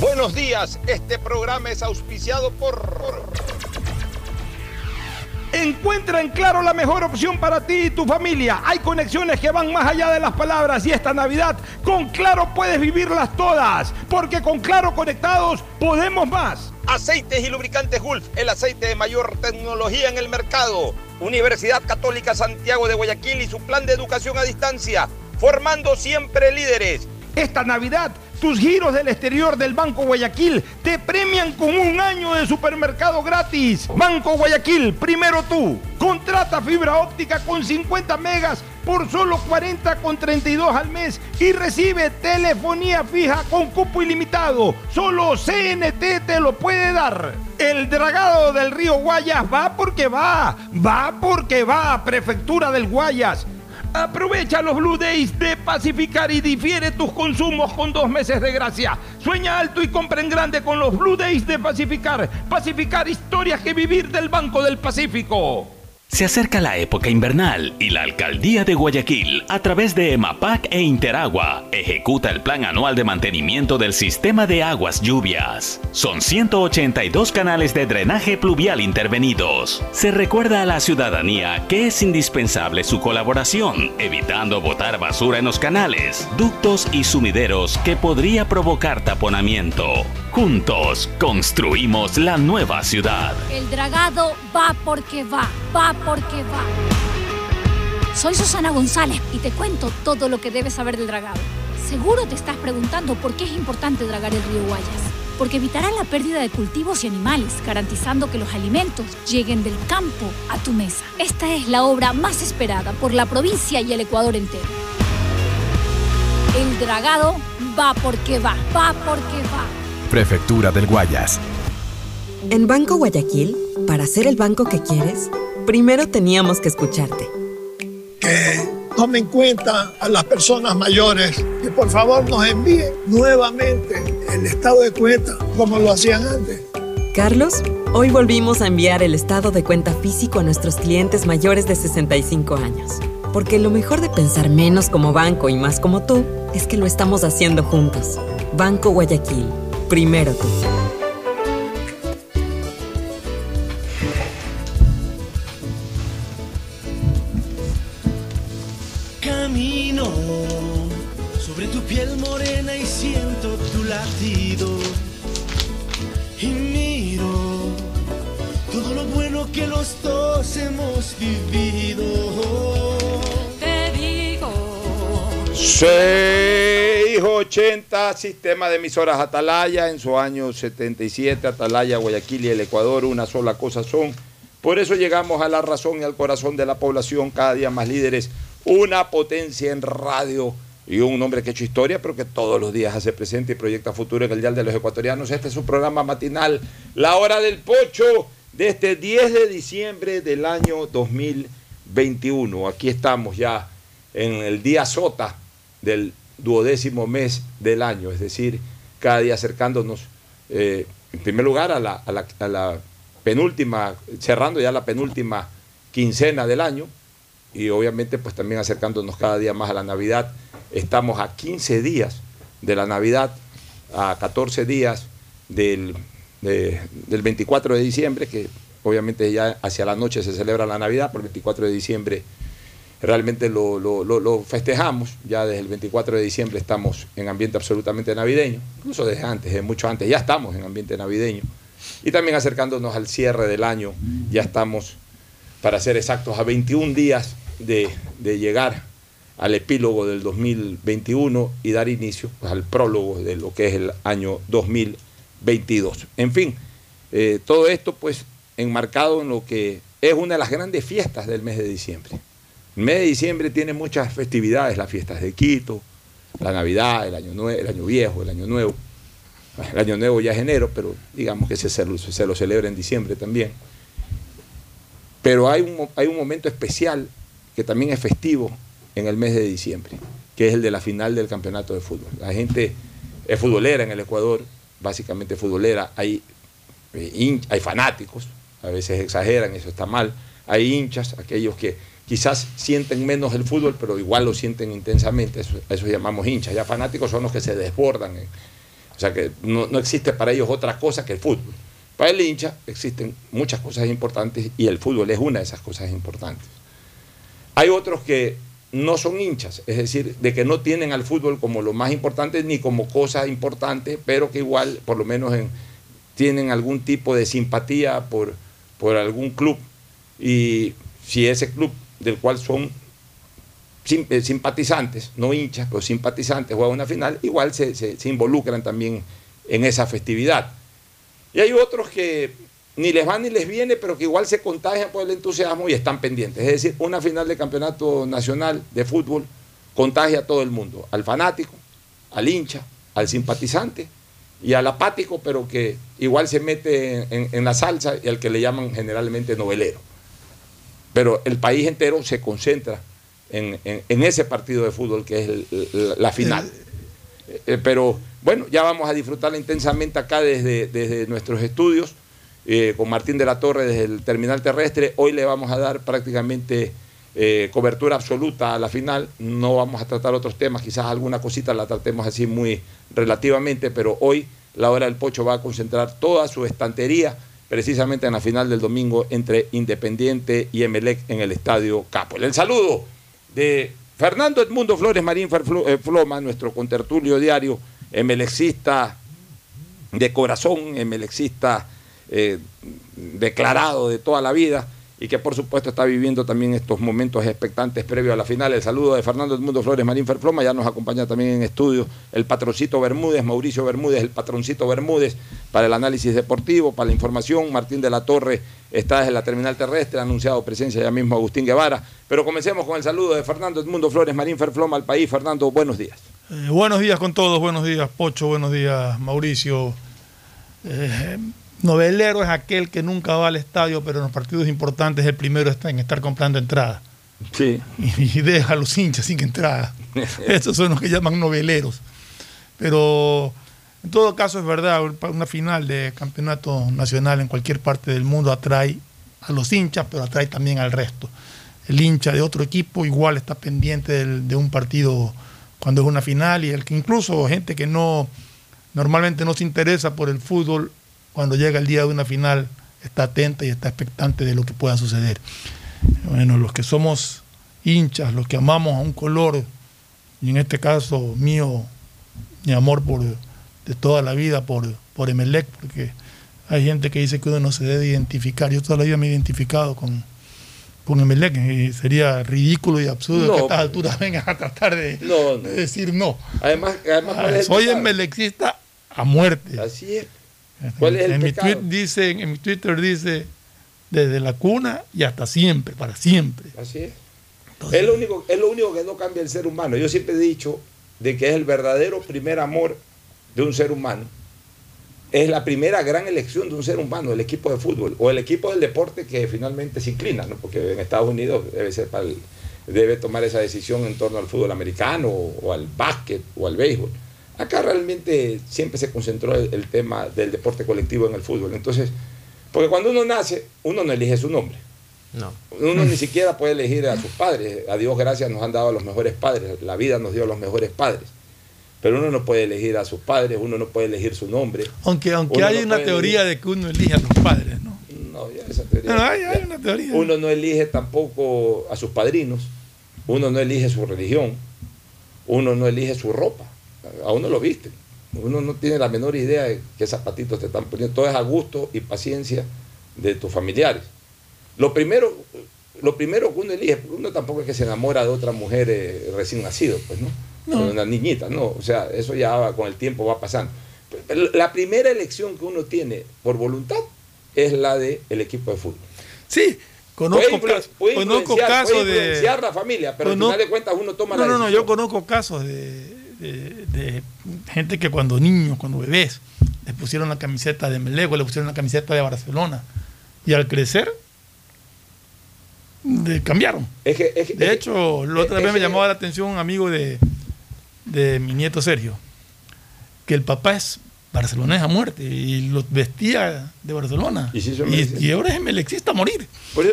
[0.00, 3.24] Buenos días, este programa es auspiciado por...
[5.52, 8.60] Encuentra en Claro la mejor opción para ti y tu familia.
[8.62, 12.78] Hay conexiones que van más allá de las palabras y esta Navidad con Claro puedes
[12.78, 16.74] vivirlas todas, porque con Claro conectados podemos más.
[16.86, 20.94] Aceites y lubricantes Gulf, el aceite de mayor tecnología en el mercado.
[21.20, 25.08] Universidad Católica Santiago de Guayaquil y su plan de educación a distancia,
[25.38, 27.08] formando siempre líderes.
[27.36, 32.46] Esta Navidad, tus giros del exterior del Banco Guayaquil te premian con un año de
[32.46, 33.86] supermercado gratis.
[33.94, 35.78] Banco Guayaquil, primero tú.
[35.98, 42.08] Contrata fibra óptica con 50 megas por solo 40 con 32 al mes y recibe
[42.08, 44.74] telefonía fija con cupo ilimitado.
[44.90, 47.34] Solo CNT te lo puede dar.
[47.58, 53.46] El dragado del río Guayas va porque va, va porque va, Prefectura del Guayas.
[54.02, 58.98] Aprovecha los Blue Days de Pacificar y difiere tus consumos con dos meses de gracia.
[59.18, 62.28] Sueña alto y compra en grande con los Blue Days de Pacificar.
[62.48, 65.75] Pacificar historias que vivir del Banco del Pacífico.
[66.08, 70.80] Se acerca la época invernal y la Alcaldía de Guayaquil, a través de EMAPAC e
[70.80, 75.80] Interagua, ejecuta el Plan Anual de Mantenimiento del Sistema de Aguas Lluvias.
[75.90, 79.84] Son 182 canales de drenaje pluvial intervenidos.
[79.90, 85.58] Se recuerda a la ciudadanía que es indispensable su colaboración, evitando botar basura en los
[85.58, 90.06] canales, ductos y sumideros que podría provocar taponamiento.
[90.30, 93.34] Juntos construimos la nueva ciudad.
[93.50, 96.64] El dragado va porque va, va porque va.
[98.14, 101.40] Soy Susana González y te cuento todo lo que debes saber del dragado.
[101.88, 104.86] Seguro te estás preguntando por qué es importante dragar el río Guayas.
[105.38, 110.26] Porque evitará la pérdida de cultivos y animales, garantizando que los alimentos lleguen del campo
[110.48, 111.04] a tu mesa.
[111.18, 114.64] Esta es la obra más esperada por la provincia y el Ecuador entero.
[116.58, 117.36] El dragado
[117.78, 119.66] va porque va, va porque va.
[120.10, 121.38] Prefectura del Guayas.
[122.48, 125.30] En Banco Guayaquil, para ser el banco que quieres,
[125.66, 127.28] primero teníamos que escucharte.
[128.20, 134.46] Que tome en cuenta a las personas mayores, que por favor nos envíen nuevamente el
[134.46, 136.62] estado de cuenta como lo hacían antes.
[137.14, 137.62] Carlos,
[137.92, 142.56] hoy volvimos a enviar el estado de cuenta físico a nuestros clientes mayores de 65
[142.56, 142.92] años.
[143.32, 146.86] Porque lo mejor de pensar menos como banco y más como tú es que lo
[146.86, 148.18] estamos haciendo juntos.
[148.56, 149.46] Banco Guayaquil
[149.88, 150.48] Primero tú.
[171.06, 172.04] Hemos vivido.
[173.60, 174.50] Te digo.
[175.52, 183.26] 680, sistema de emisoras Atalaya, en su año 77, Atalaya, Guayaquil y el Ecuador, una
[183.26, 184.14] sola cosa son.
[184.60, 187.88] Por eso llegamos a la razón y al corazón de la población, cada día más
[187.88, 188.30] líderes,
[188.64, 190.54] una potencia en radio
[190.88, 193.56] y un hombre que ha hecho historia, pero que todos los días hace presente y
[193.56, 195.30] proyecta futuro en el Dial de los Ecuatorianos.
[195.30, 196.60] Este es su programa matinal,
[196.94, 202.68] La Hora del Pocho, de este 10 de diciembre del año 2021.
[202.68, 203.68] Aquí estamos ya
[204.14, 205.36] en el día sota
[205.82, 208.58] del duodécimo mes del año, es decir,
[208.98, 210.04] cada día acercándonos,
[210.48, 212.78] eh, en primer lugar, a la,
[213.22, 215.48] penúltima, cerrando ya la penúltima
[215.92, 216.86] quincena del año,
[217.52, 220.32] y obviamente pues también acercándonos cada día más a la Navidad.
[220.72, 222.22] Estamos a 15 días
[222.62, 223.34] de la Navidad,
[223.94, 225.06] a 14 días
[225.48, 225.94] del,
[226.42, 228.48] de, del 24 de diciembre, que
[228.82, 232.22] obviamente ya hacia la noche se celebra la Navidad, por el 24 de diciembre
[233.00, 235.10] realmente lo, lo, lo, festejamos.
[235.28, 239.62] Ya desde el 24 de diciembre estamos en ambiente absolutamente navideño, incluso desde antes, desde
[239.62, 241.42] mucho antes, ya estamos en ambiente navideño.
[242.02, 243.92] Y también acercándonos al cierre del año,
[244.30, 244.96] ya estamos,
[245.62, 248.82] para ser exactos, a 21 días de, de llegar
[249.38, 253.92] al epílogo del 2021 y dar inicio pues, al prólogo de lo que es el
[254.02, 254.40] año
[255.46, 256.06] 2022.
[256.16, 256.54] En fin,
[257.12, 258.24] eh, todo esto pues
[258.56, 262.18] enmarcado en lo que es una de las grandes fiestas del mes de diciembre.
[262.76, 265.80] El mes de diciembre tiene muchas festividades, las fiestas de Quito,
[266.40, 268.74] la Navidad, el Año, Nuevo, el año Viejo, el Año Nuevo.
[269.72, 272.76] El Año Nuevo ya es enero, pero digamos que se, se, se lo celebra en
[272.76, 273.52] diciembre también.
[275.22, 277.08] Pero hay un, hay un momento especial
[277.54, 278.50] que también es festivo
[278.94, 279.96] en el mes de diciembre,
[280.36, 282.10] que es el de la final del campeonato de fútbol.
[282.20, 282.74] La gente
[283.26, 284.42] es futbolera en el Ecuador,
[284.80, 286.22] básicamente futbolera, hay,
[286.92, 288.28] hay fanáticos,
[288.62, 290.12] a veces exageran, eso está mal,
[290.46, 291.76] hay hinchas, aquellos que
[292.06, 296.64] quizás sienten menos el fútbol, pero igual lo sienten intensamente, eso, eso llamamos hinchas, ya
[296.64, 298.16] fanáticos son los que se desbordan,
[298.96, 301.54] O sea que no, no existe para ellos otra cosa que el fútbol.
[301.96, 305.90] Para el hincha existen muchas cosas importantes y el fútbol es una de esas cosas
[305.90, 306.46] importantes.
[307.54, 308.36] Hay otros que
[308.72, 312.42] no son hinchas, es decir, de que no tienen al fútbol como lo más importante
[312.42, 315.50] ni como cosa importante, pero que igual, por lo menos, en-
[316.14, 318.34] tienen algún tipo de simpatía por,
[318.78, 319.56] por algún club.
[320.18, 320.72] Y
[321.06, 321.70] si ese club
[322.00, 322.70] del cual son
[323.88, 329.02] eh, simpatizantes, no hinchas, pero simpatizantes, juega una final, igual se- se involucran también
[329.48, 330.52] en esa festividad.
[331.32, 332.32] Y hay otros que
[332.76, 335.72] ni les va ni les viene, pero que igual se contagian por el entusiasmo y
[335.72, 336.44] están pendientes.
[336.44, 339.24] Es decir, una final de campeonato nacional de fútbol
[339.74, 341.54] contagia a todo el mundo, al fanático,
[342.12, 342.62] al hincha,
[342.94, 343.88] al simpatizante
[344.42, 348.40] y al apático, pero que igual se mete en, la salsa y al que le
[348.40, 349.80] llaman generalmente novelero.
[350.92, 352.80] Pero el país entero se concentra
[353.30, 353.58] en,
[353.88, 356.50] ese partido de fútbol que es la, final.
[357.46, 361.94] Eh, pero bueno, ya vamos a disfrutarla intensamente acá desde nuestros estudios,
[362.46, 364.92] eh, con Martín de la Torre desde el terminal terrestre.
[364.96, 366.72] Hoy le vamos a dar prácticamente
[367.14, 369.08] eh, cobertura absoluta a la final.
[369.18, 372.60] No vamos a tratar otros temas, quizás alguna cosita la tratemos así muy
[372.94, 377.16] relativamente, pero hoy la hora del pocho va a concentrar toda su estantería
[377.48, 382.16] precisamente en la final del domingo entre Independiente y Emelec en el Estadio Capo.
[382.16, 382.84] El saludo
[383.34, 385.28] de Fernando Edmundo Flores Marín
[385.66, 387.58] eh, Floma, nuestro contertulio diario,
[387.92, 388.98] emelexista
[389.92, 391.66] de corazón, emelexista
[392.10, 392.38] eh,
[392.96, 394.68] declarado de toda la vida
[394.98, 398.52] y que por supuesto está viviendo también estos momentos expectantes previos a la final.
[398.54, 402.24] El saludo de Fernando Edmundo Flores Marín Ferfloma, ya nos acompaña también en estudio el
[402.24, 405.16] patroncito Bermúdez, Mauricio Bermúdez, el patroncito Bermúdez
[405.52, 407.52] para el análisis deportivo, para la información.
[407.52, 411.44] Martín de la Torre está desde la terminal terrestre, ha anunciado presencia ya mismo Agustín
[411.44, 411.82] Guevara.
[412.08, 415.10] Pero comencemos con el saludo de Fernando Edmundo Flores Marín Ferfloma al país.
[415.10, 415.98] Fernando, buenos días.
[416.30, 419.74] Eh, buenos días con todos, buenos días Pocho, buenos días Mauricio.
[420.64, 421.18] Eh,
[421.62, 425.50] novelero es aquel que nunca va al estadio, pero en los partidos importantes el primero
[425.50, 426.80] está en estar comprando entradas.
[427.32, 427.60] Sí.
[427.78, 429.74] Y, y deja a los hinchas sin entrada.
[430.26, 431.80] Esos son los que llaman noveleros.
[432.58, 433.32] Pero
[433.84, 434.80] en todo caso es verdad,
[435.10, 438.78] una final de campeonato nacional en cualquier parte del mundo atrae
[439.22, 441.08] a los hinchas, pero atrae también al resto.
[441.68, 445.12] El hincha de otro equipo igual está pendiente del- de un partido
[445.58, 448.08] cuando es una final y el que incluso gente que no
[448.74, 450.70] normalmente no se interesa por el fútbol
[451.16, 452.46] cuando llega el día de una final
[452.84, 455.18] está atenta y está expectante de lo que pueda suceder.
[456.04, 457.22] Bueno, los que somos
[457.64, 459.42] hinchas, los que amamos a un color,
[460.20, 461.64] y en este caso mío,
[462.44, 465.90] mi amor por de toda la vida por, por Emelec, porque
[466.50, 468.52] hay gente que dice que uno no se debe identificar.
[468.52, 470.04] Yo toda la vida me he identificado con,
[470.84, 473.32] con Emelec y sería ridículo y absurdo No.
[473.36, 475.48] que a estas alturas vengan a tratar de, No, no.
[475.48, 476.18] de decir no.
[476.42, 478.58] Además, además ¿cuál es el Soy emelecista
[478.90, 479.58] a muerte.
[479.58, 480.06] Así es.
[480.78, 481.52] ¿Cuál es el en, mi pecado?
[481.58, 483.26] tweet dice, en mi Twitter dice
[483.90, 486.50] desde la cuna y hasta siempre, para siempre.
[486.58, 486.92] Así es.
[487.72, 489.76] Es lo, único, es lo único que no cambia el ser humano.
[489.76, 490.60] Yo siempre he dicho
[491.00, 492.76] de que es el verdadero primer amor
[493.34, 494.04] de un ser humano.
[495.12, 498.18] Es la primera gran elección de un ser humano, el equipo de fútbol o el
[498.18, 500.36] equipo del deporte que finalmente se inclina, ¿no?
[500.36, 502.16] porque en Estados Unidos debe, ser para el-
[502.66, 506.56] debe tomar esa decisión en torno al fútbol americano o, o al básquet o al
[506.56, 506.90] béisbol.
[507.38, 511.54] Acá realmente siempre se concentró el, el tema del deporte colectivo en el fútbol.
[511.54, 511.90] Entonces,
[512.52, 514.56] porque cuando uno nace, uno no elige su nombre.
[515.12, 515.32] No.
[515.60, 517.68] Uno ni siquiera puede elegir a sus padres.
[517.68, 519.60] A Dios gracias nos han dado a los mejores padres.
[519.62, 521.08] La vida nos dio a los mejores padres.
[521.82, 524.64] Pero uno no puede elegir a sus padres, uno no puede elegir su nombre.
[524.84, 527.78] Aunque, aunque hay no una teoría de que uno elige a los padres, ¿no?
[528.12, 528.94] No, ya esa teoría.
[528.94, 529.92] No, hay- hay una teoría.
[529.94, 532.40] Uno no elige tampoco a sus padrinos.
[533.06, 534.32] Uno no elige su religión.
[535.26, 536.44] Uno no elige su ropa.
[537.04, 537.70] A uno lo viste.
[538.14, 540.94] Uno no tiene la menor idea de qué zapatitos te están poniendo.
[540.94, 542.44] Todo es a gusto y paciencia
[542.96, 543.82] de tus familiares.
[544.56, 545.12] Lo primero,
[545.82, 548.68] lo primero que uno elige, porque uno tampoco es que se enamora de otra mujer
[548.70, 550.08] eh, recién nacido, pues, ¿no?
[550.46, 550.70] No.
[550.70, 551.46] Una niñita, no.
[551.58, 553.50] O sea, eso ya va- con el tiempo va pasando.
[554.06, 556.78] Pero la primera elección que uno tiene por voluntad
[557.34, 558.78] es la del equipo de fútbol.
[559.28, 559.58] Sí,
[559.94, 561.96] conozco, Puede, puede conozco casos puede de...
[561.98, 564.64] influenciar la familia, pero al final de cuentas uno toma No, la no, no, yo
[564.64, 567.02] conozco casos de, de- de
[567.52, 569.20] gente que cuando niños, cuando bebés,
[569.64, 572.62] les pusieron la camiseta de Melego, le pusieron la camiseta de Barcelona.
[573.26, 573.90] Y al crecer,
[575.82, 576.66] de- cambiaron.
[576.84, 579.70] Es que- es que- De hecho, la otra vez me llamaba la atención un amigo
[579.70, 579.98] de,
[580.84, 581.98] de mi nieto Sergio,
[583.06, 583.78] que el papá es
[584.16, 587.30] Barcelona es a muerte y los vestía de Barcelona.
[587.32, 588.02] Y Y, son melexistas.
[588.02, 589.26] y ahora es melexista a morir.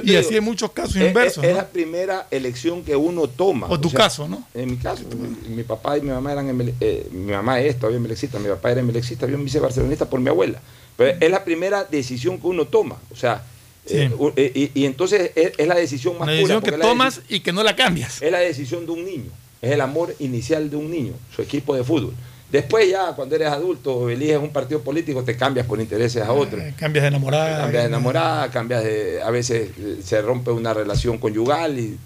[0.04, 1.44] Y digo, así hay muchos casos es- inversos.
[1.44, 1.62] Es, es ¿no?
[1.62, 3.68] la primera elección que uno toma.
[3.70, 4.48] O tu caso, ¿no?
[4.54, 8.00] En mi caso, mi, mi papá y mi mamá eran, eh, mi mamá es todavía
[8.00, 10.60] melexista, mi papá era melexista, yo me hice barcelonista por mi abuela.
[10.96, 12.98] Pero es la primera decisión que uno toma.
[13.12, 13.44] O sea,
[13.86, 13.98] Sí.
[13.98, 16.86] eh, eh, y, y entonces es, es la decisión más pura, decisión porque que la
[16.86, 18.22] tomas y que no la cambias.
[18.22, 19.30] es la decisión de un niño,
[19.62, 22.14] es el amor inicial de un niño, su equipo de fútbol.
[22.54, 26.62] Después ya, cuando eres adulto, eliges un partido político, te cambias por intereses a otro.
[26.62, 27.58] Eh, Cambias de enamorada.
[27.64, 31.98] Cambias de enamorada, cambias de, a veces eh, se rompe una relación conyugal y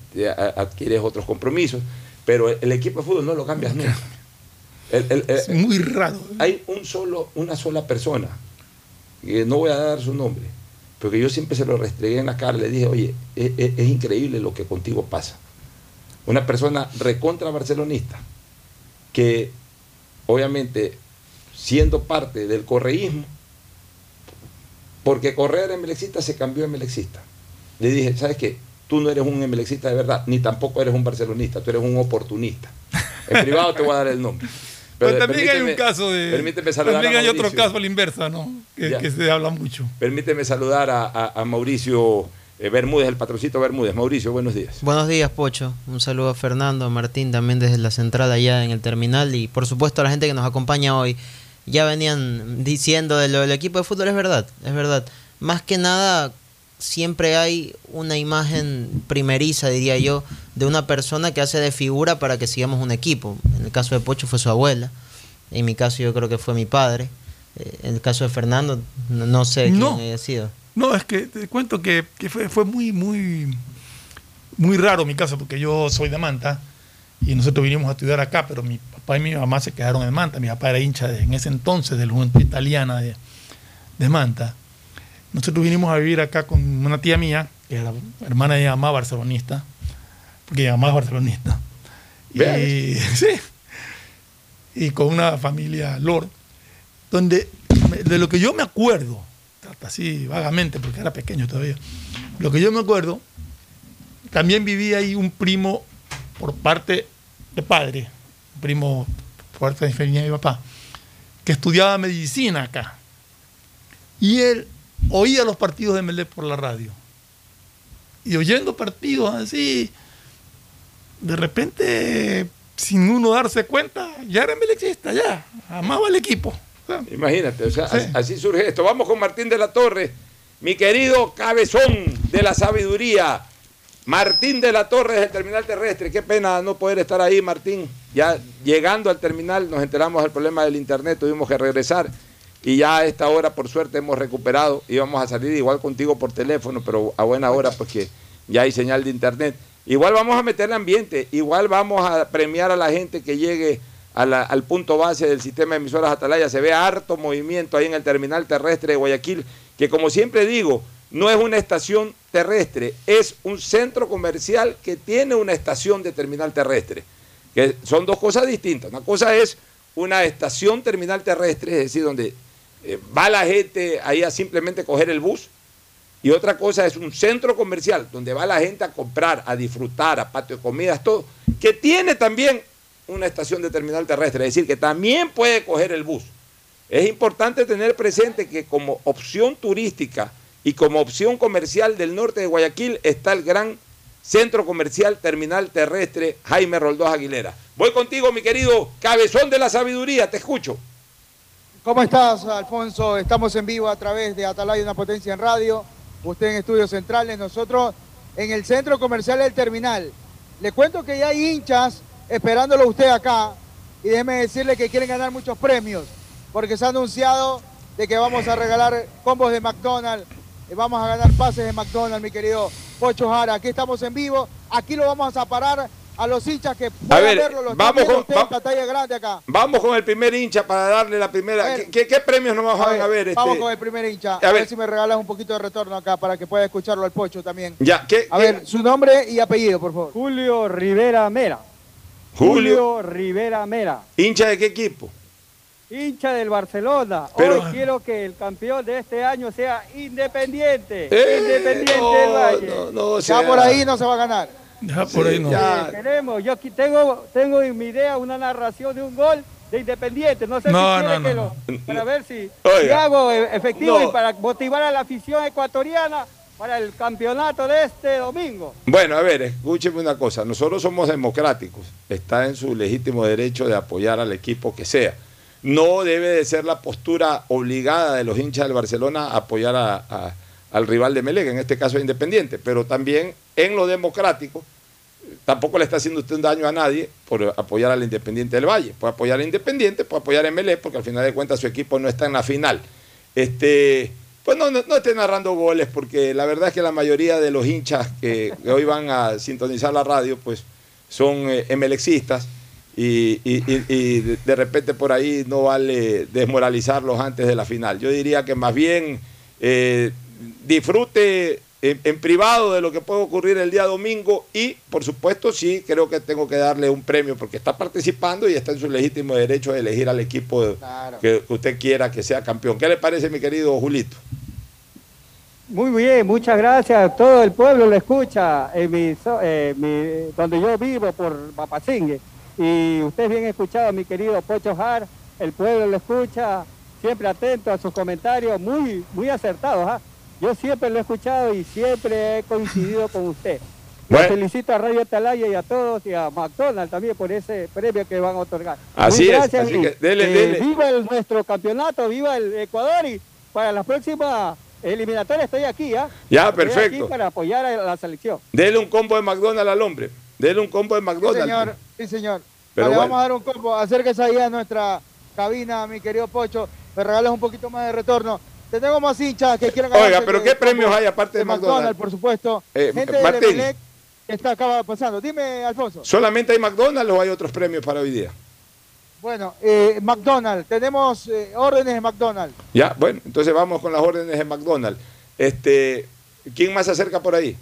[0.55, 1.81] adquieres otros compromisos,
[2.25, 3.95] pero el, el equipo de fútbol no lo cambias nunca.
[4.89, 6.17] El- el- el- Es muy raro.
[6.39, 8.29] hay un solo, una sola persona,
[9.21, 10.45] que no voy a dar su nombre,
[10.99, 13.87] porque yo siempre se lo restregué en la cara, le dije, oye, es, es- es
[13.89, 15.35] increíble lo que contigo pasa.
[16.25, 18.17] Una persona recontra barcelonista,
[19.11, 19.51] que
[20.27, 20.97] obviamente
[21.55, 23.25] siendo parte del correísmo,
[25.03, 27.21] porque Correa era emelexista, se cambió a emelexista.
[27.79, 28.57] Le dije, ¿sabes qué?
[28.87, 31.97] Tú no eres un emelexista de verdad, ni tampoco eres un barcelonista, tú eres un
[31.97, 32.69] oportunista.
[33.27, 34.47] En privado te voy a dar el nombre.
[34.99, 36.31] Pero, también hay un caso de.
[36.31, 38.51] Permíteme saludar También a hay otro caso a la inversa, ¿no?
[38.75, 39.85] Que, se habla mucho.
[39.99, 42.27] Permíteme saludar a, a- a Mauricio
[42.59, 43.93] eh, Bermúdez, el patrocito Bermúdez.
[43.95, 44.77] Mauricio, buenos días.
[44.81, 45.73] Buenos días, Pocho.
[45.87, 49.47] Un saludo a Fernando, a Martín también desde la central allá en el terminal y
[49.47, 51.15] por supuesto a la gente que nos acompaña hoy.
[51.65, 55.05] Ya venían diciendo de lo del equipo de fútbol, es verdad, es verdad.
[55.39, 56.31] Más que nada,
[56.79, 60.23] siempre hay una imagen primeriza, diría yo,
[60.55, 63.37] de una persona que hace de figura para que sigamos un equipo.
[63.57, 64.91] En el caso de Pocho fue su abuela,
[65.51, 67.09] en mi caso yo creo que fue mi padre.
[67.57, 69.97] Eh, En el caso de Fernando, no, no sé quién No.
[69.97, 70.49] haya sido.
[70.77, 73.57] No, es que te cuento que, que fue, fue muy, muy,
[74.57, 76.59] muy raro mi caso, porque yo soy de Manta
[77.25, 80.13] y nosotros vinimos a estudiar acá, pero mi papá y mi mamá se quedaron en
[80.13, 80.39] Manta.
[80.39, 83.15] Mi papá era hincha de- en ese entonces de la Juventud Italiana de,
[83.97, 84.53] de Manta.
[85.33, 87.91] Nosotros vinimos a vivir acá con una tía mía, que era
[88.21, 89.63] hermana de mi mamá barcelonista,
[90.45, 91.59] porque mi mamá es barcelonista.
[92.35, 93.27] Y, sí,
[94.75, 96.27] y con una familia Lord,
[97.09, 97.49] donde
[98.05, 99.23] de lo que yo me acuerdo,
[99.81, 101.75] así vagamente, porque era pequeño todavía,
[102.39, 103.19] lo que yo me acuerdo,
[104.29, 105.83] también vivía ahí un primo
[106.39, 107.07] por parte
[107.55, 108.09] de padre,
[108.55, 109.07] un primo
[109.53, 110.59] por parte de familia de mi papá,
[111.43, 112.97] que estudiaba medicina acá.
[114.19, 114.67] Y él
[115.09, 116.91] oía los partidos de Melé por la radio.
[118.25, 119.89] Y oyendo partidos así,
[121.21, 126.53] de repente, sin uno darse cuenta, ya era melexista, ya, amaba el equipo.
[127.11, 127.97] Imagínate, o sea, Sí.
[127.97, 128.83] as- así surge esto.
[128.83, 130.11] Vamos con Martín de la Torre,
[130.61, 133.43] mi querido cabezón de la sabiduría.
[134.05, 136.09] Martín de la Torre del terminal terrestre.
[136.11, 137.89] Qué pena no poder estar ahí, Martín.
[138.13, 142.09] Ya llegando al terminal nos enteramos del problema del internet, tuvimos que regresar.
[142.63, 144.81] Y ya a esta hora, por suerte, hemos recuperado.
[144.87, 148.07] Íbamos a salir igual contigo por teléfono, pero a buena hora, porque
[148.47, 149.55] ya hay señal de internet.
[149.85, 153.79] Igual vamos a meter el ambiente, igual vamos a premiar a la gente que llegue
[154.17, 156.49] al punto base del sistema de emisoras Atalaya.
[156.49, 159.45] Se ve harto movimiento ahí en el terminal terrestre de Guayaquil,
[159.77, 165.35] que como siempre digo, no es una estación terrestre, es un centro comercial que tiene
[165.35, 167.03] una estación de terminal terrestre,
[167.53, 168.89] que son dos cosas distintas.
[168.89, 169.57] Una cosa es
[169.93, 172.33] una estación terminal terrestre, es decir, donde
[172.83, 175.47] eh, va la gente ahí a simplemente coger el bus,
[176.23, 180.19] y otra cosa es un centro comercial donde va la gente a comprar, a disfrutar,
[180.19, 181.23] a patio de comidas, todo,
[181.59, 182.61] que tiene también
[183.07, 186.23] una estación de terminal terrestre, es decir, que también puede coger el bus.
[186.89, 190.31] Es importante tener presente que como opción turística
[190.63, 193.77] y como opción comercial del norte de Guayaquil está el gran
[194.21, 197.53] centro comercial terminal terrestre Jaime Roldós Aguilera.
[197.75, 200.77] Voy contigo, mi querido cabezón de la sabiduría, te escucho.
[201.83, 203.17] ¿Cómo estás, Alfonso?
[203.17, 205.85] Estamos en vivo a través de Atalaya, una potencia en radio.
[206.23, 207.95] Usted en estudios centrales, nosotros
[208.35, 210.11] en el centro comercial del terminal.
[210.59, 213.51] Le cuento que ya hay hinchas esperándolo a usted acá.
[214.03, 216.05] Y déjeme decirle que quieren ganar muchos premios.
[216.53, 217.61] Porque se ha anunciado
[217.97, 220.25] de que vamos a regalar combos de McDonald's.
[220.71, 223.55] y Vamos a ganar pases de McDonald's, mi querido Pocho Jara.
[223.55, 224.47] Aquí estamos en vivo.
[224.69, 227.61] Aquí lo vamos a parar a los hinchas que puedan ver, verlo.
[227.61, 229.41] Lo están vamos con- usted en va- pantalla grande acá.
[229.45, 231.65] Vamos con el primer hincha para darle la primera.
[231.65, 231.85] A ver.
[231.85, 233.09] ¿Qué, qué- qué premios nos vamos a, A ver?
[233.09, 233.35] ver, este?
[233.35, 234.33] Vamos con el primer hincha.
[234.33, 234.53] A A, ver.
[234.53, 234.67] ver.
[234.67, 237.75] si me regalas un poquito de retorno acá para que pueda escucharlo al Pocho también.
[237.79, 240.13] Ya, ¿qué, A qué- ver, su nombre y apellido, por favor.
[240.13, 241.59] Julio Rivera Mera.
[242.37, 244.01] Julio, Rivera Mera.
[244.15, 245.09] hincha de qué equipo?
[245.89, 247.27] Hincha del Barcelona.
[247.37, 251.07] Pero- Hoy quiero que el campeón de este año sea Independiente.
[251.11, 252.67] Eh, Independiente no, del Valle.
[252.67, 254.49] no, no, o Ya sea, por ahí no se va a ganar.
[254.81, 255.49] ya por ahí no.
[255.49, 255.87] ya.
[255.87, 259.79] Eh, queremos, yo aquí tengo, tengo en mi idea una narración de un gol de
[259.79, 260.45] Independiente.
[260.45, 261.79] No sé No, si quiere no, que no, lo...
[261.85, 262.49] Para ver si,
[262.81, 264.09] si hago e- efectivo No.
[264.09, 266.25] y para motivar a la afición ecuatoriana
[266.57, 268.73] para el campeonato de este domingo.
[268.85, 270.43] Bueno, a ver, escúcheme una cosa.
[270.43, 271.85] Nosotros somos democráticos.
[272.09, 275.15] Está en su legítimo derecho de apoyar al equipo que sea.
[275.61, 280.03] No debe de ser la postura obligada de los hinchas del Barcelona apoyar
[280.71, 282.57] al rival de Melec, en este caso Independiente.
[282.57, 284.63] Pero también en lo democrático,
[285.45, 288.93] tampoco le está haciendo usted un daño a nadie por apoyar al Independiente del Valle.
[288.99, 291.99] Puede apoyar a Independiente, puede apoyar a Melec, porque al final de cuentas su equipo
[291.99, 292.81] no está en la final.
[293.35, 294.11] Este,
[294.47, 297.51] pues no, no, no esté narrando goles, porque la verdad es que la mayoría de
[297.51, 300.63] los hinchas que, que hoy van a sintonizar la radio, pues
[301.09, 302.47] son eh, emelexistas.
[302.95, 307.99] Y, y- y- y de- repente por ahí no vale desmoralizarlos antes de la final.
[307.99, 309.19] Yo diría que más bien
[309.59, 310.11] eh,
[310.65, 315.51] disfrute en, en privado de lo que puede ocurrir el día domingo y, por supuesto,
[315.51, 318.89] sí creo que tengo que darle un premio porque está participando y está en su
[318.89, 320.63] legítimo derecho de elegir al equipo
[321.21, 322.77] que usted quiera que sea campeón.
[322.77, 324.17] ¿Qué le parece, mi querido Julito?
[325.69, 327.17] Muy bien, muchas gracias.
[327.17, 332.19] Todo el pueblo lo escucha en mi, eh, mi- donde yo vivo por Papacingue.
[332.57, 335.05] Y usted bien escuchado, mi querido Pocho Jar,
[335.39, 336.63] el pueblo lo escucha,
[337.01, 339.85] siempre atento a sus comentarios, muy, muy acertados.
[339.89, 339.99] ¿ah?
[340.39, 343.59] Yo siempre lo he escuchado y siempre he coincidido con usted.
[344.09, 344.35] Lo Bueno.
[344.35, 348.21] felicito a Radio Atalaya y a todos y a McDonald's también por ese premio que
[348.21, 348.77] van a otorgar.
[348.95, 350.59] Así Muy es, gracias así y, que dele, eh, dele.
[350.61, 353.19] Viva el- nuestro campeonato, viva el Ecuador y
[353.51, 356.09] para la próxima eliminatoria estoy aquí, ¿ah?
[356.29, 356.97] Ya, Estoy perfecto.
[357.03, 358.39] aquí para apoyar a la selección.
[358.51, 360.09] Dele un combo de McDonald's al hombre.
[360.37, 361.41] Dele un combo de Sí, McDonald's.
[361.41, 361.75] señor.
[361.97, 362.41] Sí, señor.
[362.75, 363.01] Pero bueno.
[363.01, 363.75] vamos a dar un combo.
[363.75, 365.01] Acérquese ahí a nuestra
[365.35, 366.69] cabina, mi querido Pocho.
[366.95, 368.39] Me regalas un poquito más de retorno.
[368.69, 371.97] Tenemos más hinchas que quieran Oiga, pero ¿qué premios hay aparte de McDonald's?
[371.97, 372.63] por supuesto.
[372.75, 373.49] Eh, Gente de Martín.
[373.51, 373.77] Emelec
[374.27, 375.21] que está acaba pasando.
[375.21, 376.03] Dime, Alfonso.
[376.03, 378.29] ¿Solamente hay McDonald's o hay otros premios para hoy día?
[379.21, 380.67] Bueno, eh, McDonald's.
[380.67, 382.55] Tenemos eh, órdenes de McDonald's.
[382.73, 384.99] Ya, bueno, entonces vamos con las órdenes de McDonald's.
[385.37, 386.07] Este,
[386.55, 387.57] ¿Quién más se acerca por ahí?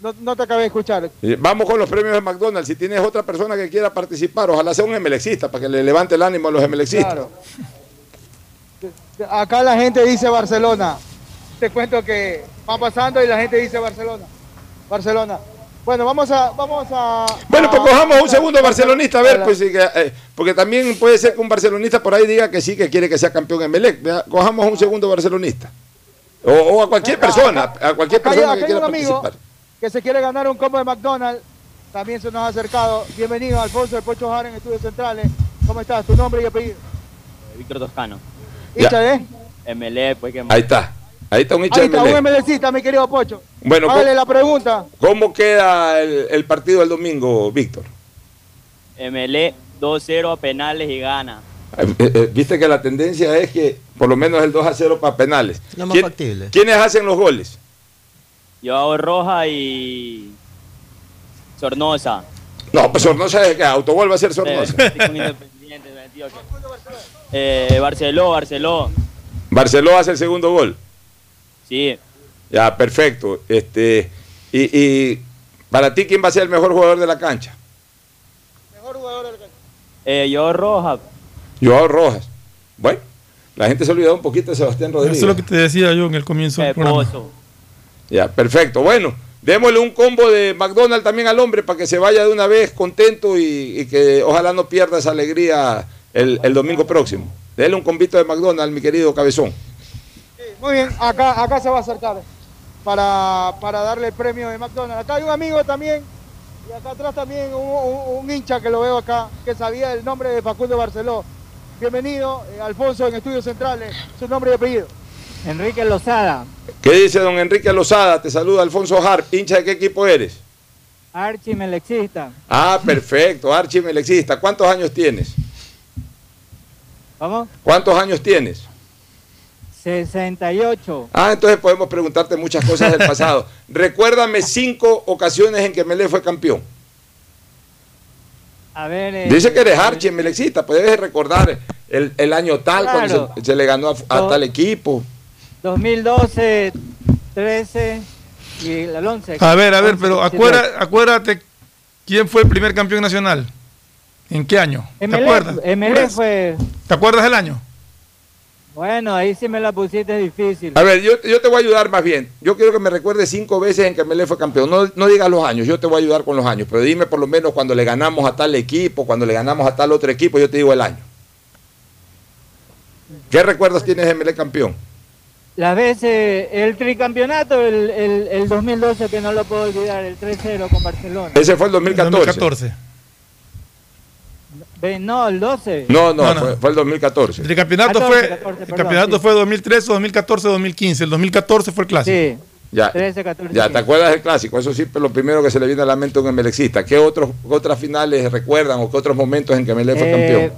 [0.00, 1.10] No, no te acabé de escuchar.
[1.22, 2.68] Eh, Vamos con los premios de McDonald's.
[2.68, 6.14] Si tienes otra persona que quiera participar, ojalá sea un emelexista para que le levante
[6.14, 7.14] el ánimo a los emelexistas.
[7.14, 7.30] Claro.
[9.28, 10.96] Acá la gente dice Barcelona.
[11.58, 14.24] Te cuento que va pasando y la gente dice Barcelona.
[14.88, 15.38] Barcelona.
[15.88, 16.50] Bueno, vamos a.
[16.50, 20.52] Vamos a Bueno, pues a- cojamos un segundo barcelonista, a ver, la- pues, eh, porque
[20.52, 23.32] también puede ser que un barcelonista por ahí diga que sí, que quiere que sea
[23.32, 24.02] campeón en Melec.
[24.02, 25.70] Vea, Cojamos un segundo barcelonista.
[26.44, 29.22] O, o a cualquier persona, a cualquier Acá persona acá que hay quiera un amigo
[29.22, 29.48] participar.
[29.80, 31.40] que se quiere ganar un combo de McDonald's.
[31.90, 33.06] También se nos ha acercado.
[33.16, 35.24] Bienvenido, Alfonso del Pocho Jara en Estudios Centrales.
[35.66, 36.04] ¿Cómo estás?
[36.04, 36.76] ¿Tu nombre y apellido?
[37.56, 38.18] Víctor Toscano.
[38.76, 39.24] Hincha de.
[39.74, 40.92] MLE, pues que Ahí está.
[41.30, 42.22] Ahí está un hincha Ahí de está, un.
[42.24, 43.42] MLCista, mi querido Pocho.
[43.62, 44.84] Bueno, Hágale ¿cómo, la pregunta.
[44.98, 47.84] cómo queda el, el partido del domingo, Víctor?
[48.98, 51.40] MLE 2-0 a penales y gana.
[51.76, 54.98] Eh, eh, Viste que la tendencia es que por lo menos el 2 a 0
[55.00, 55.60] para penales.
[55.76, 56.48] Lo más ¿Quién- factible.
[56.50, 57.58] ¿Quiénes hacen los goles?
[58.62, 60.32] Yo hago Roja y
[61.60, 62.24] Sornosa.
[62.72, 64.74] No, pues Sornosa es que autogol va a ser Sornosa.
[64.78, 65.34] Eh.
[67.30, 68.90] Eh, Barceló, Barceló.
[69.50, 70.76] Barceló hace el segundo gol.
[71.68, 71.98] Sí,
[72.50, 73.42] Ya, perfecto.
[73.48, 74.08] Este,
[74.52, 75.20] y, y
[75.70, 77.54] para ti, ¿quién va a ser el mejor jugador de la cancha?
[80.04, 80.98] eh, yo Roja.
[81.62, 82.28] Joao Rojas.
[82.76, 83.00] Bueno,
[83.56, 85.18] la gente se ha olvidado un poquito de Sebastián Eso Rodríguez.
[85.22, 87.04] es lo que te decía yo en el comienzo del programa.
[88.08, 88.80] Ya, perfecto.
[88.82, 92.46] Bueno, démosle un combo de McDonald's también al hombre para que se vaya de una
[92.46, 97.30] vez contento y, y que ojalá no pierda esa alegría el, el domingo próximo.
[97.56, 99.52] Dele un combito de McDonald's, mi querido cabezón.
[100.60, 102.16] Muy bien, acá, acá se va a acercar
[102.84, 105.04] para, para darle el premio de McDonald's.
[105.04, 106.02] Acá hay un amigo también,
[106.68, 110.04] y acá atrás también un, un- un hincha que lo veo acá, que sabía el
[110.04, 111.24] nombre de Facundo Barceló.
[111.80, 114.88] Bienvenido, eh, Alfonso, en Estudios Centrales, su nombre y apellido.
[115.46, 116.44] Enrique Lozada,
[116.82, 118.20] ¿Qué dice don Enrique Lozada?
[118.20, 119.32] Te saluda Alfonso Harp.
[119.32, 120.38] ¿Hincha de qué equipo eres?
[121.12, 122.30] archimelexista.
[122.48, 124.38] Ah, perfecto, archimelexista.
[124.38, 125.28] ¿Cuántos años tienes?
[127.18, 127.48] ¿Vamos?
[127.64, 128.62] ¿Cuántos años tienes?
[129.82, 131.08] 68.
[131.12, 133.46] Ah, entonces podemos preguntarte muchas cosas del pasado.
[133.68, 136.62] Recuérdame cinco ocasiones en que Melé fue campeón.
[138.74, 139.14] A ver.
[139.14, 142.98] eh, Dice que eres archimelexista, puedes recordar el, el año tal Claro.
[142.98, 144.28] cuando se, se le ganó a, a No.
[144.28, 145.02] tal equipo.
[145.62, 146.72] 2012,
[147.34, 148.02] 13
[148.62, 149.38] y el 11.
[149.40, 150.36] A ver, a ver, 11, pero 18.
[150.36, 151.42] acuérdate, acuérdate
[152.06, 153.46] quién fue el primer campeón nacional.
[154.30, 154.86] ¿En qué año?
[154.98, 155.56] ¿Te MLE acuerdas?
[155.76, 157.60] MLE fue ¿Te acuerdas del año?
[158.78, 160.70] Bueno, ahí sí me la pusiste difícil.
[160.76, 162.30] A ver, yo, yo te voy a ayudar más bien.
[162.40, 164.70] Yo quiero que me recuerdes cinco veces en que Melé fue campeón.
[164.70, 166.68] No, no digas los años, yo te voy a ayudar con los años.
[166.70, 169.74] Pero dime por lo menos cuando le ganamos a tal equipo, cuando le ganamos a
[169.74, 170.98] tal otro equipo, yo te digo el año.
[173.28, 174.76] ¿Qué recuerdos tienes de Melé campeón?
[175.56, 180.70] Las veces, el tricampeonato, el, el, el 2012 que no lo puedo olvidar, el 3-0
[180.70, 181.32] con Barcelona.
[181.34, 182.16] Ese fue el 2014.
[182.16, 182.87] 2014.
[185.00, 185.86] No, el 12.
[185.88, 186.40] No, no, No, no.
[186.40, 187.42] Fue, fue el 2014.
[187.42, 189.22] El campeonato 14, fue, 14, el perdón, campeonato sí.
[189.22, 191.04] fue 2013, 2014, 2015.
[191.04, 192.16] El 2014 fue el clásico.
[192.16, 192.36] Sí,
[192.70, 193.54] Ya, 13, 14.
[193.54, 193.78] ya, ¿te 15.
[193.78, 194.58] acuerdas del clásico?
[194.58, 196.84] Eso sí, pero lo primero que se le viene a la mente a un emelexista.
[196.84, 200.52] ¿Qué otros, otras finales recuerdan o qué otros momentos en que Melé fue Eh, campeón?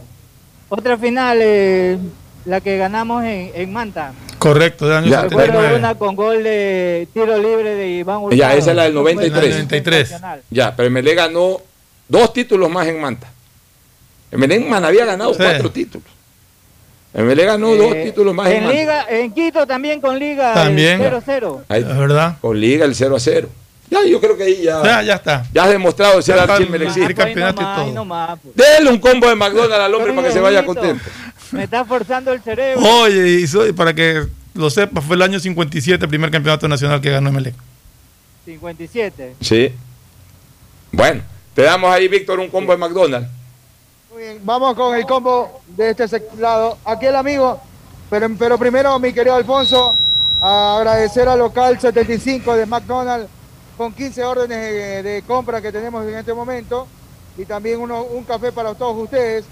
[0.68, 1.98] Otra final, eh,
[2.44, 4.12] la que ganamos en, en Manta.
[4.38, 5.78] Correcto, del año Ya, Recuerdo 79.
[5.78, 8.36] una con gol de tiro libre de Iván Hurtado.
[8.38, 9.50] Ya, esa es la del Fue 93.
[9.54, 10.08] 93.
[10.08, 10.42] sensacional.
[10.50, 11.58] Ya, pero Melé ganó
[12.08, 13.30] dos títulos más en Manta.
[14.32, 15.38] Man había ganado Sí.
[15.42, 16.08] cuatro títulos.
[17.12, 18.68] Melé ganó dos Eh, títulos más en.
[18.68, 21.00] Liga, en Quito también con Liga También.
[21.00, 21.64] el 0-0.
[21.68, 22.36] Ahí, Es verdad.
[22.40, 23.48] con Liga el 0 a 0.
[23.90, 25.44] Ya, yo creo que ahí ya, Ya, ya está.
[25.52, 27.08] ya has demostrado ser Ya está el- archimelexista.
[27.08, 27.92] el campeonato y todo.
[27.92, 28.54] nomás, pues.
[28.54, 31.02] Dele un combo de McDonald's al hombre para que se vaya contento.
[31.50, 32.80] Me está forzando el cerebro.
[32.80, 37.00] Oye, y soy- para que lo sepas, fue el año 57 el primer campeonato nacional
[37.00, 37.54] que ganó Emelec.
[38.44, 39.34] 57.
[39.40, 39.72] Sí.
[40.92, 41.22] Bueno,
[41.54, 43.28] te damos ahí, Víctor, un combo de McDonald's.
[44.42, 46.06] Vamos con el combo de este
[46.38, 46.76] lado.
[46.84, 47.58] Aquí el amigo,
[48.10, 49.94] pero, pero primero, mi querido Alfonso,
[50.42, 53.28] agradecer al local 75 de McDonald's
[53.76, 56.86] con 15 órdenes de, compra que tenemos en este momento
[57.38, 59.44] y también uno- un café para todos ustedes.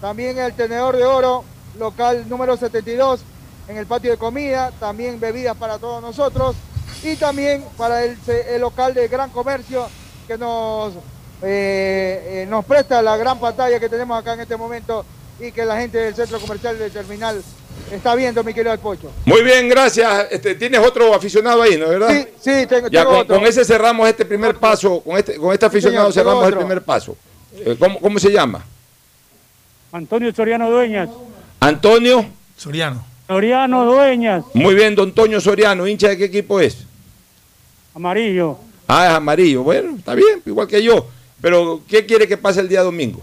[0.00, 1.44] También el tenedor de oro,
[1.78, 3.20] local número 72
[3.68, 6.56] en el patio de comida, también bebidas para todos nosotros
[7.04, 8.16] y también para el
[8.60, 9.86] local de gran comercio
[10.26, 10.94] que nos,
[11.42, 15.04] eh, eh, nos presta la gran pantalla que tenemos acá en este momento
[15.40, 17.42] y que la gente del centro comercial del terminal
[17.92, 19.10] está viendo, mi querido El Pocho.
[19.24, 20.26] Muy bien, gracias.
[20.30, 22.08] Este, Tienes otro aficionado ahí, ¿no es verdad?
[22.10, 23.36] Sí, sí, tengo, Ya tengo con, otro.
[23.36, 26.82] con ese cerramos este primer paso, con este, con este aficionado señor, cerramos el primer
[26.82, 27.16] paso.
[27.54, 28.64] Eh, ¿Cómo, cómo se llama?
[29.92, 31.08] Antonio Soriano Dueñas.
[31.60, 32.26] Antonio.
[32.56, 33.04] Soriano.
[33.28, 36.78] Soriano Dueñas, Muy bien, don Toño Soriano, hincha de qué equipo es?
[37.94, 38.58] amarillo.
[38.86, 39.62] Ah, es amarillo.
[39.62, 41.06] Bueno, está bien, igual que yo.
[41.40, 43.20] Pero, ¿qué quiere que pase el día domingo?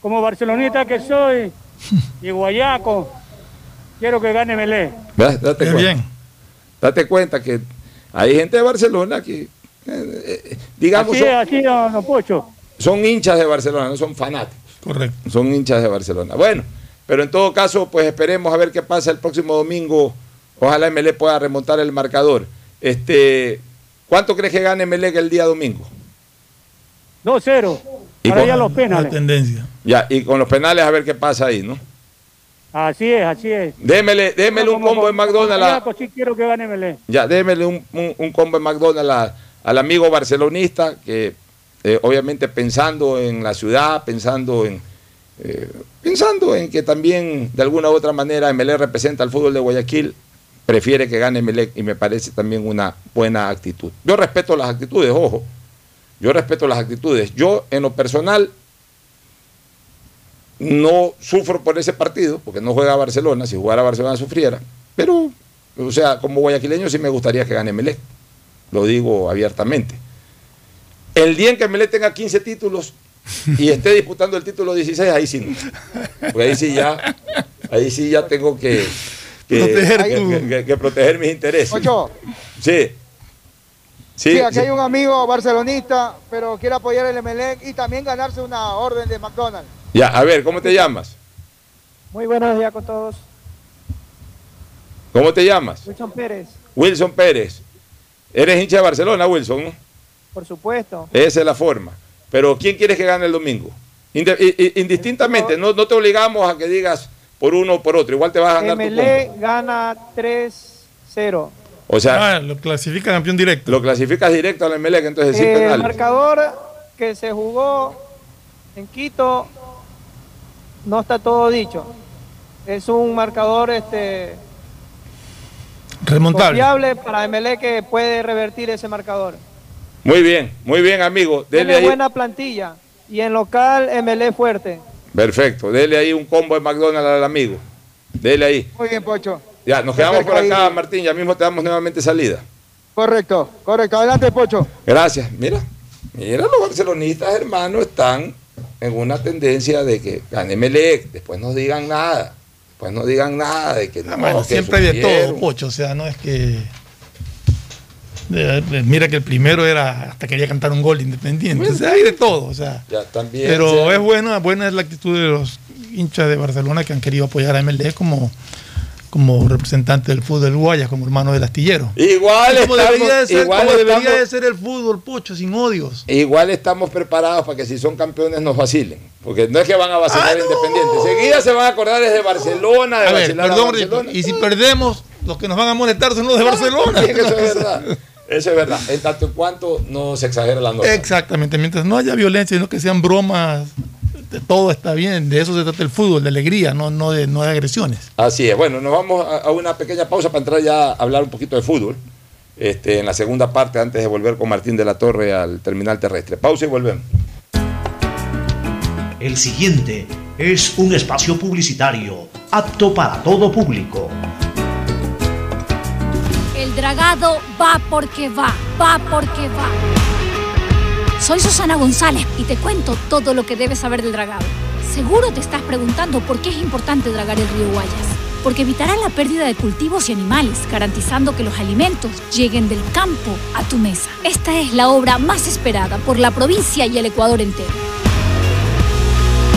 [0.00, 1.52] Como barcelonista que soy
[2.22, 3.10] y guayaco,
[3.98, 4.90] quiero que gane Melé.
[5.16, 5.74] Date Qué cuenta.
[5.76, 6.04] bien.
[6.80, 7.60] Date cuenta que
[8.12, 9.48] hay gente de Barcelona que, eh,
[9.86, 12.46] eh, digamos, Así son, así Pocho.
[12.78, 14.56] son hinchas de Barcelona, no son fanáticos.
[14.82, 15.28] Correcto.
[15.30, 16.36] son hinchas de Barcelona.
[16.36, 16.62] Bueno,
[17.06, 20.14] pero en todo caso, pues esperemos a ver qué pasa el próximo domingo.
[20.60, 22.46] Ojalá MLE pueda remontar el marcador.
[22.80, 23.60] Este,
[24.08, 25.86] ¿Cuánto crees que gane MLE el día domingo?
[27.24, 27.80] 2-0.
[28.22, 29.10] Y Para con- allá los La penales.
[29.12, 29.66] tendencia.
[29.84, 31.78] Ya, y con los penales a ver qué pasa ahí, ¿no?
[32.72, 33.74] Así es, así es.
[33.78, 35.82] Démele, démele un combo de McDonald's.
[35.98, 36.98] sí quiero que gane Melé.
[37.06, 41.34] ya, démele un, un- un combo de McDonald's a- al amigo barcelonista que
[41.84, 44.80] eh, obviamente pensando en la ciudad, pensando en
[45.42, 45.70] eh,
[46.02, 50.14] pensando en que también de alguna u otra manera MLE representa al fútbol de Guayaquil,
[50.66, 53.92] prefiere que gane MLE y me parece también una buena actitud.
[54.04, 55.44] Yo respeto las actitudes, ojo,
[56.20, 57.34] yo respeto las actitudes.
[57.34, 58.50] Yo en lo personal
[60.58, 64.60] no sufro por ese partido, porque no juega Barcelona, si jugara Barcelona sufriera,
[64.96, 65.30] pero,
[65.76, 67.98] o sea, como guayaquileño sí me gustaría que gane Melec,
[68.72, 69.94] lo digo abiertamente.
[71.14, 72.92] El día en que Melec tenga 15 títulos
[73.58, 75.56] y esté disputando el título 16, ahí sí no.
[76.32, 77.16] Porque ahí sí ya,
[77.70, 78.84] ahí sí ya tengo que,
[79.48, 81.72] que, Proteger que- tu- que- que- que proteger mis intereses.
[81.72, 82.10] Ocho,
[82.60, 82.90] Sí.
[84.18, 84.60] Sí, sí, aquí sí.
[84.62, 89.16] hay un amigo barcelonista, pero quiere apoyar el Emelec y también ganarse una orden de
[89.16, 89.70] McDonald's.
[89.94, 91.14] Ya, a ver, ¿cómo te llamas?
[92.12, 93.14] Muy buenos días con todos.
[95.12, 95.86] ¿Cómo te llamas?
[95.86, 97.62] Wilson Pérez, Wilson Pérez.
[98.34, 99.72] Eres hincha de Barcelona, Wilson,
[100.34, 101.08] por supuesto.
[101.12, 101.92] Esa es la forma.
[102.28, 103.70] Pero ¿quién quieres que gane el domingo?
[104.12, 108.16] Indistintamente, no, no te obligamos a que digas por uno o por otro.
[108.16, 109.40] Igual te vas a ganar tu combo.
[109.40, 111.50] gana 3-0.
[111.88, 113.70] O sea, Ah, lo clasifica campeón directo.
[113.70, 115.78] lo clasificas directo al Emelec, entonces Eh, sin penales.
[115.82, 116.40] marcador
[116.98, 118.00] que se jugó
[118.76, 119.46] en Quito
[120.84, 121.84] no está todo dicho.
[122.66, 124.34] Es un marcador este
[126.04, 126.58] Remontable.
[126.60, 129.34] confiable para MLE que puede revertir ese marcador.
[130.04, 131.44] Muy bien, muy bien, amigo.
[131.50, 131.84] Dele Tiene ahí.
[131.84, 132.74] buena plantilla
[133.08, 134.78] y en local MLE fuerte.
[135.14, 135.72] Perfecto.
[135.72, 137.56] Dele ahí un combo de McDonald's al amigo.
[138.12, 138.70] Dele ahí.
[138.78, 139.40] Muy bien, Pocho.
[139.68, 140.70] Ya, nos quedamos por acá.
[140.70, 141.04] Martín.
[141.04, 142.40] Ya mismo te damos nuevamente salida.
[142.94, 143.98] Correcto, correcto.
[143.98, 144.66] Adelante, Pocho.
[144.86, 145.30] Gracias.
[145.32, 145.60] Mira,
[146.14, 148.34] mira, los barcelonistas, hermanos, están
[148.80, 152.34] en una tendencia de que gane Melec, después no digan nada.
[152.78, 154.12] pues no digan nada de que no.
[154.12, 155.66] Ah, bueno, que siempre hay de todo, Pocho.
[155.66, 156.58] O sea, no es que.
[158.28, 161.68] de- de- mira que el primero era hasta quería cantar un gol independiente.
[161.70, 162.44] O sea, hay de todo.
[162.46, 163.48] O sea, Ya también.
[163.48, 165.58] pero es buena, buena es la actitud de los
[165.92, 168.30] hinchas de Barcelona que han querido apoyar a MLD como,
[169.10, 171.90] como representante del fútbol del Guayas, como hermano del astillero.
[171.96, 175.52] Igual como estamos- debería, de ser, igual como debería de ser el fútbol, Pocho, sin
[175.54, 176.04] odios.
[176.06, 178.98] Igual estamos preparados para que si son campeones nos vacilen.
[179.24, 180.96] Porque no es que van a vacilar Ah, Independiente.
[181.10, 184.10] Enseguida se van a acordar desde Barcelona, de A ver, vacilar a perdón, Barcelona.
[184.12, 187.00] y si perdemos, los que nos van a molestar son los de Barcelona.
[187.00, 187.82] Sí, que eso es verdad.
[188.28, 188.78] Eso es verdad.
[188.90, 190.92] En tanto en cuanto no se exagera la nota.
[190.92, 193.68] Exactamente, mientras no haya violencia, sino que sean bromas,
[194.46, 197.42] todo está bien, de eso se trata el fútbol, de alegría, no, no, de, no
[197.42, 198.10] de agresiones.
[198.16, 198.56] Así es.
[198.56, 201.56] Bueno, nos vamos a, a una pequeña pausa para entrar ya a hablar un poquito
[201.56, 201.96] de fútbol.
[202.58, 206.00] Este, en la segunda parte, antes de volver con Martín de la Torre al terminal
[206.00, 206.36] terrestre.
[206.36, 207.04] Pausa y volvemos.
[209.20, 210.06] El siguiente
[210.38, 214.08] es un espacio publicitario apto para todo público.
[216.56, 220.17] El dragado va porque va, va porque va.
[221.20, 224.46] Soy Susana González y te cuento todo lo que debes saber del dragado.
[224.94, 227.92] Seguro te estás preguntando por qué es importante dragar el río Guayas.
[228.44, 233.32] Porque evitará la pérdida de cultivos y animales, garantizando que los alimentos lleguen del campo
[233.56, 234.08] a tu mesa.
[234.22, 237.68] Esta es la obra más esperada por la provincia y el Ecuador entero.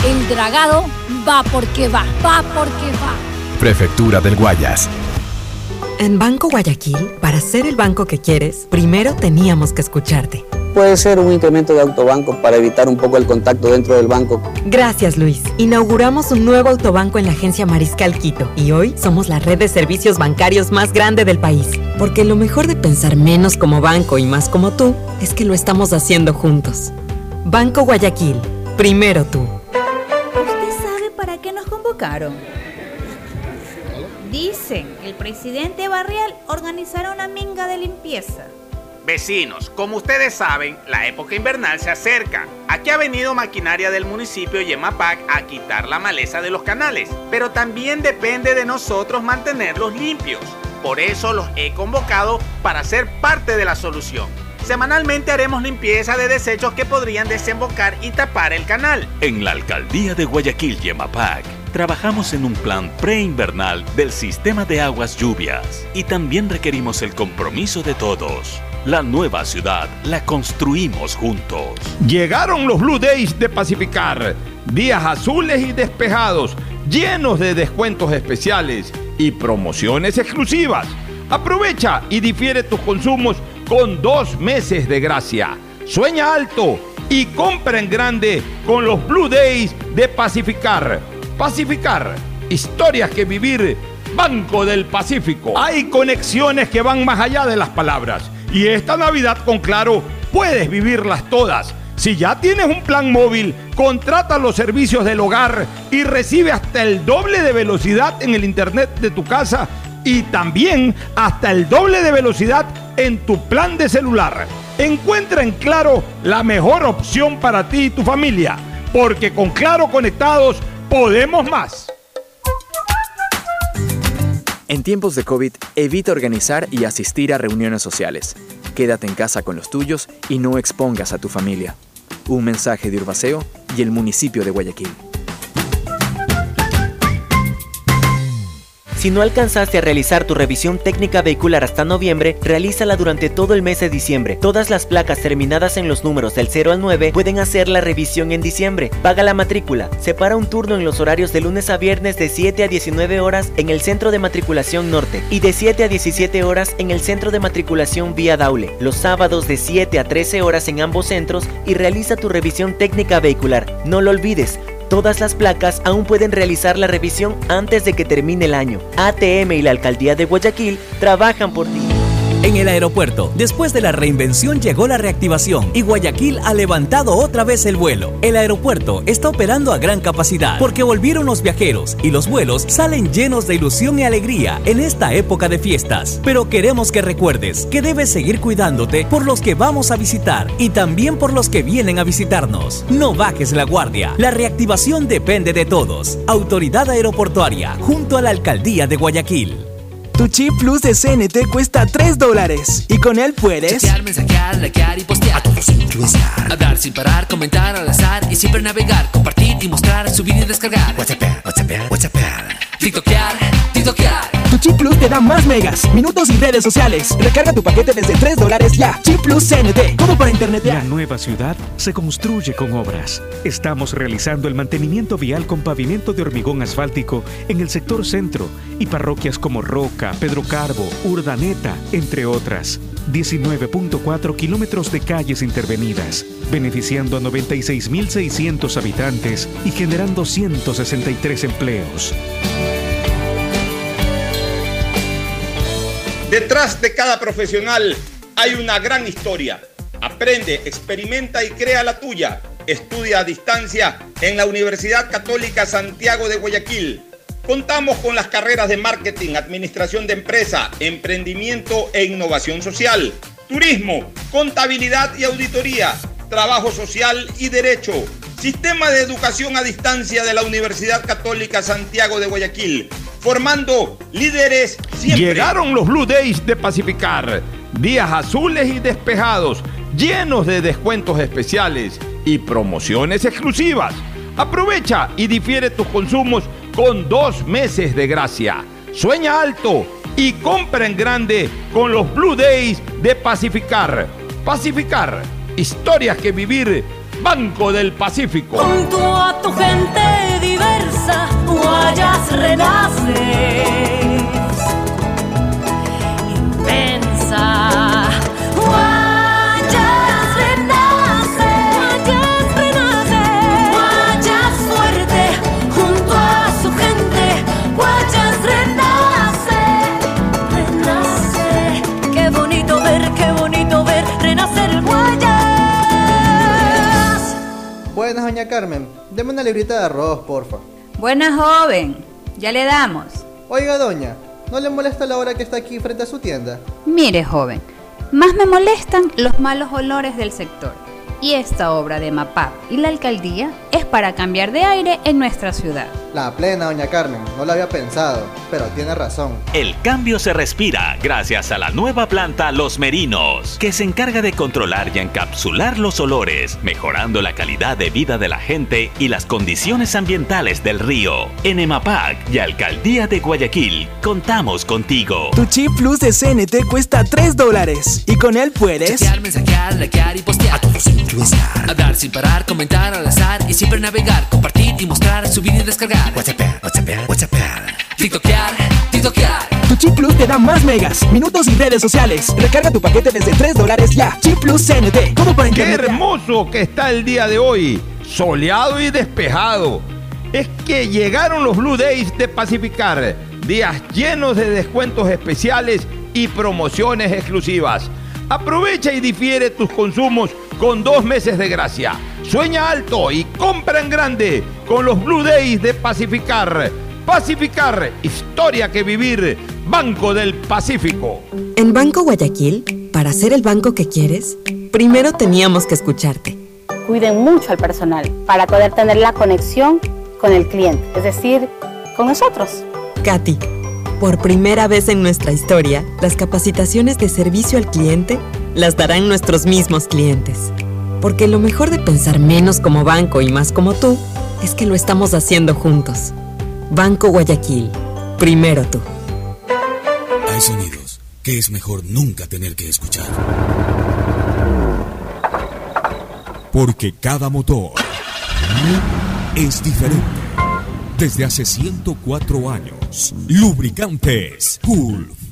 [0.04, 0.84] El dragado
[1.26, 3.14] va porque va, va porque va.
[3.60, 4.88] Prefectura del Guayas.
[6.00, 10.44] En Banco Guayaquil, para ser el banco que quieres, primero teníamos que escucharte.
[10.74, 14.40] Puede ser un incremento de autobanco para evitar un poco el contacto dentro del banco.
[14.64, 15.42] Gracias, Luis.
[15.58, 19.68] Inauguramos un nuevo autobanco en la agencia Mariscal Quito y hoy somos la red de
[19.68, 21.68] servicios bancarios más grande del país.
[21.98, 25.52] Porque lo mejor de pensar menos como banco y más como tú es que lo
[25.52, 26.90] estamos haciendo juntos.
[27.44, 28.40] Banco Guayaquil,
[28.78, 29.40] primero tú.
[29.42, 32.32] ¿Usted sabe para qué nos convocaron?
[34.30, 38.46] Dicen que el presidente Barrial organizará una minga de limpieza.
[39.04, 42.46] Vecinos, como ustedes saben, la época invernal se acerca.
[42.68, 47.50] Aquí ha venido maquinaria del municipio Yemapac a quitar la maleza de los canales, pero
[47.50, 50.40] también depende de nosotros mantenerlos limpios.
[50.84, 54.28] Por eso los he convocado para ser parte de la solución.
[54.64, 59.08] Semanalmente haremos limpieza de desechos que podrían desembocar y tapar el canal.
[59.20, 65.16] En la alcaldía de Guayaquil, Yemapac, trabajamos en un plan preinvernal del sistema de aguas
[65.16, 68.62] lluvias y también requerimos el compromiso de todos.
[68.84, 71.78] La nueva ciudad la construimos juntos.
[72.04, 74.34] Llegaron los Blue Days de Pacificar.
[74.66, 76.56] Días azules y despejados,
[76.90, 80.88] llenos de descuentos especiales y promociones exclusivas.
[81.30, 83.36] Aprovecha y difiere tus consumos
[83.68, 85.56] con dos meses de gracia.
[85.86, 86.76] Sueña alto
[87.08, 90.98] y compra en grande con los Blue Days de Pacificar.
[91.38, 92.16] Pacificar,
[92.50, 93.76] historias que vivir.
[94.16, 95.56] Banco del Pacífico.
[95.56, 98.28] Hay conexiones que van más allá de las palabras.
[98.52, 101.74] Y esta Navidad con Claro puedes vivirlas todas.
[101.96, 107.04] Si ya tienes un plan móvil, contrata los servicios del hogar y recibe hasta el
[107.06, 109.68] doble de velocidad en el internet de tu casa
[110.04, 114.46] y también hasta el doble de velocidad en tu plan de celular.
[114.78, 118.56] Encuentra en Claro la mejor opción para ti y tu familia,
[118.92, 120.56] porque con Claro conectados
[120.90, 121.92] podemos más.
[124.72, 128.34] En tiempos de COVID, evita organizar y asistir a reuniones sociales.
[128.74, 131.76] Quédate en casa con los tuyos y no expongas a tu familia.
[132.26, 133.44] Un mensaje de Urbaceo
[133.76, 135.11] y el municipio de Guayaquil.
[139.02, 143.60] Si no alcanzaste a realizar tu revisión técnica vehicular hasta noviembre, realízala durante todo el
[143.60, 144.38] mes de diciembre.
[144.40, 148.30] Todas las placas terminadas en los números del 0 al 9 pueden hacer la revisión
[148.30, 148.92] en diciembre.
[149.02, 149.90] Paga la matrícula.
[150.00, 153.50] Separa un turno en los horarios de lunes a viernes de 7 a 19 horas
[153.56, 157.32] en el Centro de Matriculación Norte y de 7 a 17 horas en el Centro
[157.32, 158.70] de Matriculación Vía Daule.
[158.78, 163.18] Los sábados de 7 a 13 horas en ambos centros y realiza tu revisión técnica
[163.18, 163.66] vehicular.
[163.84, 164.60] No lo olvides.
[164.92, 168.78] Todas las placas aún pueden realizar la revisión antes de que termine el año.
[168.98, 172.01] ATM y la Alcaldía de Guayaquil trabajan por ti.
[172.42, 177.44] En el aeropuerto, después de la reinvención llegó la reactivación y Guayaquil ha levantado otra
[177.44, 178.14] vez el vuelo.
[178.20, 183.12] El aeropuerto está operando a gran capacidad porque volvieron los viajeros y los vuelos salen
[183.12, 186.20] llenos de ilusión y alegría en esta época de fiestas.
[186.24, 190.70] Pero queremos que recuerdes que debes seguir cuidándote por los que vamos a visitar y
[190.70, 192.84] también por los que vienen a visitarnos.
[192.90, 194.14] No bajes la guardia.
[194.18, 196.18] La reactivación depende de todos.
[196.26, 199.71] Autoridad Aeroportuaria junto a la Alcaldía de Guayaquil.
[200.22, 204.96] Tu chip plus de CNT cuesta 3 dólares y con él puedes Chatear, mensajear, likear
[204.96, 205.38] y postear.
[205.38, 206.52] A todos incluenciar.
[206.52, 210.94] Hablar sin parar, comentar al azar y siempre navegar, compartir y mostrar, subir y descargar.
[210.96, 212.71] WhatsApp, WhatsApp, WhatsApp.
[212.82, 213.52] TikTokear,
[214.98, 217.16] te da más megas, minutos y redes sociales.
[217.18, 219.00] Recarga tu paquete desde 3 dólares ya.
[219.02, 220.64] Chip Plus CNT, como para internet.
[220.64, 223.22] La nueva ciudad se construye con obras.
[223.44, 228.48] Estamos realizando el mantenimiento vial con pavimento de hormigón asfáltico en el sector centro
[228.80, 232.80] y parroquias como Roca, Pedro Carbo, Urdaneta, entre otras.
[233.10, 242.14] 19.4 kilómetros de calles intervenidas, beneficiando a 96.600 habitantes y generando 163 empleos.
[246.30, 247.94] Detrás de cada profesional
[248.36, 249.60] hay una gran historia.
[250.00, 252.40] Aprende, experimenta y crea la tuya.
[252.66, 257.02] Estudia a distancia en la Universidad Católica Santiago de Guayaquil.
[257.46, 263.12] Contamos con las carreras de marketing, administración de empresa, emprendimiento e innovación social,
[263.48, 265.92] turismo, contabilidad y auditoría,
[266.30, 267.92] trabajo social y derecho.
[268.40, 275.26] Sistema de educación a distancia de la Universidad Católica Santiago de Guayaquil, formando líderes siempre.
[275.26, 277.42] Llegaron los Blue Days de Pacificar,
[277.80, 279.64] días azules y despejados,
[279.96, 283.94] llenos de descuentos especiales y promociones exclusivas.
[284.36, 288.64] Aprovecha y difiere tus consumos con dos meses de gracia.
[288.92, 294.06] Sueña alto y compra en grande con los Blue Days de Pacificar.
[294.44, 295.22] Pacificar,
[295.56, 296.84] historias que vivir,
[297.22, 298.58] Banco del Pacífico.
[298.58, 304.01] Junto a tu gente diversa, Guayas renace.
[328.42, 328.88] Doña Carmen.
[329.10, 330.58] Deme una librita de arroz, porfa.
[330.98, 331.96] Buena joven,
[332.38, 333.06] ya le damos.
[333.48, 334.16] Oiga, doña,
[334.50, 336.58] ¿no le molesta la hora que está aquí frente a su tienda?
[336.86, 337.60] Mire, joven,
[338.10, 340.72] más me molestan los malos olores del sector.
[341.22, 345.52] Y esta obra de MAPAP y la alcaldía es para cambiar de aire en nuestra
[345.52, 345.86] ciudad.
[346.14, 347.22] La plena, doña Carmen.
[347.38, 349.32] No lo había pensado, pero tiene razón.
[349.54, 354.32] El cambio se respira gracias a la nueva planta Los Merinos, que se encarga de
[354.32, 359.24] controlar y encapsular los olores, mejorando la calidad de vida de la gente y las
[359.24, 361.28] condiciones ambientales del río.
[361.44, 365.30] En EMAPAC y Alcaldía de Guayaquil, contamos contigo.
[365.36, 370.16] Tu chip plus de CNT cuesta 3 dólares y con él puedes Chatear, mensajear, likear
[370.16, 370.56] y postear.
[370.56, 371.70] A todos influenciar.
[371.70, 376.12] Hablar sin parar, comentar al azar y siempre navegar, compartir y mostrar, subir y descargar.
[376.16, 377.32] WhatsApp, WhatsApp, WhatsApp.
[377.96, 378.50] TikTokear,
[378.90, 379.48] TikTokear.
[379.68, 382.32] Tu chip plus te da más megas, minutos y redes sociales.
[382.36, 384.18] Recarga tu paquete desde 3 dólares ya.
[384.20, 388.90] Chip plus CNT, como para Qué hermoso que está el día de hoy, soleado y
[388.90, 389.82] despejado.
[390.32, 393.14] Es que llegaron los Blue Days de Pacificar,
[393.46, 397.90] días llenos de descuentos especiales y promociones exclusivas.
[398.32, 401.92] Aprovecha y difiere tus consumos con dos meses de gracia.
[402.22, 406.72] Sueña alto y compra en grande con los Blue Days de Pacificar.
[407.04, 411.20] Pacificar, historia que vivir, Banco del Pacífico.
[411.56, 414.38] En Banco Guayaquil, para ser el banco que quieres,
[414.70, 416.38] primero teníamos que escucharte.
[416.86, 419.78] Cuiden mucho al personal para poder tener la conexión
[420.18, 421.50] con el cliente, es decir,
[421.98, 422.64] con nosotros.
[423.04, 423.36] Katy,
[424.02, 428.18] por primera vez en nuestra historia, las capacitaciones de servicio al cliente
[428.52, 430.52] las darán nuestros mismos clientes.
[431.00, 433.96] Porque lo mejor de pensar menos como banco y más como tú
[434.42, 436.12] es que lo estamos haciendo juntos.
[436.72, 437.70] Banco Guayaquil,
[438.18, 438.80] primero tú.
[440.34, 443.06] Hay sonidos que es mejor nunca tener que escuchar.
[446.50, 447.70] Porque cada motor
[449.36, 450.02] es diferente.
[450.98, 452.81] Desde hace 104 años,
[453.28, 455.31] Lubricantes Gulf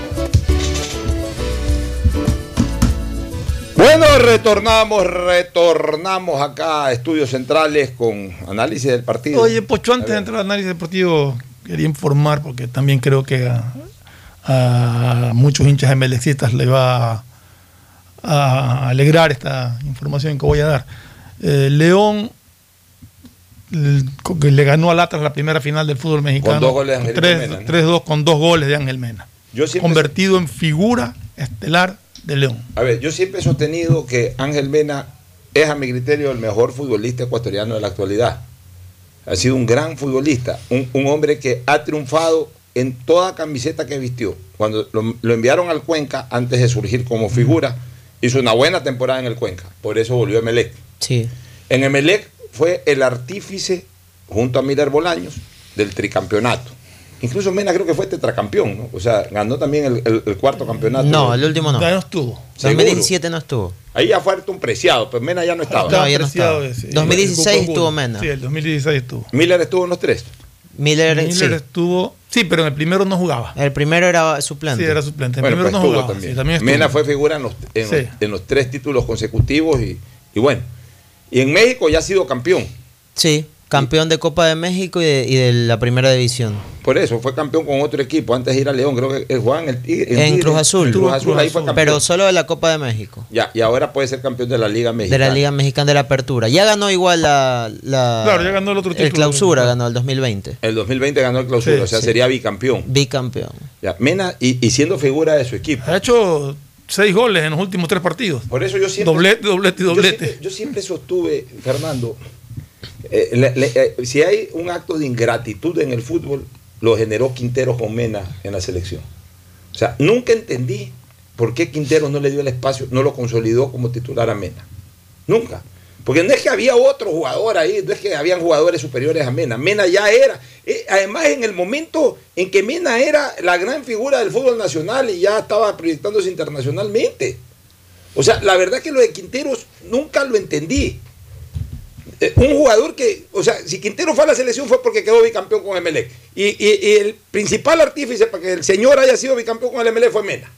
[3.81, 9.41] Bueno, retornamos, retornamos acá a Estudios Centrales con análisis del partido.
[9.41, 13.73] Oye, Pocho, antes de entrar al análisis deportivo, quería informar, porque también creo que a,
[14.43, 17.23] a muchos hinchas MLXistas le va a,
[18.21, 20.85] a alegrar esta información que voy a dar.
[21.41, 22.29] Eh, León
[23.71, 26.59] le ganó al Atlas la primera final del fútbol mexicano.
[26.59, 27.67] dos goles de Tres- Mena, ¿no?
[27.67, 29.25] 3-2 con dos goles de Ángel Mena.
[29.53, 32.63] Yo Convertido en figura estelar de León.
[32.75, 35.07] A ver, yo siempre he sostenido que Ángel Mena
[35.53, 38.41] es a mi criterio el mejor futbolista ecuatoriano de la actualidad.
[39.25, 43.99] Ha sido un gran futbolista, un, un hombre que ha triunfado en toda camiseta que
[43.99, 44.35] vistió.
[44.57, 47.77] Cuando lo, lo enviaron al Cuenca, antes de surgir como figura,
[48.21, 49.65] hizo una buena temporada en el Cuenca.
[49.81, 50.73] Por eso volvió a Emelec.
[50.99, 51.27] Sí.
[51.69, 53.85] En Emelec fue el artífice,
[54.27, 55.35] junto a Miller Bolaños,
[55.75, 56.71] del tricampeonato.
[57.23, 58.89] Incluso Mena creo que fue tetracampeón, ¿no?
[58.93, 61.05] O sea, ganó también el, el- el cuarto campeonato.
[61.07, 61.79] No, el último no.
[61.79, 62.41] Ya no estuvo.
[62.61, 63.73] 2017 no estuvo.
[63.93, 65.91] Ahí ya fue un preciado, pues Mena ya no estaba.
[65.91, 66.65] No, ya no estaba.
[66.65, 66.87] ese.
[66.87, 67.91] 2016 El Cuco estuvo.
[67.91, 68.19] Mena.
[68.19, 69.25] Sí, el 2016 estuvo.
[69.33, 70.23] Miller estuvo en los tres.
[70.77, 71.53] Miller, Miller sí.
[71.53, 72.15] estuvo.
[72.29, 73.53] Sí, pero en el primero no jugaba.
[73.57, 74.83] El primero era suplente.
[74.83, 75.39] Sí, era suplente.
[75.39, 76.13] El Bueno, primero pues no estuvo jugaba.
[76.13, 76.31] también.
[76.31, 76.71] Sí, también estuvo.
[76.71, 77.95] Mena fue figura en los, en, Sí.
[77.97, 79.99] los, en los tres títulos consecutivos y,
[80.33, 80.61] y bueno.
[81.29, 82.65] Y en México ya ha sido campeón.
[83.13, 86.53] Sí, campeón de Copa de México y de, y de la primera división.
[86.83, 88.95] Por eso fue campeón con otro equipo antes de ir a León.
[88.95, 90.91] Creo que el Juan el Tigre- el En Cruz Azul.
[90.91, 91.75] Cruz Azul, ahí fue campeón.
[91.75, 93.25] Pero solo de la Copa de México.
[93.29, 95.27] Ya, y ahora puede ser campeón de la Liga De Mexicana.
[95.27, 96.49] la Liga Mexicana de la Apertura.
[96.49, 97.71] Ya ganó igual la.
[97.83, 99.11] la Claro, ya ganó el otro título.
[99.11, 100.57] clausura ganó el 2020.
[100.61, 102.05] El 2020 ganó el clausura, Sí, o sea, sí.
[102.05, 102.83] sería bicampeón.
[102.87, 103.51] Bicampeón.
[103.81, 105.83] Ya, Mena, y, y siendo figura de su equipo.
[105.85, 106.55] Ha hecho
[106.87, 108.41] seis goles en los últimos tres partidos.
[108.49, 109.13] Por eso yo siempre.
[109.13, 110.17] Doblete, doblete y yo doblete.
[110.25, 112.17] siempre- Yo siempre, sostuve, Fernando,
[113.09, 116.45] eh, eh, si hay un acto de ingratitud en el fútbol,
[116.81, 119.01] lo generó Quintero con Mena en la selección.
[119.71, 120.91] O sea, nunca entendí
[121.35, 124.65] por qué Quintero no le dio el espacio, no lo consolidó como titular a Mena.
[125.27, 125.63] Nunca.
[126.03, 129.31] Porque no es que había otro jugador ahí, no es que habían jugadores superiores a
[129.31, 129.57] Mena.
[129.57, 130.39] Mena ya era.
[130.65, 135.09] eh, además, en el momento en que Mena era la gran figura del fútbol nacional
[135.09, 137.37] y ya estaba proyectándose internacionalmente.
[138.15, 140.99] O sea, la verdad que lo de Quinteros nunca lo entendí.
[142.23, 145.23] Eh, un jugador que, o sea, si Quintero fue a la selección fue porque quedó
[145.23, 146.09] bicampeón con Emelec.
[146.35, 149.87] Y, y- y el principal artífice para que el señor haya sido bicampeón con el
[149.87, 150.51] Emelec fue Mena.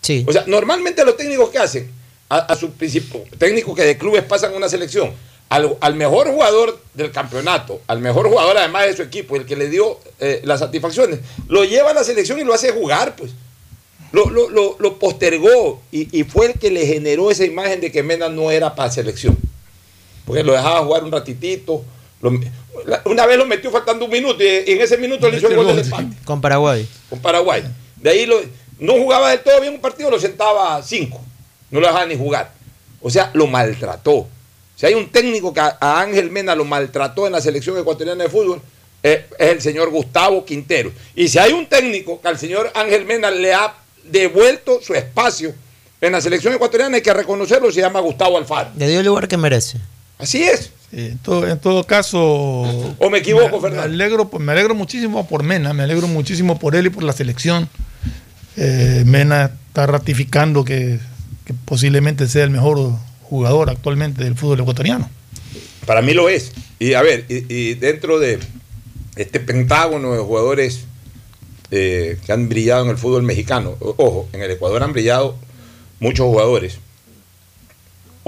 [0.00, 0.24] Sí.
[0.26, 1.90] O sea, normalmente los técnicos que hacen,
[2.30, 5.12] a, a su principio, técnicos que de clubes pasan una selección,
[5.50, 9.56] al, al mejor jugador del campeonato, al mejor jugador además de su equipo, el que
[9.56, 11.18] le dio eh, las satisfacciones,
[11.48, 13.32] lo lleva a la selección y lo hace jugar, pues.
[14.12, 17.92] Lo, lo- lo- lo postergó y, y fue el que le generó esa imagen de
[17.92, 19.36] que Mena no era para selección.
[20.30, 21.84] Porque lo dejaba jugar un ratitito.
[22.22, 22.30] lo-
[23.06, 25.56] una vez lo metió faltando un minuto y, y en ese minuto le hizo el
[25.56, 26.88] gol del empate Con Paraguay.
[27.08, 27.62] con Paraguay.
[27.96, 28.40] De ahí lo,
[28.78, 31.20] no jugaba del todo bien un partido, lo sentaba a cinco.
[31.70, 32.52] No lo dejaba ni jugar.
[33.02, 34.26] O sea, lo maltrató.
[34.76, 38.22] Si hay un técnico que a, a Ángel Mena lo maltrató en la selección ecuatoriana
[38.24, 38.60] de fútbol,
[39.02, 40.90] eh, es el señor Gustavo Quintero.
[41.14, 43.74] Y si hay un técnico que al señor Ángel Mena le ha
[44.04, 45.54] devuelto su espacio
[46.00, 48.70] en la selección ecuatoriana, hay que reconocerlo, se llama Gustavo Alfaro.
[48.76, 49.78] Le dio el lugar que merece.
[50.20, 50.72] Así es.
[50.92, 52.18] En, todo, en todo caso.
[52.20, 53.88] ¿O me equivoco, me, Fernando?
[53.88, 57.12] Me alegro, me alegro muchísimo por Mena, me alegro muchísimo por él y por la
[57.12, 57.68] selección.
[58.56, 60.98] Eh, Mena está ratificando que,
[61.44, 62.92] que posiblemente sea el mejor
[63.22, 65.08] jugador actualmente del fútbol ecuatoriano.
[65.86, 66.52] Para mí lo es.
[66.78, 68.40] Y a ver, y, y dentro de
[69.16, 70.84] este pentágono de jugadores
[71.70, 75.36] eh, que han brillado en el fútbol mexicano, ojo, en el Ecuador han brillado
[76.00, 76.78] muchos jugadores.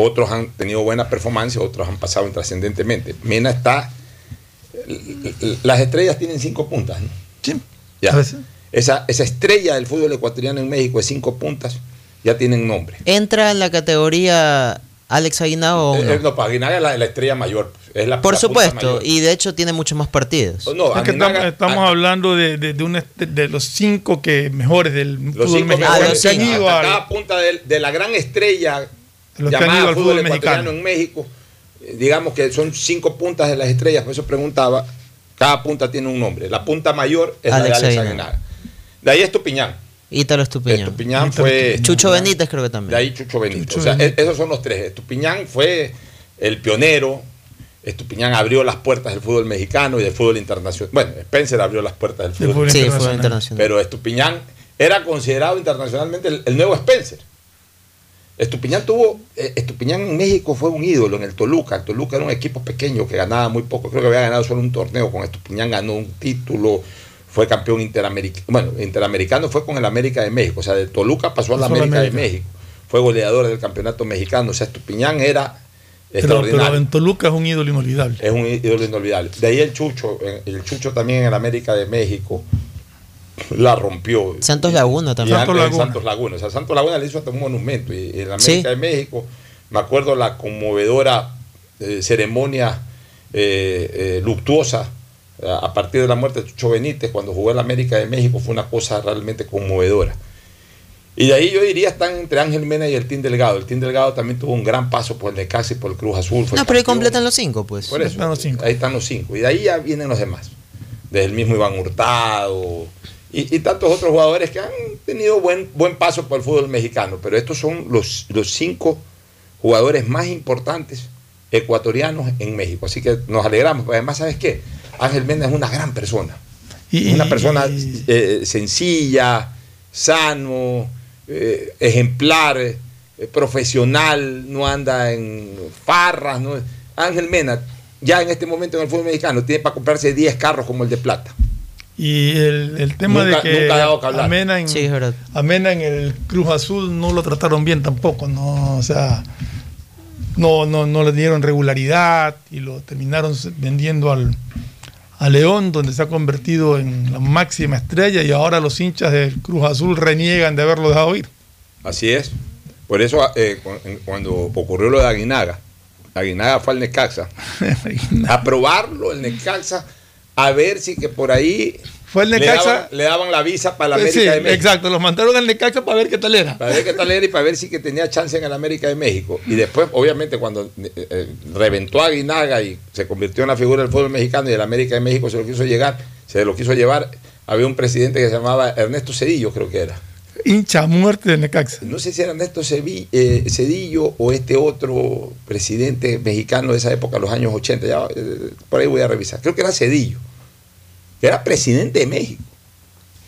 [0.03, 3.15] Otros han tenido buena performance, otros han pasado intrascendentemente.
[3.23, 3.91] Mena está.
[5.63, 7.09] Las estrellas tienen cinco puntas, ¿no?
[7.43, 7.55] Sí.
[8.01, 8.13] Ya.
[8.73, 11.79] Esa, esa estrella del fútbol ecuatoriano en México de cinco puntas
[12.25, 12.97] ya tienen nombre.
[13.05, 16.11] ¿Entra en la categoría Alex Aguinaldo o no?
[16.13, 17.71] Eh, no, para Aguinaga es la, la estrella mayor.
[17.73, 19.03] pues, Es la, Por la supuesto, mayor.
[19.05, 20.67] y de hecho tiene muchos más partidos.
[20.75, 25.35] No, Es que Aguinaga- estamos, hablando de, de, de los cinco que mejores del Los
[25.35, 25.99] fútbol cinco mexicano.
[26.01, 28.89] mejores, que han ido hasta al- cada punta de, de la gran estrella
[29.39, 30.71] Los que han llamada ido al fútbol, fútbol ecuatoriano mexicano.
[30.71, 31.27] en México,
[31.83, 34.87] eh, digamos que son cinco puntas de las estrellas, por eso preguntaba,
[35.37, 36.49] cada punta tiene un nombre.
[36.51, 38.41] La punta mayor es Alex la de Alex Aguinaga.
[39.01, 39.77] De ahí Estupiñán.
[40.11, 40.81] Ítalo Estupiñán.
[40.81, 41.79] Estupiñán fue...
[41.83, 42.91] Chucho Benítez creo que también.
[42.91, 43.25] De ahí Chucho.
[43.49, 44.19] Chucho o sea, Benítez.
[44.19, 44.85] e- esos son los tres.
[44.87, 45.93] Estupiñán fue
[46.39, 47.23] el pionero.
[47.83, 50.91] Estupiñán abrió las puertas del fútbol mexicano y del fútbol internacional.
[50.93, 53.01] Bueno, Spencer abrió las puertas del fútbol, fútbol Sí, internacional.
[53.01, 53.65] fútbol internacional.
[53.65, 54.41] Pero Estupiñán
[54.79, 57.19] era considerado internacionalmente el, el nuevo Spencer.
[58.43, 61.77] Estupiñán tuvo, eh, Estupiñán en México fue un ídolo en el Toluca.
[61.77, 63.89] El Toluca era un equipo pequeño que ganaba muy poco.
[63.89, 65.13] Creo que había ganado solo un torneo.
[65.13, 66.83] Con Estupiñán ganó un título,
[67.29, 68.45] fue campeón interamericano.
[68.49, 70.59] Bueno, interamericano fue con el América de México.
[70.61, 72.11] O sea, de Toluca pasó a la América, de.
[72.11, 72.45] México.
[72.89, 74.51] fue goleador del campeonato mexicano.
[74.51, 75.61] O sea, Estupiñán era
[76.11, 76.67] Pero, extraordinario.
[76.67, 78.19] pero en Toluca es un ídolo inolvidable.
[78.21, 79.31] Es un ídolo inolvidable.
[79.41, 82.43] De ahí el Chucho, eh, el Chucho también en América de México
[83.51, 84.37] la rompió.
[84.41, 85.39] Santos Laguna también.
[85.39, 85.85] Santos en Laguna.
[85.85, 86.37] Santos Laguna.
[86.37, 87.93] O sea, Santos Laguna le hizo hasta un monumento.
[87.93, 88.63] Y en la América Sí.
[88.63, 89.25] de México,
[89.71, 91.35] me acuerdo la conmovedora
[91.81, 92.81] eh, ceremonia
[93.33, 94.89] eh, eh, luctuosa
[95.43, 98.39] a partir de la muerte de Chucho Benítez cuando jugó en la América de México.
[98.39, 100.15] Fue una cosa realmente conmovedora.
[101.17, 103.59] Y de ahí yo diría están entre Ángel Mena y el Team Delgado.
[103.59, 106.17] El Team Delgado también tuvo un gran paso por el Necaxa y por el Cruz
[106.19, 106.47] Azul.
[106.47, 107.89] fue No, pero ahí completan los cinco, pues.
[107.89, 108.23] Por eso,
[108.63, 109.37] ahí están los cinco.
[109.37, 110.51] Y de ahí ya vienen los demás.
[111.11, 112.87] Desde el mismo Iván Hurtado
[113.33, 114.71] y, y tantos otros jugadores que han
[115.07, 117.19] tenido buen, buen paso por el fútbol mexicano.
[117.23, 118.99] Pero estos son los, los cinco
[119.61, 121.09] jugadores más importantes
[121.51, 122.87] ecuatorianos en México.
[122.87, 123.87] Así que nos alegramos.
[123.89, 124.61] Además, ¿sabes qué?
[124.99, 126.37] Ángel Mena es una gran persona.
[126.91, 129.51] Y- una persona eh, sencilla,
[129.91, 130.89] sano,
[131.27, 132.77] eh, ejemplar, eh,
[133.33, 135.51] profesional, no anda en
[135.85, 136.41] farras.
[136.41, 136.55] No,
[136.97, 137.61] Ángel Mena,
[138.01, 140.91] ya en este momento en el fútbol mexicano, tiene para comprarse 10 carros como el
[140.91, 141.35] de plata.
[141.99, 144.25] Y el, el tema Nunca- de que nunca ha dado que hablar.
[144.25, 145.15] a Mena en, Sí, es verdad.
[145.35, 148.77] a Mena en el Cruz Azul no lo trataron bien tampoco, ¿no?
[148.79, 149.23] O sea,
[150.37, 154.35] no, no, no le dieron regularidad y lo terminaron vendiendo al,
[155.19, 159.35] a León, donde se ha convertido en la máxima estrella y ahora los hinchas del
[159.43, 161.29] Cruz Azul reniegan de haberlo dejado ir.
[161.85, 162.31] Así es.
[162.89, 165.59] Por eso, eh, cu- en- cuando ocurrió lo de Aguinaga,
[166.15, 167.29] Aguinaga fue al Necaxa
[168.29, 169.85] a probarlo, el Necaxa,
[170.47, 172.65] a ver si que por ahí Fue el le Necaxa.
[172.73, 174.51] daban, le daban la visa para la Eh, América sí, de México.
[174.55, 176.59] exacto, los mandaron al Necaxa para ver qué tal era.
[176.59, 178.87] Para ver qué tal era y para ver si que tenía chance en el América
[178.89, 179.41] de México.
[179.47, 183.83] Y después, obviamente, cuando eh, eh, reventó a Aguinaga y se convirtió en la figura
[183.83, 186.75] del fútbol mexicano y el América de México se lo quiso llegar, se lo quiso
[186.75, 187.11] llevar,
[187.47, 189.99] había un presidente que se llamaba Ernesto Cedillo, creo que era.
[190.45, 191.79] Hincha muerte del Necaxa.
[191.83, 197.19] No sé si era Ernesto eh, Cedillo o este otro presidente mexicano de esa época,
[197.19, 199.41] los años 80, ya, eh, por ahí voy a revisar.
[199.41, 200.19] Creo que era Cedillo,
[201.23, 202.43] era presidente de México.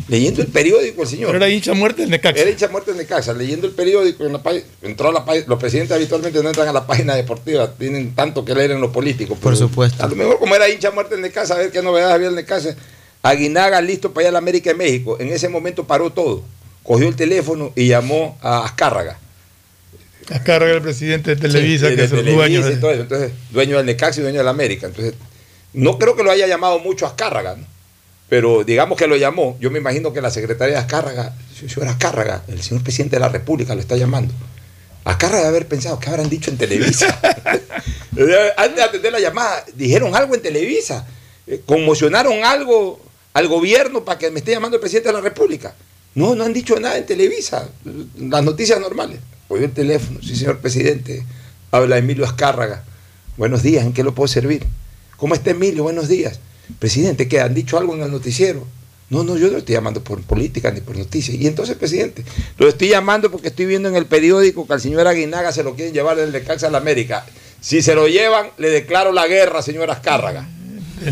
[0.08, 1.32] Leyendo el periódico, el señor.
[1.32, 2.42] Pero era hincha muerte del Necaxa.
[2.42, 4.42] Era hincha muerte de casa, leyendo el periódico, en la
[4.82, 8.44] entró a la página, los presidentes habitualmente no entran a la página deportiva, tienen tanto
[8.44, 9.34] que leer en lo político.
[9.36, 10.04] Por supuesto.
[10.04, 12.36] A lo mejor como era hincha muerte de casa, a ver qué novedades había en
[12.36, 12.76] el casa.
[13.22, 15.16] Aguinaga listo para ir a la América de México.
[15.18, 16.42] En ese momento paró todo.
[16.82, 19.18] Cogió el teléfono y llamó a Azcárraga.
[20.28, 22.72] Azcárraga era el presidente de Televisa, Sí, que es el dueño de...
[22.72, 24.86] Entonces, dueño del Necaxa y dueño de la América.
[24.88, 25.14] Entonces,
[25.72, 27.73] no creo que lo haya llamado mucho Azcárraga, ¿no?
[28.28, 29.56] Pero digamos que lo llamó.
[29.60, 33.28] Yo me imagino que la secretaria de Azcárraga, señor Azcárraga, el señor presidente de la
[33.28, 34.32] República lo está llamando.
[35.04, 37.06] Azcárraga debe haber pensado, ¿qué habrán dicho en Televisa?
[38.56, 41.06] Antes de atender la llamada, dijeron algo en Televisa,
[41.46, 42.98] Eh, conmocionaron algo
[43.34, 45.74] al gobierno para que me esté llamando el presidente de la República.
[46.14, 47.68] No, no han dicho nada en Televisa,
[48.18, 49.18] las noticias normales.
[49.48, 51.22] Oye el teléfono, sí señor presidente,
[51.70, 52.82] habla Emilio Azcárraga.
[53.36, 54.64] Buenos días, ¿en qué lo puedo servir?
[55.18, 55.82] ¿Cómo está Emilio?
[55.82, 56.40] Buenos días.
[56.78, 57.40] Presidente, ¿qué?
[57.40, 58.66] ¿Han dicho algo en el noticiero?
[59.10, 61.36] No, no, yo no estoy llamando por política ni por noticias.
[61.36, 62.24] Y entonces, presidente,
[62.58, 65.74] lo estoy llamando porque estoy viendo en el periódico que al señor Aguinaga se lo
[65.74, 67.24] quieren llevar del Necaxa a la América.
[67.60, 70.48] Si se lo llevan, le declaro la guerra, señor Azcárraga.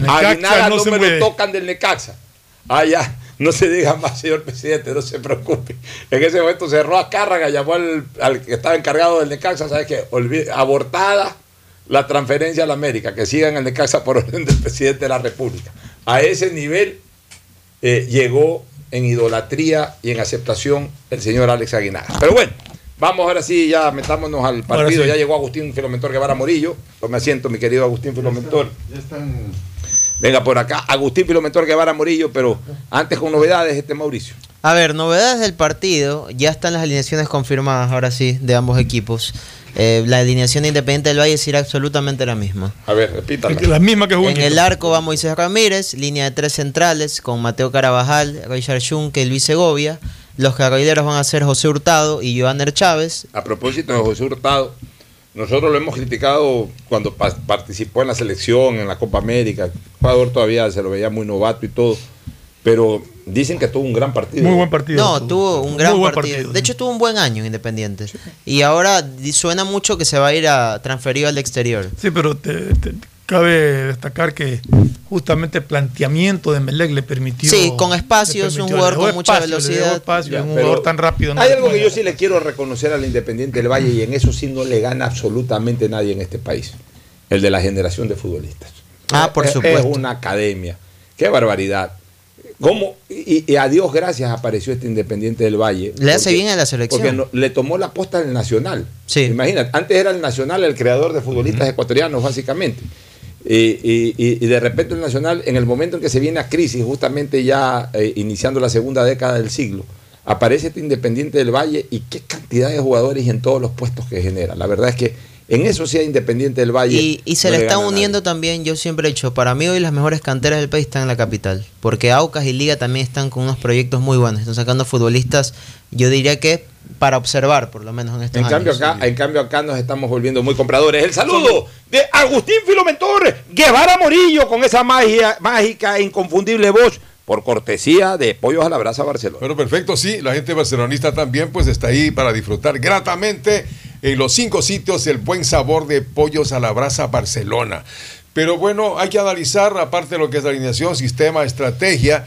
[0.08, 1.18] Aguinaga no no, se me mueve.
[1.18, 2.16] lo tocan del Necaxa.
[2.68, 5.76] Ah, ya, no se diga más, señor presidente, no se preocupe.
[6.10, 9.86] En ese momento cerró a Cárraga, llamó al, al que estaba encargado del Necaxa, ¿sabes
[9.86, 10.04] qué?
[10.10, 11.36] Olvi- abortada
[11.88, 15.18] la transferencia a la América, que sigan el Necaxa por orden del presidente de la
[15.18, 15.72] República.
[16.06, 17.00] A ese nivel
[17.80, 22.14] eh, llegó en idolatría y en aceptación el señor Alex Aguinaga.
[22.20, 22.52] Pero bueno,
[22.98, 25.02] vamos ahora sí, ya metámonos al partido.
[25.02, 25.08] sí.
[25.08, 26.76] Ya llegó Agustín Filomentor Guevara Morillo.
[27.00, 28.70] Tome asiento, mi querido Agustín Filomentor.
[28.92, 29.52] Ya están.
[30.20, 32.56] Venga por acá, Agustín Filomentor Guevara Morillo, pero
[32.90, 34.36] antes con novedades, este Mauricio.
[34.62, 36.30] A ver, novedades del partido.
[36.30, 39.34] Ya están las alineaciones confirmadas, ahora sí, de ambos equipos.
[39.74, 42.74] Eh, la alineación de Independiente del Valle será absolutamente la misma.
[42.86, 43.58] A ver, repítala.
[43.62, 47.40] La misma que jugó En el arco va Moisés Ramírez, línea de tres centrales con
[47.40, 49.98] Mateo Carabajal, Richard Schunke y Luis Segovia.
[50.36, 53.26] Los carrileros van a ser José Hurtado y Joaner Chávez.
[53.32, 54.74] A propósito de José Hurtado,
[55.34, 59.64] nosotros lo hemos criticado cuando pa- participó en la selección, en la Copa América.
[59.66, 61.96] El jugador todavía se lo veía muy novato y todo,
[62.62, 64.44] pero dicen que tuvo un gran partido.
[64.44, 65.02] Muy buen partido.
[65.04, 66.12] No, tuvo un gran partido.
[66.36, 68.06] partido, De hecho, tuvo un buen año en Independiente.
[68.44, 71.88] Y ahora suena mucho que se va a ir a transferido al exterior.
[72.00, 72.94] Sí, pero te- te-
[73.26, 73.50] cabe
[73.86, 74.60] destacar que
[75.08, 77.48] justamente el planteamiento de Melec le permitió.
[77.48, 79.94] Sí, con espacios, un jugador con mucha espacio, velocidad.
[79.96, 81.34] espacio, Ya, un jugador tan rápido.
[81.34, 84.12] no Hay algo que yo sí le quiero reconocer al Independiente del Valle y en
[84.12, 86.72] eso sí no le gana absolutamente nadie en este país.
[87.30, 88.70] El de la generación de futbolistas.
[89.12, 89.88] Ah, por Es- supuesto.
[89.88, 90.76] Es una academia.
[91.16, 91.92] Qué barbaridad.
[92.62, 92.94] ¿Cómo?
[93.10, 95.92] Y, y a Dios gracias apareció este Independiente del Valle.
[95.98, 97.00] Le hace Porque- bien a la selección.
[97.02, 98.86] Porque no- le tomó la posta al Nacional.
[99.06, 99.24] Sí.
[99.24, 102.82] Imagínate, antes era el Nacional el creador de futbolistas ecuatorianos, básicamente.
[103.44, 106.38] Y, y- y- y de repente el Nacional, en el momento en que se viene
[106.38, 109.84] a crisis, justamente ya eh, iniciando la segunda década del siglo,
[110.24, 114.06] aparece este Independiente del Valle y qué cantidad de jugadores y en todos los puestos
[114.06, 114.54] que genera.
[114.54, 115.14] La verdad es que
[115.48, 116.96] en eso sí a Independiente del Valle.
[116.98, 117.88] Y, y se no le está nadie.
[117.88, 121.02] uniendo también, yo siempre he dicho, para mí hoy las mejores canteras del país están
[121.02, 124.54] en la capital, porque Aucas y Liga también están con unos proyectos muy buenos, están
[124.54, 125.54] sacando futbolistas,
[125.90, 126.64] yo diría que
[126.98, 130.42] para observar, por lo menos en estos En cambio, en cambio acá nos estamos volviendo
[130.42, 131.04] muy compradores.
[131.04, 137.44] El saludo de Agustín Filomentor Guevara Morillo con esa magia, mágica e inconfundible voz por
[137.44, 139.38] cortesía de Pollos a la Brasa Barcelona.
[139.40, 143.64] Bueno, perfecto, sí, la gente barcelonista también pues está ahí para disfrutar gratamente
[144.02, 147.84] en los cinco sitios el buen sabor de pollos a la brasa Barcelona.
[148.34, 152.26] Pero bueno, hay que analizar, aparte de lo que es la alineación, sistema, estrategia,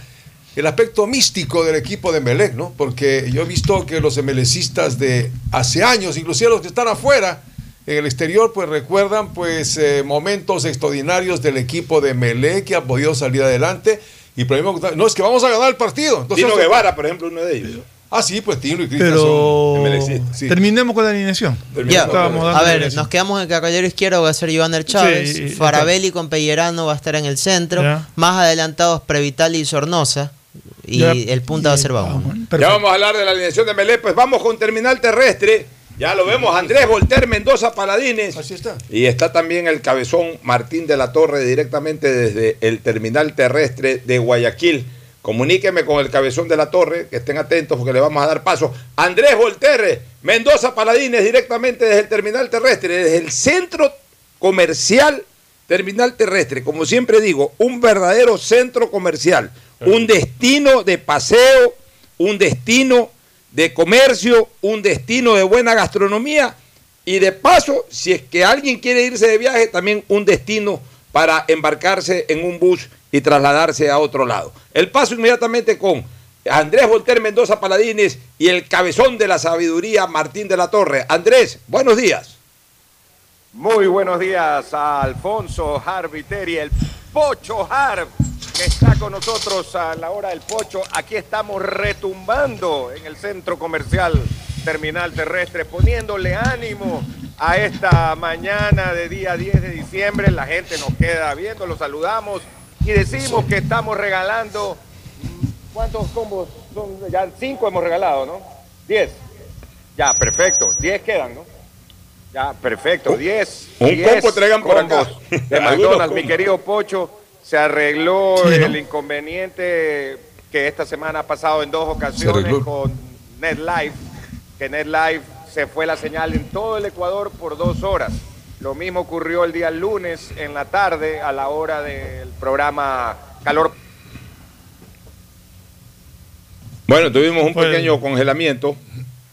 [0.56, 2.74] el aspecto místico del equipo de Melec, ¿no?
[2.78, 7.44] Porque yo he visto que los emelecistas de hace años, inclusive los que están afuera,
[7.88, 12.84] en el exterior, pues recuerdan pues eh, momentos extraordinarios del equipo de Melec que ha
[12.86, 14.00] podido salir adelante.
[14.38, 16.22] Y no es que vamos a ganar el partido.
[16.22, 17.80] Entonces, Tino Guevara, por ejemplo, uno de ellos.
[18.18, 20.48] Ah, sí, pues Tino y Cristian Pero son MLXistas, sí.
[20.48, 21.58] terminemos con la alineación.
[21.88, 22.96] Ya, a ver, alineación.
[22.96, 26.30] nos quedamos en el carrilero izquierdo, va a ser Joander Chávez, Sí, y- Farabelli con
[26.30, 28.08] Pellerano va a estar en el centro, Ya.
[28.16, 30.32] más adelantados Previtali y Sornosa,
[30.86, 31.12] y Ya.
[31.12, 32.48] el punta va a ser Bauman.
[32.52, 35.68] Ya vamos a hablar de la alineación de Melé, pues vamos con Terminal Terrestre.
[35.98, 38.36] Ya lo vemos, Andrés Volter Mendoza Paladines.
[38.36, 38.76] Así está.
[38.90, 44.18] Y está también el cabezón Martín de la Torre directamente desde el Terminal Terrestre de
[44.20, 44.86] Guayaquil.
[45.26, 48.44] Comuníqueme con el cabezón de la Torre, que estén atentos porque le vamos a dar
[48.44, 48.72] paso.
[48.96, 53.92] Andrés Volter Mendoza Paladines directamente desde el Terminal Terrestre, desde el centro
[54.38, 55.24] comercial
[55.66, 56.64] Terminal Terrestre.
[56.64, 59.50] Como siempre digo, un verdadero centro comercial,
[59.80, 61.74] un destino de paseo,
[62.20, 63.10] un destino
[63.50, 66.56] de comercio, un destino de buena gastronomía
[67.04, 70.80] y de paso, si es que alguien quiere irse de viaje, también un destino
[71.12, 74.52] para embarcarse en un bus y trasladarse a otro lado.
[74.74, 76.04] El paso inmediatamente con
[76.50, 81.06] Andrés Volter Mendoza Paladines y el cabezón de la sabiduría Martín de la Torre.
[81.08, 82.36] Andrés, buenos días.
[83.54, 86.72] Muy buenos días a Alfonso Harviteri, el
[87.14, 88.10] Pocho Harv,
[88.54, 90.82] que está con nosotros a la hora del Pocho.
[90.92, 94.22] Aquí estamos retumbando en el centro comercial
[94.66, 97.02] Terminal Terrestre, poniéndole ánimo
[97.38, 100.32] a esta mañana de día 10 de diciembre.
[100.32, 102.42] La gente nos queda viendo, los saludamos
[102.86, 104.78] y decimos que estamos regalando.
[105.74, 106.98] ¿Cuántos combos son?
[107.10, 108.40] Ya cinco hemos regalado, ¿no?
[108.88, 109.12] Diez.
[109.98, 110.74] Ya, perfecto.
[110.80, 111.44] Diez quedan, ¿no?
[112.34, 113.16] Ya, perfecto.
[113.16, 113.68] 10.
[113.80, 115.08] un 10 combo traigan por acá.
[115.30, 117.10] De McDonald's, mi querido Pocho.
[117.42, 118.66] Se arregló Sí, ¿no?
[118.66, 120.18] el inconveniente
[120.52, 122.92] que esta semana ha pasado en dos ocasiones con
[123.40, 123.94] NetLife.
[124.58, 125.22] Que NetLife
[125.52, 128.12] se fue la señal en todo el Ecuador por dos horas.
[128.60, 133.74] Lo mismo ocurrió el día lunes en la tarde a la hora del programa Calor
[136.88, 138.76] Bueno, tuvimos un pequeño congelamiento.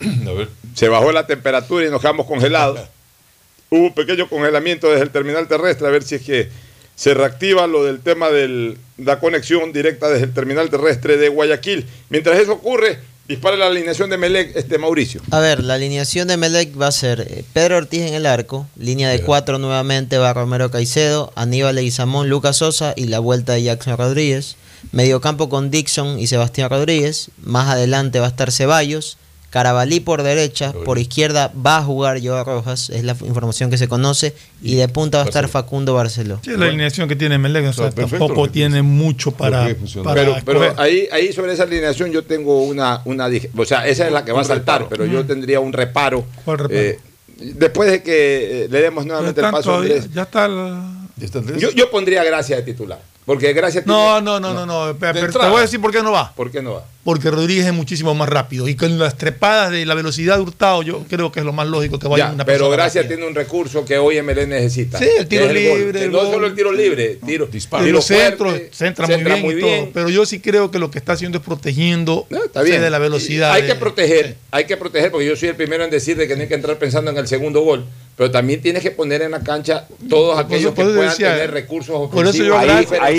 [0.74, 2.80] Se bajó la temperatura y nos quedamos congelados.
[3.70, 6.48] Hubo un pequeño congelamiento desde el terminal terrestre, a ver si es que
[6.94, 11.86] se reactiva lo del tema de la conexión directa desde el terminal terrestre de Guayaquil.
[12.10, 12.98] Mientras eso ocurre,
[13.28, 15.22] dispara la alineación de Melec, este Mauricio.
[15.30, 18.66] A ver, la alineación de Melec va a ser eh, Pedro Ortiz en el arco,
[18.76, 23.62] línea de cuatro nuevamente va Romero Caicedo, Aníbal Leguizamón, Lucas Sosa y la vuelta de
[23.62, 24.56] Jackson Rodríguez.
[24.90, 27.30] Mediocampo con Dixon y Sebastián Rodríguez.
[27.42, 29.16] Más adelante va a estar Ceballos.
[29.52, 33.86] Carabalí por derecha, por izquierda va a jugar Joao Rojas, es la información que se
[33.86, 36.40] conoce, y de punta va a estar Facundo Barceló.
[36.42, 39.68] Sí, es la alineación que tiene Melec, o sea, perfecto tampoco tiene mucho para,
[40.02, 44.06] para pero, ahí, ahí sobre esa alineación yo tengo una, una dije- o sea, esa
[44.06, 45.26] es la que va a saltar, pero yo Mm.
[45.26, 46.24] tendría un reparo.
[46.46, 46.80] ¿Cuál reparo?
[46.80, 46.98] eh,
[47.36, 51.90] después de que le demos nuevamente el paso a Andrés, ya está el- yo, yo
[51.90, 54.96] pondría Gracia de titular, porque Gracia No, no, no, no, no.
[54.98, 56.32] pero- te voy a decir por qué no va.
[56.34, 56.84] ¿Por qué no va?
[57.04, 58.68] Porque Rodríguez es muchísimo más rápido.
[58.68, 61.66] Y con las trepadas de la velocidad de Hurtado, yo creo que es lo más
[61.66, 63.16] lógico que vaya Ya, una pero persona Gracia rápida.
[63.16, 64.98] tiene un recurso que hoy MLE necesita.
[65.00, 68.70] Sí, el tiro libre, no solo el tiro libre, tiro, Y tiro los centros, fuerte,
[68.72, 69.06] centra
[69.38, 69.90] muy bien, y todo.
[69.94, 72.80] Pero yo sí creo que lo que está haciendo es protegiendo Está bien.
[72.80, 73.50] de la velocidad.
[73.52, 76.36] Hay que proteger, hay que proteger, porque yo soy el primero en decir de que
[76.36, 77.84] no hay que entrar pensando en el segundo gol,
[78.16, 81.90] pero también tienes que poner en la cancha todos aquellos que puedan decía, tener recursos
[81.96, 82.14] ofensivos.
[82.14, 82.54] Por eso yo,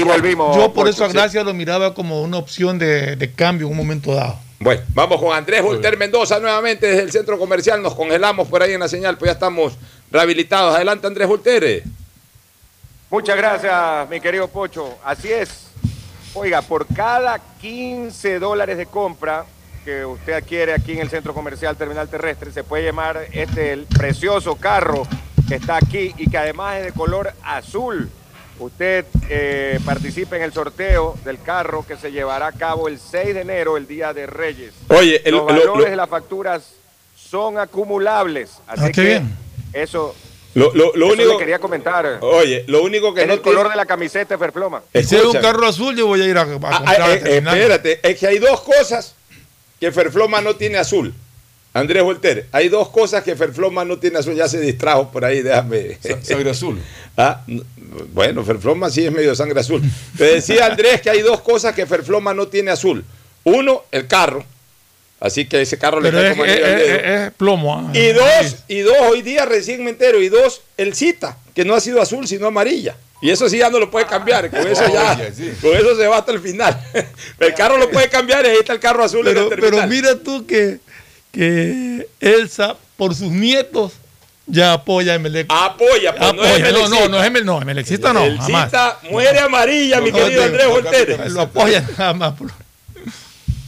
[0.01, 0.55] a Gracia- diferenciales.
[0.57, 1.13] yo por eso a Sí.
[1.13, 4.37] Gracia lo miraba como una opción de, de cambio en un momento dado.
[4.59, 7.81] Bueno, vamos con Andrés Volter Mendoza nuevamente desde el centro comercial.
[7.81, 9.73] Nos congelamos por ahí en la señal, pues ya estamos
[10.09, 10.75] rehabilitados.
[10.75, 11.83] Adelante, Andrés Volter.
[13.09, 14.97] Muchas gracias, mi querido Pocho.
[15.03, 15.67] Así es.
[16.33, 19.45] Oiga, por cada 15 dólares de compra
[19.85, 23.85] que usted adquiere aquí en el Centro Comercial Terminal Terrestre, se puede llamar este el
[23.85, 25.03] precioso carro
[25.47, 28.09] que está aquí y que además es de color azul.
[28.59, 33.33] Usted eh, participa en el sorteo del carro que se llevará a cabo el 6
[33.33, 34.73] de enero, el Día de Reyes.
[34.89, 36.63] Oye, el- los lo- valores lo- de las facturas
[37.15, 38.51] son acumulables.
[38.67, 39.37] Así Ah, qué que bien.
[39.73, 40.15] eso,
[40.53, 42.19] Lo, lo- lo eso único, le quería comentar.
[42.21, 44.83] oye, lo único que es no el color tiene- de la camiseta de Ferfloma.
[44.93, 47.37] Si es un carro azul, yo voy a ir a, a comprar Ah, a eh,
[47.37, 49.15] espérate, es que hay dos cosas
[49.79, 51.13] que Ferfloma no tiene azul.
[51.73, 54.35] Andrés Volter, hay dos cosas que Ferfloma no tiene azul.
[54.35, 55.97] Ya se distrajo por ahí, déjame.
[56.21, 56.79] Sangre azul.
[57.15, 57.43] Ah,
[58.11, 59.83] bueno, Ferfloma sí es medio sangre azul.
[60.17, 63.05] Te decía Andrés que hay dos cosas que Ferfloma no tiene azul.
[63.43, 64.43] Uno, el carro.
[65.19, 67.75] Así que ese carro Pero le cae es, como es- es- es plomo.
[67.75, 67.91] ah.
[67.95, 71.75] Y dos, y dos, hoy día recién me entero, y dos, el cita, que no
[71.75, 72.95] ha sido azul, sino amarilla.
[73.21, 75.53] Y eso sí ya no lo puede cambiar, con eso ya, Oye, sí.
[75.61, 76.77] con eso se va hasta el final.
[77.39, 79.87] El carro lo puede cambiar y ahí está el carro azul en Pero, el pero
[79.87, 80.79] mira tú que,
[81.33, 83.93] que Elsa, por sus nietos,
[84.45, 85.47] ya apoya a Emelec.
[85.49, 86.71] Apoya, pues, no es Apoya.
[86.71, 88.71] no, no, no es no, Emelexista no, jamás.
[89.09, 91.31] muere amarilla, mi No, querido no, Andrés no, Volter.
[91.31, 92.33] Lo apoya nada más.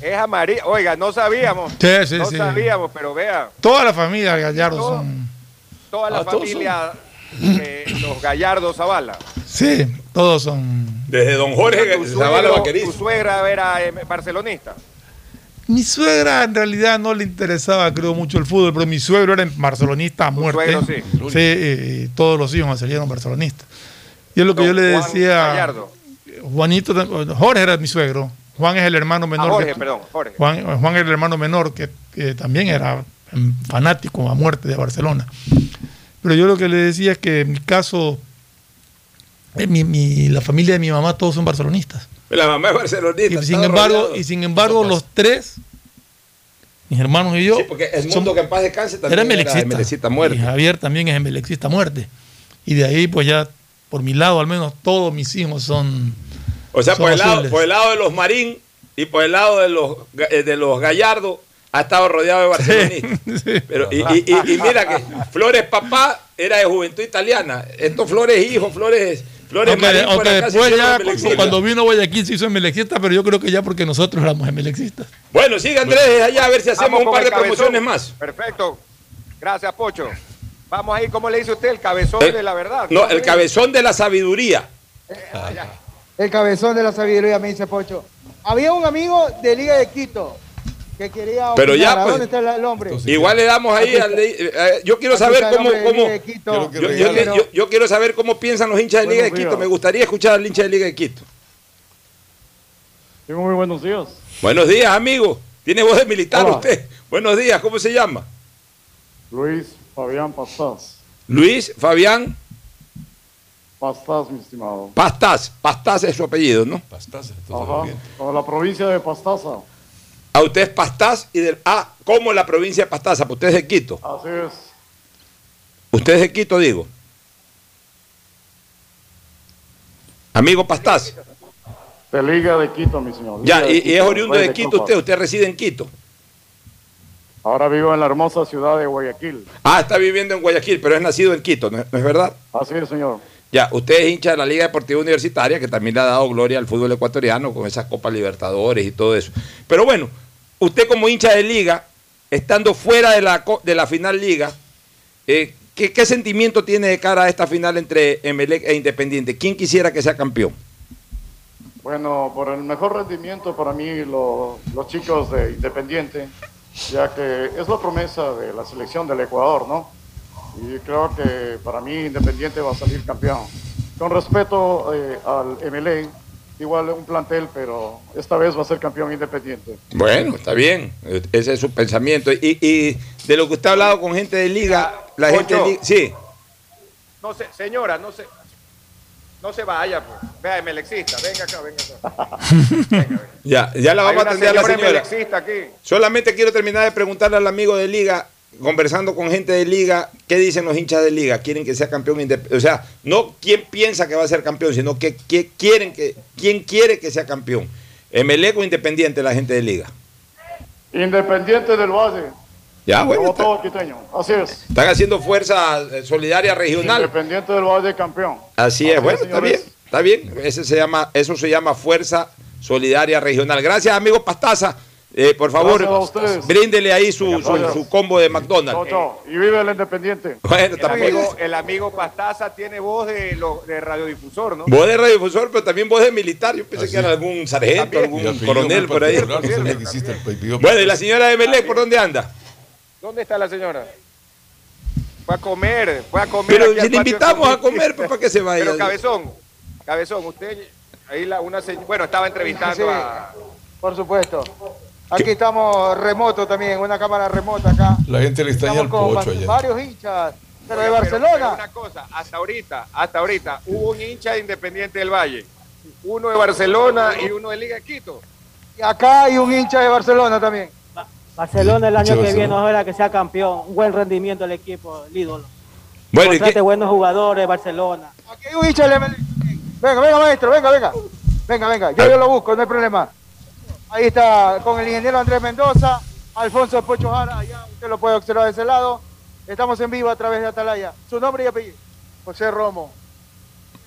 [0.01, 0.61] Es amarillo.
[0.65, 1.71] Oiga, no sabíamos.
[1.79, 2.37] Sí, sí, no sí.
[2.37, 5.27] sabíamos, pero vea, Toda la familia Gallardo son.
[5.89, 6.91] toda la Ah, familia
[7.39, 9.17] de los Gallardos Zavala.
[9.47, 10.85] Sí, todos son.
[11.07, 12.91] Desde don Jorge Zavala Vaquerizo.
[12.91, 14.75] Tu suegra era eh, barcelonista.
[15.67, 19.49] Mi suegra en realidad no le interesaba, creo, mucho el fútbol, pero mi suegro era
[19.57, 20.73] barcelonista a muerte.
[20.73, 21.29] suegro sí.
[21.31, 23.65] Sí, y, y todos los hijos salieron barcelonistas.
[24.35, 25.47] Y es lo que yo le Juan decía.
[25.47, 25.91] Gallardo.
[26.43, 26.93] Juanito,
[27.35, 28.31] Jorge era mi suegro.
[28.57, 29.49] Juan es el hermano Ah, menor.
[29.51, 30.33] Jorge, que- perdón, Jorge.
[30.37, 33.03] Juan, Juan es el hermano menor que, que también era
[33.67, 35.25] fanático a muerte de Barcelona.
[36.21, 38.19] Pero yo lo que le decía es que en mi caso,
[39.55, 42.07] eh, mi- mi- la familia de mi mamá todos son barcelonistas.
[42.29, 43.39] La mamá es barcelonista.
[43.41, 44.15] Y sin embargo, rodeado.
[44.15, 45.55] y sin embargo los tres,
[46.89, 49.33] mis hermanos y yo, Sí, porque el mundo que en paz descanse también era era
[49.33, 49.59] emelexista.
[49.65, 50.35] emelexista muerte.
[50.35, 52.07] Y Javier también es emelexista muerte.
[52.65, 53.47] Y de ahí, pues ya,
[53.89, 56.13] por mi lado, al menos todos mis hijos son.
[56.71, 58.57] O sea, son por el, lado, por el lado de los Marín
[58.95, 59.97] y por el lado de los,
[60.31, 63.43] eh, de los Gallardo ha estado rodeado de barcelonistas.
[63.67, 67.65] Pero, y, y- y- y mira que Flores papá era de juventud italiana.
[67.77, 71.83] Estos Flores hijo, Flores, Flores Aunque, Marín aunque por acá se después ya, cuando vino
[71.83, 75.07] Guayaquil se hizo emelexista, pero yo creo que ya porque nosotros éramos emelexistas.
[75.31, 77.49] Bueno, sigue Andrés desde allá a ver si hacemos Vamos un par de cabezón.
[77.55, 78.11] promociones más.
[78.17, 78.79] Perfecto.
[79.39, 80.09] Gracias, Pocho.
[80.69, 81.69] Vamos ahí, ¿cómo le dice usted?
[81.69, 82.87] El cabezón El- de la verdad.
[82.89, 84.67] No, el cabezón de la sabiduría.
[86.17, 88.03] El cabezón de la sabiduría, me dice Pocho.
[88.43, 90.37] Había un amigo de Liga de Quito
[90.97, 91.53] que quería.
[91.55, 91.99] Pero ya, opinar.
[91.99, 92.91] ¿A pues, ¿Dónde está el hombre?
[93.05, 94.43] Igual le damos ahí Aquí al está.
[94.43, 98.39] de- eh, yo quiero saber cómo, cómo yo, yo- yo- yo- yo quiero saber cómo
[98.39, 99.57] piensan los hinchas de Liga de Quito.
[99.57, 101.21] Me gustaría escuchar al hincha de Liga de Quito.
[103.27, 104.07] Sí, muy buenos días.
[104.41, 105.39] Buenos días, amigo.
[105.63, 106.55] Tiene voz de militar Hola.
[106.57, 106.87] usted.
[107.09, 108.23] Buenos días, ¿cómo se llama?
[109.31, 110.97] Luis Fabián Pastás.
[111.27, 112.37] Luis Fabián
[113.79, 114.91] Pastás, mi estimado.
[114.93, 115.51] Pastas.
[115.61, 116.79] Pastas es su apellido, ¿no?
[116.89, 117.83] Pastas, Ajá.
[118.19, 119.57] O la provincia de Pastaza.
[120.35, 123.53] A usted es Pastas y del Ah, como la provincia de Pastaza, pues usted es
[123.53, 123.97] de Quito.
[124.03, 124.51] Así es.
[125.91, 126.85] Usted es de Quito, digo.
[130.33, 131.15] Amigo Pastas.
[132.11, 133.45] De Liga de Quito, mi señor.
[133.45, 135.87] Ya, Liga de y, y es oriundo Rey de Quito usted, usted reside en Quito.
[137.41, 139.47] Ahora vivo en la hermosa ciudad de Guayaquil.
[139.63, 142.35] Ah, está viviendo en Guayaquil, pero es nacido en Quito, ¿no es, no es verdad?
[142.51, 143.21] Así es, señor.
[143.53, 146.57] Ya, usted es hincha de la Liga Deportiva Universitaria, que también le ha dado gloria
[146.57, 149.31] al fútbol ecuatoriano con esas Copas Libertadores y todo eso.
[149.65, 150.09] Pero bueno,
[150.59, 151.85] usted como hincha de liga,
[152.31, 154.51] estando fuera de la, de la final liga,
[155.27, 159.37] eh, ¿qué, sentimiento tiene de cara a esta final entre Emelec e Independiente?
[159.37, 160.53] ¿Quién quisiera que sea campeón?
[161.83, 166.27] Bueno, por el mejor rendimiento para mí lo- los chicos de Independiente,
[166.91, 169.89] ya que es la promesa de la selección del Ecuador, ¿no?
[170.61, 173.41] Y creo que para mí Independiente va a salir campeón.
[173.99, 176.09] Con respeto eh, al MLE,
[176.59, 179.77] igual un plantel, pero esta vez va a ser campeón Independiente.
[179.93, 180.93] Bueno, está bien,
[181.31, 182.31] ese es su pensamiento.
[182.31, 182.97] Y, y
[183.27, 186.13] de lo que usted ha hablado con gente de liga, la gente de liga, sí,
[187.21, 188.25] No se, señora, no se,
[189.41, 190.03] no se vaya.
[190.03, 190.19] Pues.
[190.41, 191.17] Vea, emelexista.
[191.21, 193.19] Venga acá, venga acá.
[193.43, 195.03] ya, ya la vamos a atender a la señora
[195.37, 195.53] aquí.
[195.81, 198.27] Solamente quiero terminar de preguntarle al amigo de Liga,
[198.61, 201.39] conversando con gente de Liga, ¿qué dicen los hinchas de Liga?
[201.39, 202.55] ¿Quieren que sea campeón independiente?
[202.57, 206.15] O sea, no quién piensa que va a ser campeón, sino que, que quieren que,
[206.37, 207.67] quién quiere que sea campeón.
[208.11, 209.89] ¿Emelec o Independiente la gente de Liga?
[210.93, 212.23] Independiente del Valle.
[212.85, 213.97] Ya, bueno, Como está- todo quiteño.
[214.17, 214.63] Así es.
[214.69, 217.01] están haciendo fuerza eh, solidaria regional.
[217.01, 218.37] Independiente del Valle campeón.
[218.55, 220.33] Así es, Así bueno, es, está bien, está bien.
[220.43, 222.29] Ese se llama, eso se llama fuerza
[222.61, 223.61] Solidaria Regional.
[223.61, 224.77] Gracias, amigo Pastaza.
[225.17, 225.87] Eh, por favor,
[226.45, 227.71] bríndele ahí su, su- Gracias.
[227.73, 228.73] su combo de McDonald's.
[228.73, 229.23] Chao, chao.
[229.25, 230.35] Y vive el Independiente.
[230.41, 231.15] Bueno, El también.
[231.15, 234.65] amigo, el amigo Pastaza tiene voz de, lo- de radiodifusor, ¿no?
[234.67, 236.53] Voz de radiodifusor, pero también voz de militar.
[236.57, 236.91] Yo pensé Así.
[236.93, 238.27] que era algún sargento, También.
[238.27, 239.15] Algún coronel por ahí.
[239.25, 242.33] no Bueno, ¿y la señora de Melec por dónde anda?
[243.01, 243.87] ¿Dónde está la señora?
[245.25, 246.45] Fue a comer, fue a comer.
[246.59, 248.65] Pero si le invitamos a comer, pues, ¿para qué se vaya?
[248.65, 249.31] Pero Cabezón,
[249.85, 250.57] Cabezón, usted,
[251.07, 252.83] ahí la, una se- bueno, estaba entrevistando Sí.
[252.85, 253.31] a...
[253.79, 254.43] Por supuesto.
[255.09, 257.95] Aquí estamos remoto también, una cámara remota acá.
[258.07, 259.45] La gente le extraña con pocho allá.
[259.45, 260.33] varios hinchas,
[260.67, 261.31] pero de pero- Barcelona.
[261.37, 265.45] pero una cosa, hasta ahorita, hasta ahorita, hubo un hincha de Independiente del Valle,
[266.03, 268.19] uno de Barcelona y uno de Liga de Quito.
[268.77, 270.69] Y acá hay un hincha de Barcelona también.
[271.35, 272.61] Barcelona el año que viene, Barcelona.
[272.61, 275.45] ojalá que sea campeón, un buen rendimiento del equipo, el ídolo.
[276.11, 276.61] Bueno, ¿y Contrate qué?
[276.61, 278.11] buenos jugadores, Barcelona.
[278.31, 279.15] Aquí hay un hincha de MLE.
[279.81, 280.93] Venga, venga, maestro, venga, venga.
[281.47, 283.09] Venga, venga, yo, yo lo busco, no hay problema.
[283.89, 286.01] Ahí está con el ingeniero Andrés Mendoza,
[286.35, 289.01] Alfonso Pocho Jara, allá usted lo puede observar de ese lado.
[289.47, 290.93] Estamos en vivo a través de Atalaya.
[291.09, 291.75] Su nombre y apellido.
[292.25, 292.91] José Romo.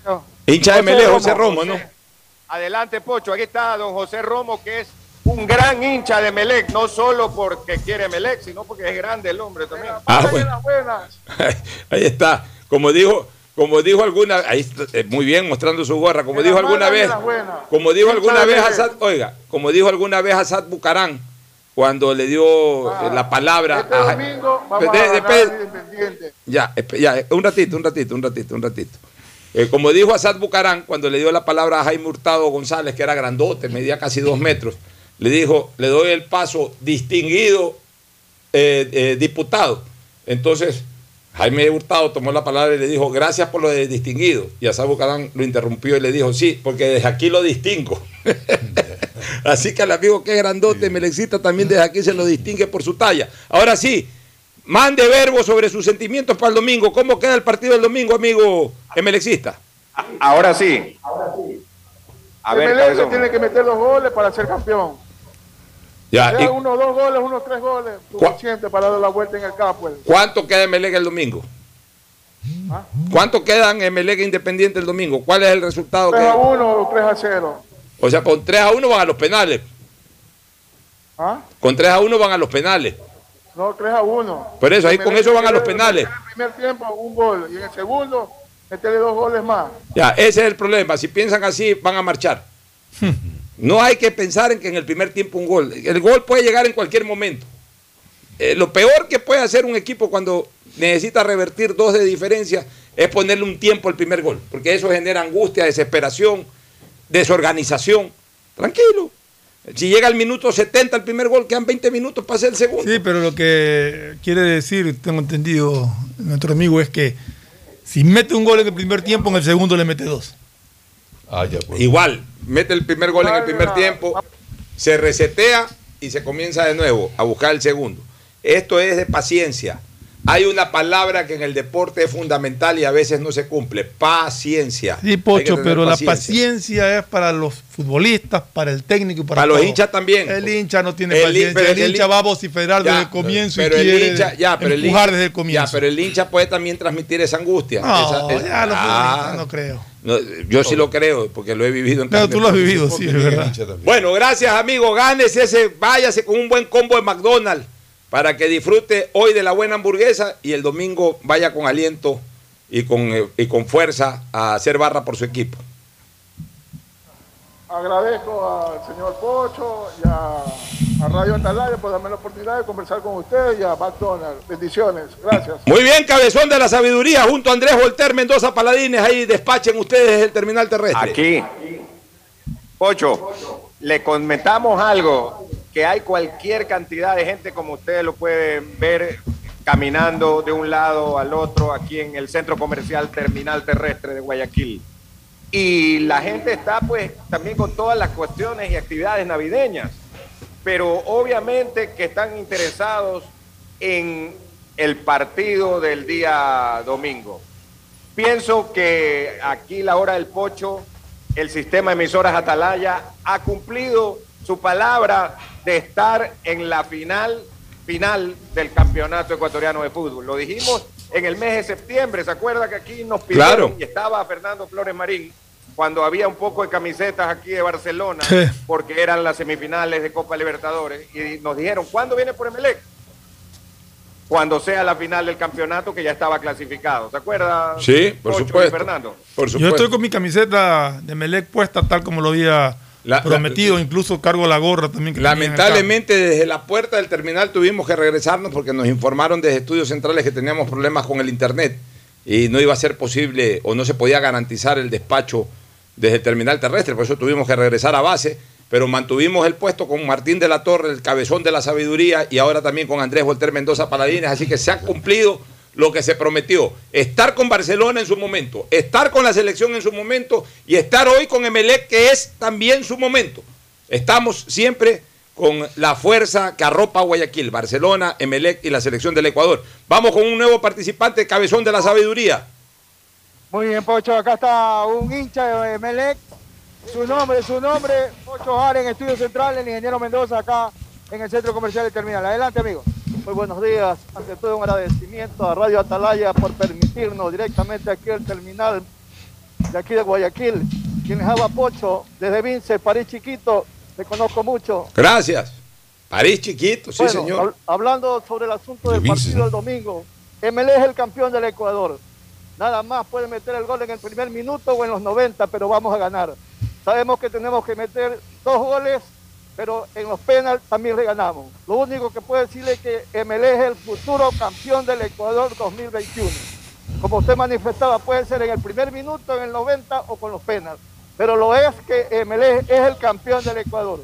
[0.05, 0.23] No.
[0.47, 1.81] Hincha de José Romo, José Romo, ¿no?
[2.49, 4.89] Adelante, Pocho, aquí está don José Romo, que es
[5.25, 9.41] un gran hincha de Melec, no solo porque quiere Melec, sino porque es grande el
[9.41, 9.93] hombre también.
[10.07, 10.63] Ah, bueno.
[11.91, 12.47] Ahí está.
[12.69, 13.29] Como dijo,
[13.59, 17.11] como dijo alguna, ahí está, eh, muy bien mostrando su gorra, como dijo alguna vez,
[17.69, 18.59] como dijo alguna vez.
[18.61, 21.19] Assad, oiga, como dijo alguna vez Assad Bucarán
[21.75, 22.45] cuando le dio
[22.93, 26.33] eh, la palabra Este a domingo vamos De- a de-.
[26.47, 28.97] Ya, espe- ya, un ratito, un ratito, un ratito, un ratito.
[29.55, 33.03] Eh, como dijo Asad Bucarán cuando le dio la palabra a Jaime Hurtado González, que
[33.03, 34.77] era grandote, medía casi dos metros,
[35.19, 37.77] le dijo, le doy el paso distinguido
[38.53, 39.83] eh, eh, diputado.
[40.27, 40.85] Entonces,
[41.39, 44.49] Jaime Hurtado tomó la palabra y le dijo, gracias por lo de distinguido.
[44.59, 48.03] Y Asad Bucarán lo interrumpió y le dijo, sí, porque desde aquí lo distingo.
[49.45, 52.83] Así que al amigo que es grandote, Melexita, también desde aquí se lo distingue por
[52.83, 53.29] su talla.
[53.49, 54.09] Ahora sí,
[54.65, 56.93] mande verbo sobre sus sentimientos para el domingo.
[56.93, 59.57] ¿Cómo queda el partido del domingo, amigo Emelexista?
[60.19, 60.99] Ahora sí.
[62.43, 63.11] A ver, Emelec Cabezón.
[63.11, 64.97] tiene que meter los goles para ser campeón.
[66.11, 69.55] Ya, ¿y uno, dos goles, uno, tres goles, suficiente para dar la vuelta en el
[69.55, 69.91] campo.
[70.05, 71.45] ¿Cuánto queda Emelec el domingo?
[72.71, 72.83] ¿Ah?
[73.11, 75.23] ¿Cuánto quedan Emelec Independiente el domingo?
[75.23, 76.11] ¿Cuál es el resultado?
[76.11, 77.63] 3 que- a 1 o 3 a 0.
[78.01, 79.61] O sea, con 3 a 1 van a los penales.
[81.19, 81.41] ¿Ah?
[81.61, 82.95] Con 3 a 1 van a los penales.
[83.55, 84.47] No, 3 a 1.
[84.61, 86.05] Por eso, ahí con eso van a los penales.
[86.07, 87.49] En el primer tiempo, un gol.
[87.53, 88.31] Y en el segundo,
[88.71, 89.67] meterle dos goles más.
[89.95, 90.97] Ya, ese es el problema.
[90.97, 92.45] Si piensan así, van a marchar.
[93.59, 95.73] No hay que pensar en que en el primer tiempo un gol.
[95.73, 97.45] El gol puede llegar en cualquier momento.
[98.39, 102.65] Eh, lo peor que puede hacer un equipo cuando necesita revertir dos de diferencia
[102.97, 106.47] es ponerle un tiempo al primer gol, porque eso genera angustia, desesperación,
[107.09, 108.13] desorganización.
[108.57, 109.11] Tranquilo.
[109.75, 112.91] Si llega al minuto 70 el primer gol, quedan 20 minutos para hacer el segundo.
[112.91, 117.17] Sí, pero lo que quiere decir, tengo entendido, nuestro amigo, es que
[117.85, 120.35] si mete un gol en el primer tiempo, en el segundo le mete dos.
[121.29, 121.81] Ah, ya, pues.
[121.81, 124.21] Igual, mete el primer gol en el primer tiempo,
[124.77, 125.67] se resetea
[126.01, 128.03] y se comienza de nuevo a buscar el segundo.
[128.43, 129.81] Esto es de paciencia.
[130.27, 133.85] Hay una palabra que en el deporte es fundamental y a veces no se cumple.
[133.85, 134.99] Paciencia.
[135.03, 139.47] Sí, Pocho, pero la paciencia es para los futbolistas, para el técnico y para, Para
[139.55, 140.29] los hinchas también.
[140.31, 141.55] El hincha no tiene El paciencia.
[141.55, 143.83] pero El el hincha hin- va a vociferar Ya, desde el comienzo y pero el
[143.83, 145.65] quiere hincha, ya, pero el empujar hincha- desde el comienzo.
[145.67, 147.81] Ya, pero el hincha puede también transmitir esa angustia.
[147.81, 149.85] No, Esa- ya los Ah, futbolistas no creo.
[150.03, 150.19] No,
[150.49, 153.07] yo sí lo creo, porque lo he vivido en Claro, tú lo has vivido, sí,
[153.07, 153.53] es verdad.
[153.85, 154.95] Bueno, gracias, amigo.
[154.95, 157.67] Gánese ese, váyase con un buen combo de McDonald's
[158.11, 162.21] para que disfrute hoy de la buena hamburguesa y el domingo vaya con aliento
[162.71, 165.59] y con, eh, y con fuerza a hacer barra por su equipo.
[167.69, 173.01] Agradezco al señor Pocho y a, a Radio Atalaya por darme la oportunidad de conversar
[173.01, 174.47] con usted y a McDonald's.
[174.49, 175.05] Bendiciones.
[175.23, 175.59] Gracias.
[175.67, 180.23] Muy bien, cabezón de la sabiduría, junto a Andrés Volter, Mendoza Paladines, ahí despachen ustedes
[180.23, 181.11] el terminal terrestre.
[181.11, 181.45] Aquí.
[182.79, 183.33] Pocho,
[183.81, 189.19] le comentamos algo, que hay cualquier cantidad de gente como ustedes lo pueden ver
[189.65, 194.81] caminando de un lado al otro aquí en el centro comercial terminal terrestre de Guayaquil.
[195.51, 199.91] Y la gente está pues también con todas las cuestiones y actividades navideñas,
[200.63, 203.25] pero obviamente que están interesados
[203.81, 204.35] en
[204.77, 207.41] el partido del día domingo.
[208.15, 210.85] Pienso que aquí la hora del pocho,
[211.35, 217.43] el sistema de emisoras Atalaya ha cumplido su palabra de estar en la final
[217.89, 220.27] final del campeonato ecuatoriano de fútbol.
[220.27, 223.77] Lo dijimos en el mes de septiembre, ¿se acuerda que aquí nos pidieron Claro.
[223.79, 225.33] y estaba Fernando Flores Marín
[225.75, 228.45] cuando había un poco de camisetas aquí de Barcelona, Sí.
[228.67, 232.79] porque eran las semifinales de Copa Libertadores, y nos dijeron, ¿cuándo viene por Emelec?
[234.29, 237.11] Cuando sea la final del campeonato que ya estaba clasificado.
[237.11, 237.77] ¿Se acuerda?
[237.81, 238.71] Sí, por supuesto.
[238.71, 239.17] Fernando.
[239.35, 239.77] Por Yo supuesto.
[239.77, 242.77] estoy con mi camiseta de Melec puesta tal como lo había
[243.09, 245.15] La- prometido, incluso cargo la gorra también.
[245.15, 249.89] que Lamentablemente desde la puerta del terminal tuvimos que regresarnos porque nos informaron desde estudios
[249.89, 251.79] centrales que teníamos problemas con el internet
[252.27, 255.49] y no iba a ser posible o no se podía garantizar el despacho
[255.97, 258.39] desde el terminal terrestre, por eso tuvimos que regresar a base,
[258.69, 262.37] pero mantuvimos el puesto con Martín de la Torre, el cabezón de la sabiduría y
[262.39, 265.41] ahora también con Andrés Volter Mendoza Paladines, así que se ha cumplido
[265.75, 269.83] lo que se prometió, estar con Barcelona en su momento, estar con la selección en
[269.83, 273.43] su momento y estar hoy con Emelec que es también su momento.
[273.89, 275.03] Estamos siempre
[275.35, 279.63] con la fuerza que arropa Guayaquil, Barcelona, Emelec y la selección del Ecuador.
[279.87, 282.45] Vamos con un nuevo participante, cabezón de la sabiduría.
[283.51, 284.17] Muy bien, Pocho.
[284.17, 286.19] Acá está un hincha de Melec.
[286.93, 287.95] Su nombre, su nombre,
[288.25, 290.71] Pocho Jara en Estudio Central, el ingeniero Mendoza, acá
[291.11, 292.25] en el Centro Comercial del Terminal.
[292.25, 292.83] Adelante, amigo.
[293.25, 293.99] Muy buenos días.
[294.15, 298.83] Ante todo un agradecimiento a Radio Atalaya por permitirnos directamente aquí el terminal
[299.71, 300.63] de aquí de Guayaquil.
[301.07, 304.87] Quien habla Pocho, desde Vince, París Chiquito, te conozco mucho.
[304.95, 305.53] Gracias.
[306.09, 307.49] París chiquito, sí, Bueno, señor.
[307.51, 310.05] hab- hablando sobre el asunto del De Vince, partido del domingo,
[310.41, 311.99] MLE es el campeón del Ecuador.
[312.59, 315.69] Nada más puede meter el gol en el primer minuto o en los 90, pero
[315.69, 316.35] vamos a ganar.
[316.83, 319.03] Sabemos que tenemos que meter dos goles,
[319.59, 321.47] pero en los penales también le ganamos.
[321.67, 326.31] Lo único que puedo decirle es que MLE es el futuro campeón del Ecuador 2021.
[327.01, 330.43] Como usted manifestaba, puede ser en el primer minuto, en el 90 o con los
[330.43, 330.79] penales.
[331.17, 333.99] Pero lo es que MLE es el campeón del Ecuador.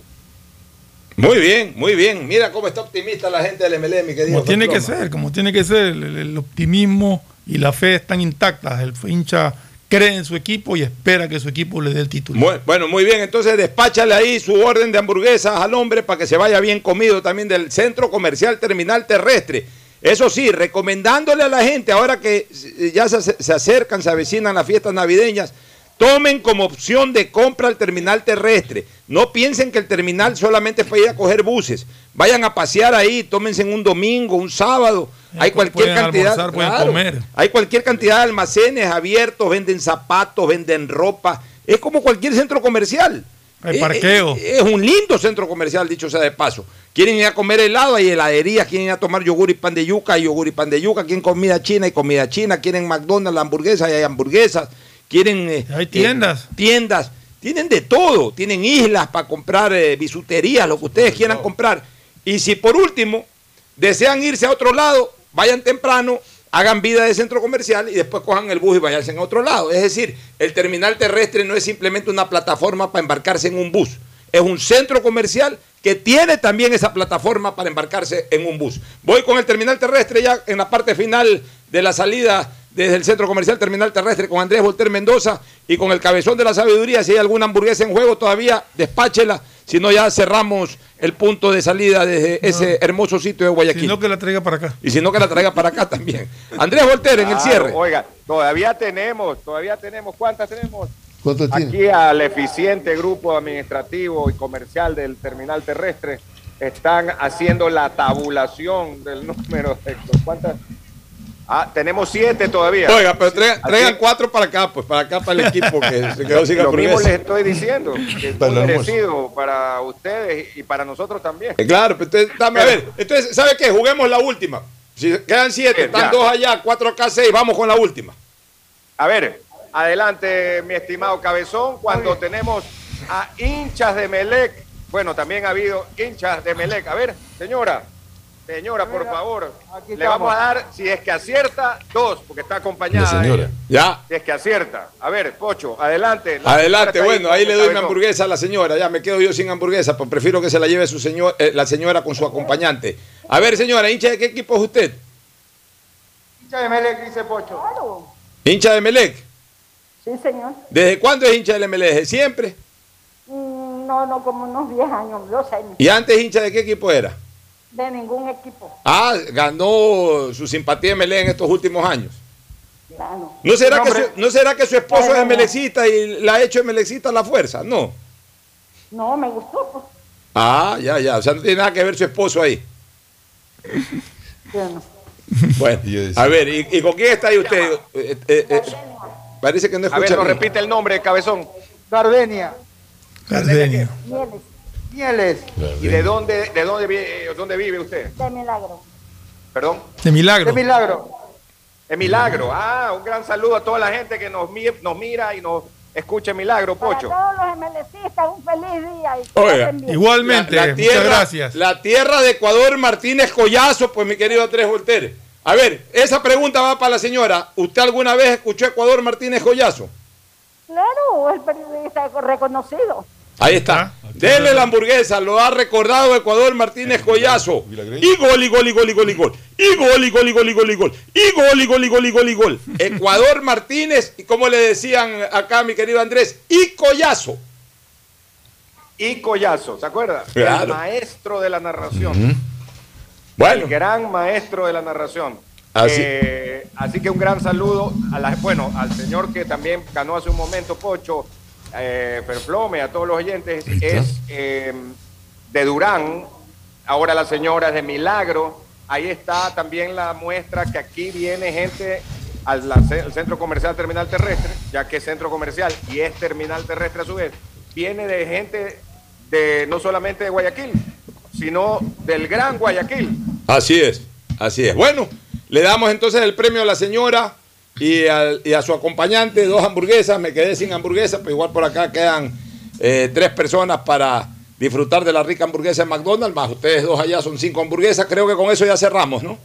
[1.17, 2.27] Muy bien, muy bien.
[2.27, 4.41] Mira cómo está optimista la gente del MLE, mi querido.
[4.41, 5.87] Como tiene que ser, como tiene que ser.
[5.87, 8.81] El, el optimismo y la fe están intactas.
[8.81, 9.55] El hincha
[9.97, 12.39] cree en su equipo y espera que su equipo le dé el título.
[12.41, 13.21] Muy- bueno, muy bien.
[13.21, 17.23] Entonces despáchale ahí su orden de hamburguesas al hombre para que se vaya bien comido
[17.23, 19.67] también del Centro Comercial Terminal Terrestre.
[20.03, 22.47] Eso sí, recomendándole a la gente, ahora que
[22.93, 25.55] ya se, se acercan, se avecinan las fiestas navideñas,
[25.97, 28.87] tomen como opción de compra el terminal terrestre.
[29.07, 31.87] No piensen que el terminal solamente es para ir a coger buses.
[32.15, 35.09] Vayan a pasear ahí, tómense en un domingo, un sábado.
[35.39, 36.39] Hay cualquier cantidad.
[36.39, 37.23] almorzar, claro, comer.
[37.35, 41.43] hay cualquier cantidad de almacenes abiertos, venden zapatos, venden ropa.
[41.67, 43.25] Es como cualquier centro comercial.
[43.63, 44.37] Hay Eh, parqueo.
[44.37, 46.65] eh, Es un lindo centro comercial, dicho sea de paso.
[46.93, 49.85] Quieren ir a comer helado, hay heladerías, quieren ir a tomar yogur y pan de
[49.85, 53.41] yuca, hay yogur y pan de yuca, quieren comida china y comida china, quieren McDonald's,
[53.41, 54.69] hamburguesas, y hay hamburguesas,
[55.09, 55.49] quieren...
[55.49, 56.49] eh, Hay eh, tiendas.
[56.57, 61.85] tiendas, tienen de todo, tienen islas para comprar eh, bisutería, lo que ustedes quieran comprar.
[62.25, 63.27] Y si por último
[63.77, 68.51] desean irse a otro lado, vayan temprano, hagan vida de centro comercial y después cojan
[68.51, 69.71] el bus y váyanse a otro lado.
[69.71, 73.91] Es decir, el terminal terrestre no es simplemente una plataforma para embarcarse en un bus,
[74.33, 78.81] es un centro comercial que tiene también esa plataforma para embarcarse en un bus.
[79.03, 83.05] Voy con el terminal terrestre ya en la parte final de la salida desde el
[83.05, 87.05] centro comercial terminal terrestre con Andrés Volter Mendoza y con el cabezón de la sabiduría.
[87.05, 89.41] Si hay alguna hamburguesa en juego todavía, despáchela.
[89.65, 93.83] Si no, ya cerramos el punto de salida desde ese hermoso sitio de Guayaquil.
[93.83, 94.75] Sino que la traiga para acá.
[94.83, 96.29] Y si no, que la traiga para acá también.
[96.59, 97.73] Andrés Volter en el cierre.
[97.73, 100.91] Oiga, todavía tenemos, todavía tenemos, ¿cuántas tenemos?
[101.23, 101.67] ¿Cuánto tiene?
[101.67, 106.21] Aquí al eficiente grupo administrativo y comercial del terminal terrestre
[106.61, 110.57] están haciendo la tabulación del número de cuántas.
[111.47, 112.89] Ah, tenemos siete todavía.
[112.91, 116.47] Oiga, pero traigan, cuatro para acá, pues para acá, para el equipo que se quedó
[116.47, 118.67] sin Lo mismo les estoy diciendo, que es almuerzo.
[118.67, 121.55] merecido para ustedes y para nosotros también.
[121.59, 122.89] Eh, Claro, pero entonces, dame a ver.
[122.97, 123.71] Entonces, ¿sabe qué?
[123.71, 124.63] Juguemos la última.
[124.97, 126.11] Si quedan siete, están ya.
[126.11, 127.31] dos allá, cuatro acá, seis.
[127.31, 128.15] Vamos con la última.
[128.97, 129.43] A ver,
[129.73, 132.65] adelante, mi estimado Cabezón, cuando tenemos
[133.11, 134.65] a hinchas de Melec.
[134.89, 136.87] Bueno, también ha habido hinchas de Melec.
[136.87, 137.83] A ver, señora,
[138.47, 139.53] señora, por favor,
[139.89, 143.13] le vamos a dar, si es que acierta, dos, porque está acompañada.
[143.13, 143.51] La señora.
[143.69, 144.03] Ya.
[144.09, 144.91] Si es que acierta.
[145.01, 146.39] A ver, Pocho, adelante.
[146.41, 147.85] La Adelante, bueno, ahí le doy mi cabezón.
[147.85, 148.77] hamburguesa a la señora.
[148.77, 151.53] Ya me quedo yo sin hamburguesa, pues prefiero que se la lleve su señor, eh,
[151.55, 152.99] la señora con su acompañante.
[153.29, 154.95] A ver, señora, hincha de qué equipo es usted?
[156.43, 157.61] Hincha de Melec, dice Pocho.
[158.45, 159.17] Hincha de Melec.
[160.05, 160.53] Sí, señor.
[160.69, 161.71] ¿Desde cuándo es hincha del?
[161.71, 162.55] ¿Desde siempre?
[163.27, 165.71] Mm, No, no, como unos 10 años, 12 años.
[165.79, 167.17] ¿Y antes hincha de qué equipo era?
[167.75, 168.71] De ningún equipo.
[168.85, 172.13] Ah, ganó su simpatía de MLE en estos últimos años.
[172.95, 173.33] Claro.
[173.43, 176.61] ¿No será, que su, ¿No será que su esposo es emelecista y la ha hecho
[176.61, 177.65] emelecista a la fuerza?
[177.65, 177.93] No.
[178.93, 179.85] No, me gustó, pues.
[180.37, 181.17] Ah, ya, ya.
[181.17, 182.63] O sea, no tiene nada que ver su esposo ahí.
[184.53, 184.81] Bueno.
[185.59, 185.81] Bueno,
[186.17, 187.73] a ver, ¿y, y con quién está ahí usted?
[187.95, 188.63] Eh, eh, eh,
[189.41, 191.49] parece que no A ver, escucha nos repite el nombre, Cabezón.
[191.91, 192.55] Gardenia.
[193.29, 193.89] Gardenia.
[194.07, 194.54] Mieles,
[194.95, 195.39] Mieles.
[195.81, 198.09] ¿Y de dónde, de dónde, eh, dónde vive usted?
[198.11, 198.81] de milagro.
[199.53, 199.81] Perdón.
[200.03, 200.47] De milagro.
[200.47, 201.09] De milagro.
[201.87, 202.49] Es Milagro.
[202.51, 205.65] Ah, un gran saludo a toda la gente que nos, mi- nos mira y nos
[205.95, 207.11] escucha en Milagro, Pocho.
[207.11, 209.19] Para todos los MLCistas, un feliz día.
[209.23, 209.73] Y Oiga.
[209.93, 211.55] Igualmente, La, la tierra, muchas gracias.
[211.55, 215.15] La tierra de Ecuador, Martínez Collazo, pues mi querido Andrés Voltaire.
[215.45, 217.51] A ver, esa pregunta va para la señora.
[217.55, 219.89] ¿Usted alguna vez escuchó Ecuador Martínez Collazo?
[220.67, 223.05] Claro, el periodista reconocido.
[223.39, 223.93] Ahí está.
[224.15, 227.65] Dele la hamburguesa, lo ha recordado Ecuador Martínez Collazo.
[227.69, 229.33] Y gol, y gol, y gol, y gol, y gol.
[229.59, 230.93] Y gol, y gol, y gol, y gol, y gol.
[231.13, 232.61] Y gol, y gol, y gol, y gol, y gol.
[232.79, 237.37] Ecuador Martínez, y como le decían acá mi querido Andrés, y Collazo.
[238.97, 240.23] Y Collazo, ¿se acuerda?
[240.33, 240.63] Claro.
[240.63, 242.37] El maestro de la narración.
[243.37, 243.63] Bueno.
[243.65, 245.41] El gran maestro de la narración.
[245.73, 245.97] Así.
[245.99, 250.31] Eh, así que un gran saludo a la, bueno, al señor que también ganó hace
[250.31, 251.27] un momento, Pocho,
[251.77, 254.73] eh, Ferflome, a todos los oyentes, es eh,
[255.53, 256.25] de Durán,
[256.87, 258.63] ahora la señora es de Milagro.
[258.87, 262.03] Ahí está también la muestra que aquí viene gente
[262.45, 267.03] al, al centro comercial Terminal Terrestre, ya que es centro comercial y es terminal terrestre
[267.03, 267.33] a su vez.
[267.75, 268.81] Viene de gente
[269.31, 270.73] de no solamente de Guayaquil,
[271.37, 273.17] sino del gran Guayaquil.
[273.47, 274.03] Así es,
[274.39, 274.75] así es.
[274.75, 275.09] Bueno,
[275.49, 277.35] le damos entonces el premio a la señora
[277.79, 280.19] y, al- y a su acompañante, dos hamburguesas.
[280.21, 282.33] Me quedé sin hamburguesas, pero igual por acá quedan
[282.81, 287.21] eh, tres personas para disfrutar de la rica hamburguesa de McDonald's, más ustedes dos allá
[287.21, 288.07] son cinco hamburguesas.
[288.07, 289.37] Creo que con eso ya cerramos, ¿no?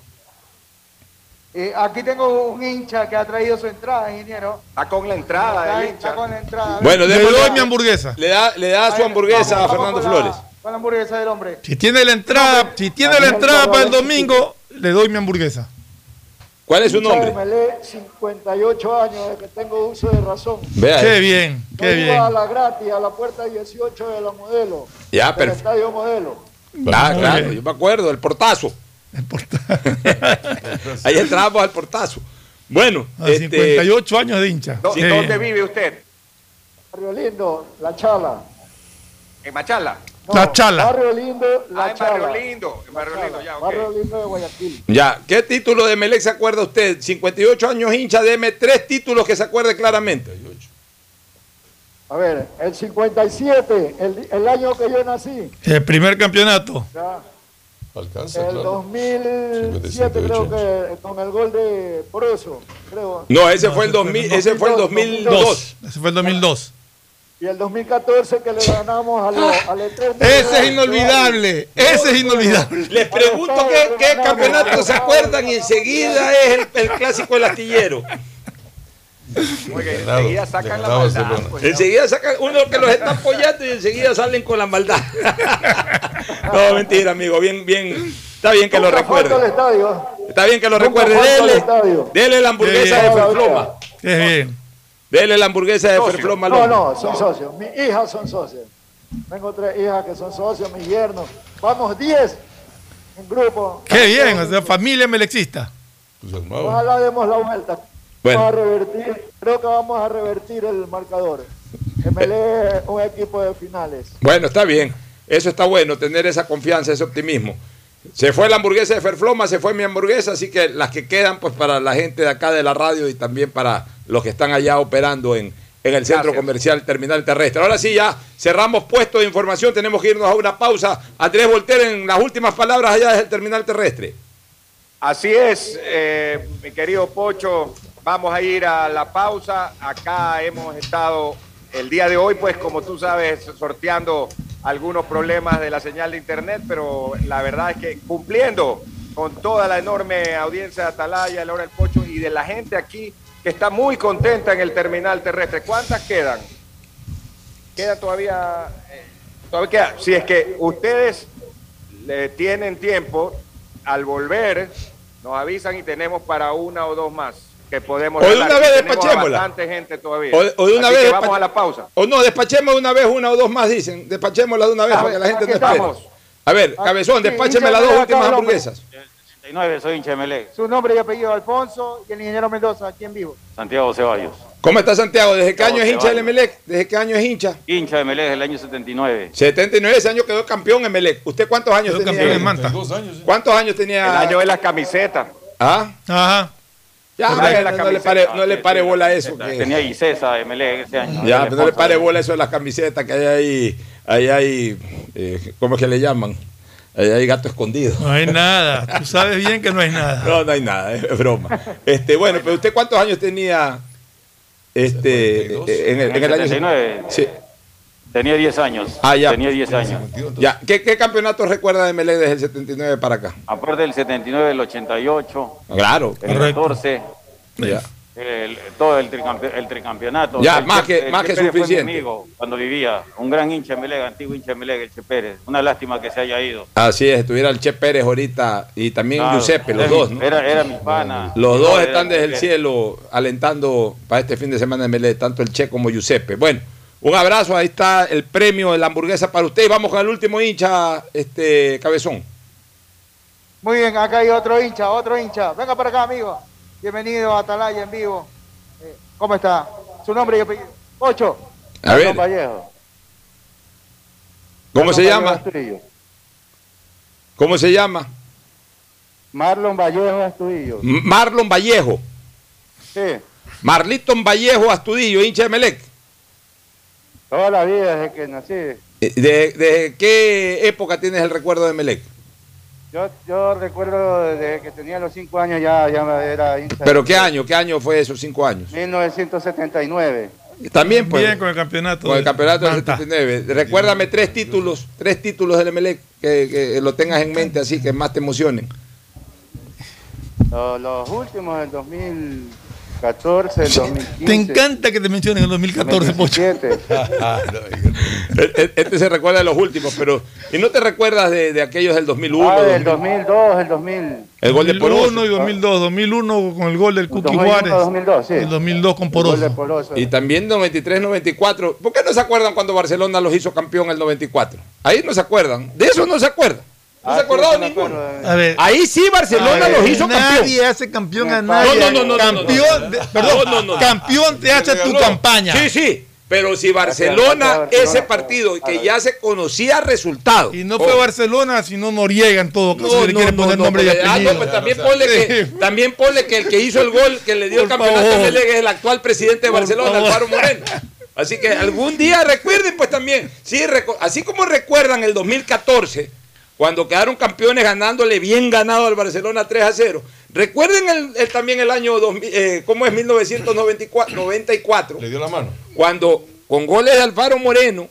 [1.53, 4.61] Eh, aquí tengo un hincha que ha traído su entrada, ingeniero.
[4.69, 6.15] Está con la entrada Está, del está hincha.
[6.15, 6.79] con la entrada.
[6.81, 8.13] Bueno, Le doy mi hamburguesa.
[8.17, 10.35] Le da, le da su hamburguesa vamos, a Fernando con la- Flores.
[10.61, 11.57] Con la hamburguesa del hombre.
[11.63, 15.67] Si tiene la entrada, si tiene la entrada para el domingo, le doy mi hamburguesa.
[16.69, 17.33] ¿Cuál es su nombre?
[17.33, 20.59] Melé, 58 años de que tengo uso de razón.
[20.75, 21.19] Vea Qué ahí.
[21.19, 22.19] bien, Yo qué iba bien.
[22.19, 24.87] a la gratis, a la puerta 18 de la modelo.
[25.11, 25.57] Ya, perfecto.
[25.57, 26.35] estadio modelo.
[26.93, 27.55] Ah, claro, bien.
[27.55, 28.71] yo me acuerdo, el portazo.
[31.03, 32.21] Ahí entrábamos al portazo.
[32.67, 34.79] Bueno, A este, 58 años de hincha.
[34.79, 35.01] ¿Dó- Sí.
[35.01, 36.03] ¿Dónde vive usted?
[36.91, 38.43] Barrio Lindo, La Chala.
[39.43, 39.97] ¿En Machala?
[40.29, 40.85] No, La Chala.
[40.85, 42.27] Barrio Lindo, La Ah, Chala.
[42.27, 42.83] Barrio Lindo.
[42.91, 43.63] Barrio Lindo, ya, ok.
[43.63, 44.83] Barrio Lindo de Guayaquil.
[44.87, 47.01] Ya, ¿qué título de Melec se acuerda usted?
[47.01, 50.31] 58 años hincha, deme tres títulos que se acuerde claramente.
[52.09, 55.51] A ver, el 57, el, el año que yo nací.
[55.63, 56.85] El primer campeonato.
[56.93, 57.19] ya,
[57.95, 58.85] Alcanza, el claro.
[58.87, 63.25] 2007 creo que con el gol de Poroso, creo.
[63.29, 65.39] No, ese fue el 2000, ese fue el 2002.
[65.43, 65.75] Dos.
[65.87, 66.73] Ese fue el 2002.
[67.41, 70.15] Y el 2014 que le ganamos a lo- al Eterno.
[70.19, 71.69] Ese es inolvidable.
[71.75, 72.87] Ese es inolvidable.
[72.89, 78.03] Les pregunto qué, qué campeonato se acuerdan y enseguida es el, el clásico del astillero.
[79.35, 81.25] Enseguida sacan la maldad.
[81.49, 81.63] Pues.
[81.63, 84.99] Enseguida sacan uno que los está apoyando y enseguida salen con la maldad.
[86.51, 87.39] No, mentira, amigo.
[87.39, 88.11] Bien, bien.
[88.35, 89.35] Está bien que lo recuerde.
[90.27, 91.13] Está bien que lo recuerde.
[91.15, 91.63] Dele,
[92.11, 93.13] dele la hamburguesa de bien.
[93.13, 93.69] Ferfloma.
[94.01, 94.57] Qué bien.
[95.09, 96.01] Dele la hamburguesa de.
[96.01, 96.47] Ferfloma.
[96.47, 97.53] al No, no, son socios.
[97.55, 98.63] Mis hijas son socias.
[99.27, 101.25] Tengo tres hijas que son socios, mis yernos.
[101.61, 102.37] Vamos 10
[103.17, 103.83] en grupo.
[103.85, 104.37] Qué bien.
[104.37, 105.71] O sea, familia melexista.
[106.21, 107.79] Pues, Ojalá demos la vuelta.
[108.21, 108.39] Bueno.
[108.39, 111.45] Vamos a revertir, creo que vamos a revertir el marcador.
[112.11, 114.07] MLE un equipo de finales.
[114.21, 114.93] Bueno, está bien.
[115.27, 117.55] Eso está bueno, tener esa confianza, ese optimismo.
[118.13, 121.39] Se fue la hamburguesa de Ferfloma, se fue mi hamburguesa, así que las que quedan,
[121.39, 124.51] pues para la gente de acá de la radio y también para los que están
[124.53, 126.39] allá operando en, en el centro Gracias.
[126.39, 127.61] comercial Terminal Terrestre.
[127.61, 130.99] Ahora sí, ya cerramos puesto de información, tenemos que irnos a una pausa.
[131.17, 134.15] Andrés Volter en las últimas palabras allá desde el Terminal Terrestre.
[135.01, 137.75] Así es, eh, mi querido Pocho.
[138.03, 139.73] Vamos a ir a la pausa.
[139.79, 141.35] Acá hemos estado
[141.73, 144.29] el día de hoy, pues como tú sabes, sorteando
[144.63, 148.83] algunos problemas de la señal de internet, pero la verdad es que cumpliendo
[149.13, 152.75] con toda la enorme audiencia de Atalaya, la hora del Pocho y de la gente
[152.75, 153.13] aquí
[153.43, 155.61] que está muy contenta en el terminal terrestre.
[155.61, 156.39] ¿Cuántas quedan?
[157.75, 159.05] Queda todavía, eh,
[159.49, 159.95] todavía queda.
[159.99, 161.27] Si es que ustedes
[162.05, 163.33] le tienen tiempo,
[163.85, 164.69] al volver
[165.23, 168.73] nos avisan y tenemos para una o dos más que podemos O de una vez
[168.75, 169.37] despachémosla.
[169.39, 170.35] bastante gente todavía.
[170.35, 171.05] O de, o de una Así vez.
[171.05, 171.87] que vamos a la pausa.
[171.93, 174.09] O no, despachemos de una vez una o dos más, dicen.
[174.09, 175.83] Despachémosla de una vez Ah, para que la gente no espere.
[176.45, 178.81] A ver, Cabezón, sí, despácheme las dos últimas hamburguesas.
[179.41, 180.53] 69, soy hincha de Melec.
[180.53, 183.35] Su nombre y apellido Alfonso y el ingeniero Mendoza, aquí en vivo.
[183.55, 184.31] Santiago Ceballos.
[184.61, 185.35] ¿Cómo está Santiago?
[185.35, 186.17] ¿Desde qué año es hincha del.
[186.19, 186.59] Emelec?
[186.65, 187.55] ¿Desde qué año es hincha?
[187.65, 189.29] Hincha de Melec del año 79.
[189.33, 191.21] 79, ese año quedó campeón en Melec.
[191.25, 192.13] ¿Usted cuántos años Quedó tenía?
[192.19, 192.69] campeón en Manta.
[192.69, 193.17] Dos años.
[193.23, 194.05] ¿Cuántos años tenía?
[194.07, 195.27] El año de las camisetas.
[195.59, 195.91] ¿Ah?
[196.07, 196.51] Ajá.
[197.19, 199.37] Ya, la no, le pare, no le pare bola a eso.
[199.37, 201.25] que- Tenía Icesa Emelec ese año.
[201.25, 203.77] Ya, pero no le pare bola a eso de las camisetas que hay ahí.
[204.07, 204.77] Ahí hay.
[205.15, 206.35] eh, ¿Cómo es que le llaman?
[206.95, 207.93] Ahí hay gato escondido.
[207.99, 208.87] No hay nada.
[208.99, 210.23] Tú sabes bien que no hay nada.
[210.25, 211.59] No, no hay nada, es broma.
[211.85, 213.79] Este, bueno, pero usted cuántos años tenía
[214.73, 217.01] este en el, en el año 79.
[217.09, 217.27] Sí.
[218.11, 218.99] Tenía 10 años.
[219.03, 219.31] Ah, ya.
[219.31, 220.01] Tenía 10 años.
[220.37, 223.35] Ya, ¿qué, qué campeonato recuerda de Melec desde el 79 para acá?
[223.45, 226.15] Aparte del 79, el 88, Claro.
[226.23, 227.01] el 14,
[227.57, 227.81] Ya.
[228.15, 230.41] el- todo el, tricampe- el tricampeonato.
[230.41, 231.91] Ya, El más Che- que- el más que Pérez fue mi suficiente.
[231.93, 235.37] amigo cuando vivía, un gran hincha de Melec, antiguo hincha de Melec, el Che Pérez.
[235.45, 236.65] Una lástima que se haya ido.
[236.73, 240.15] Así es, estuviera el Che Pérez ahorita y también Claro, Giuseppe, los era dos, mi-
[240.17, 240.25] ¿no?
[240.25, 241.31] Era, era mi pana.
[241.35, 245.43] Los dos están desde el cielo alentando para este fin de semana de Melec, tanto
[245.43, 246.35] el Che como Giuseppe.
[246.35, 246.59] Bueno,
[247.01, 250.07] un abrazo, ahí está el premio de la hamburguesa para usted y vamos con el
[250.09, 252.23] último hincha, este Cabezón.
[253.61, 255.53] Muy bien, acá hay otro hincha, otro hincha.
[255.53, 256.39] Venga para acá, amigo.
[256.81, 258.27] Bienvenido a Atalaya en vivo.
[258.81, 259.67] Eh, ¿Cómo está?
[260.05, 260.67] Su nombre y apellido.
[260.97, 261.37] Ocho.
[261.83, 262.71] A ver, Vallejo.
[264.73, 265.31] ¿cómo se llama?
[265.31, 265.79] Astudillo.
[267.35, 268.07] ¿Cómo se llama?
[269.31, 270.79] Marlon Vallejo Astudillo.
[270.81, 271.99] M- Marlon Vallejo.
[272.93, 273.17] Sí,
[273.61, 275.81] Marliton Vallejo Astudillo, hincha de Melec.
[277.29, 278.53] Toda la vida desde que nací.
[278.53, 278.77] Eh,
[279.15, 282.01] ¿De, de qué época tienes el recuerdo de Melec?
[282.91, 286.83] Yo, yo recuerdo desde que tenía los cinco años ya, ya era hincha.
[286.83, 287.45] ¿Pero qué año?
[287.45, 288.71] ¿Qué año fue esos cinco años?
[288.71, 290.29] 1979.
[290.71, 291.23] También, pues.
[291.23, 292.07] Bien con el campeonato.
[292.07, 292.97] Con el campeonato del Manta.
[292.97, 293.53] 79.
[293.53, 297.93] Recuérdame tres títulos, tres títulos del Emelec que, que lo tengas en mente así, que
[297.93, 298.67] más te emocionen.
[300.49, 301.69] Los, los últimos del
[303.01, 304.25] 2014, el 2015.
[304.25, 306.41] Te encanta que te mencionen el 2014, Pocho.
[306.41, 306.79] 2017.
[308.75, 310.21] Este se recuerda de los últimos, pero.
[310.51, 312.49] ¿Y no te recuerdas de, de aquellos del 2001?
[312.49, 313.25] Ah, del 2000?
[313.25, 314.17] 2002, el 2000.
[314.41, 315.25] El gol de 2001 Poroso.
[315.25, 315.79] y 2002.
[315.81, 317.71] 2001 con el gol del 2001, Juárez.
[317.73, 318.33] 2002, sí.
[318.33, 319.55] El 2002 con El gol de Poroso.
[319.55, 319.93] Poroso.
[319.97, 321.77] Y también 93-94.
[321.77, 324.59] ¿Por qué no se acuerdan cuando Barcelona los hizo campeón el 94?
[324.83, 325.71] Ahí no se acuerdan.
[325.75, 326.61] De eso no se acuerdan.
[327.03, 327.95] No Ah, se me ninguno.
[328.25, 328.55] A ver.
[328.59, 330.41] Ahí sí Barcelona ver, los hizo campeón.
[330.41, 331.75] Nadie hace campeón a No, nadie.
[331.79, 333.05] no, no, no, no, campeón, no, de- no.
[333.13, 333.79] perdón, No, no, no.
[333.79, 335.53] campeón te hace tu campaña.
[335.53, 336.05] Sí, sí.
[336.27, 340.53] Pero si Barcelona, Barcelona, ese partido que ya se conocía resultado.
[340.53, 340.97] Y no fue Oh.
[340.99, 342.87] Barcelona, sino Noriega en todo caso.
[342.93, 344.33] No, si le no, quieren no, poner no, nombre y ah, apellido.
[344.33, 347.49] no, pues también ponle, que, también ponle que el que hizo el gol, que le
[347.49, 348.17] dio el campeonato a.
[348.19, 349.97] Melec es el actual presidente de Barcelona.
[349.99, 350.65] Alvaro Moreno.
[351.15, 353.63] Así que algún día recuerden pues también, sí,
[353.99, 356.11] así como recuerdan el 2014,
[356.59, 360.03] cuando quedaron campeones ganándole bien ganado al Barcelona 3 a 0.
[360.33, 364.13] Recuerden el, el- también el año 2000, eh, ¿cómo es 1994?
[364.13, 365.53] 94, Le dio la mano.
[365.73, 367.87] Cuando con goles de Alfaro Moreno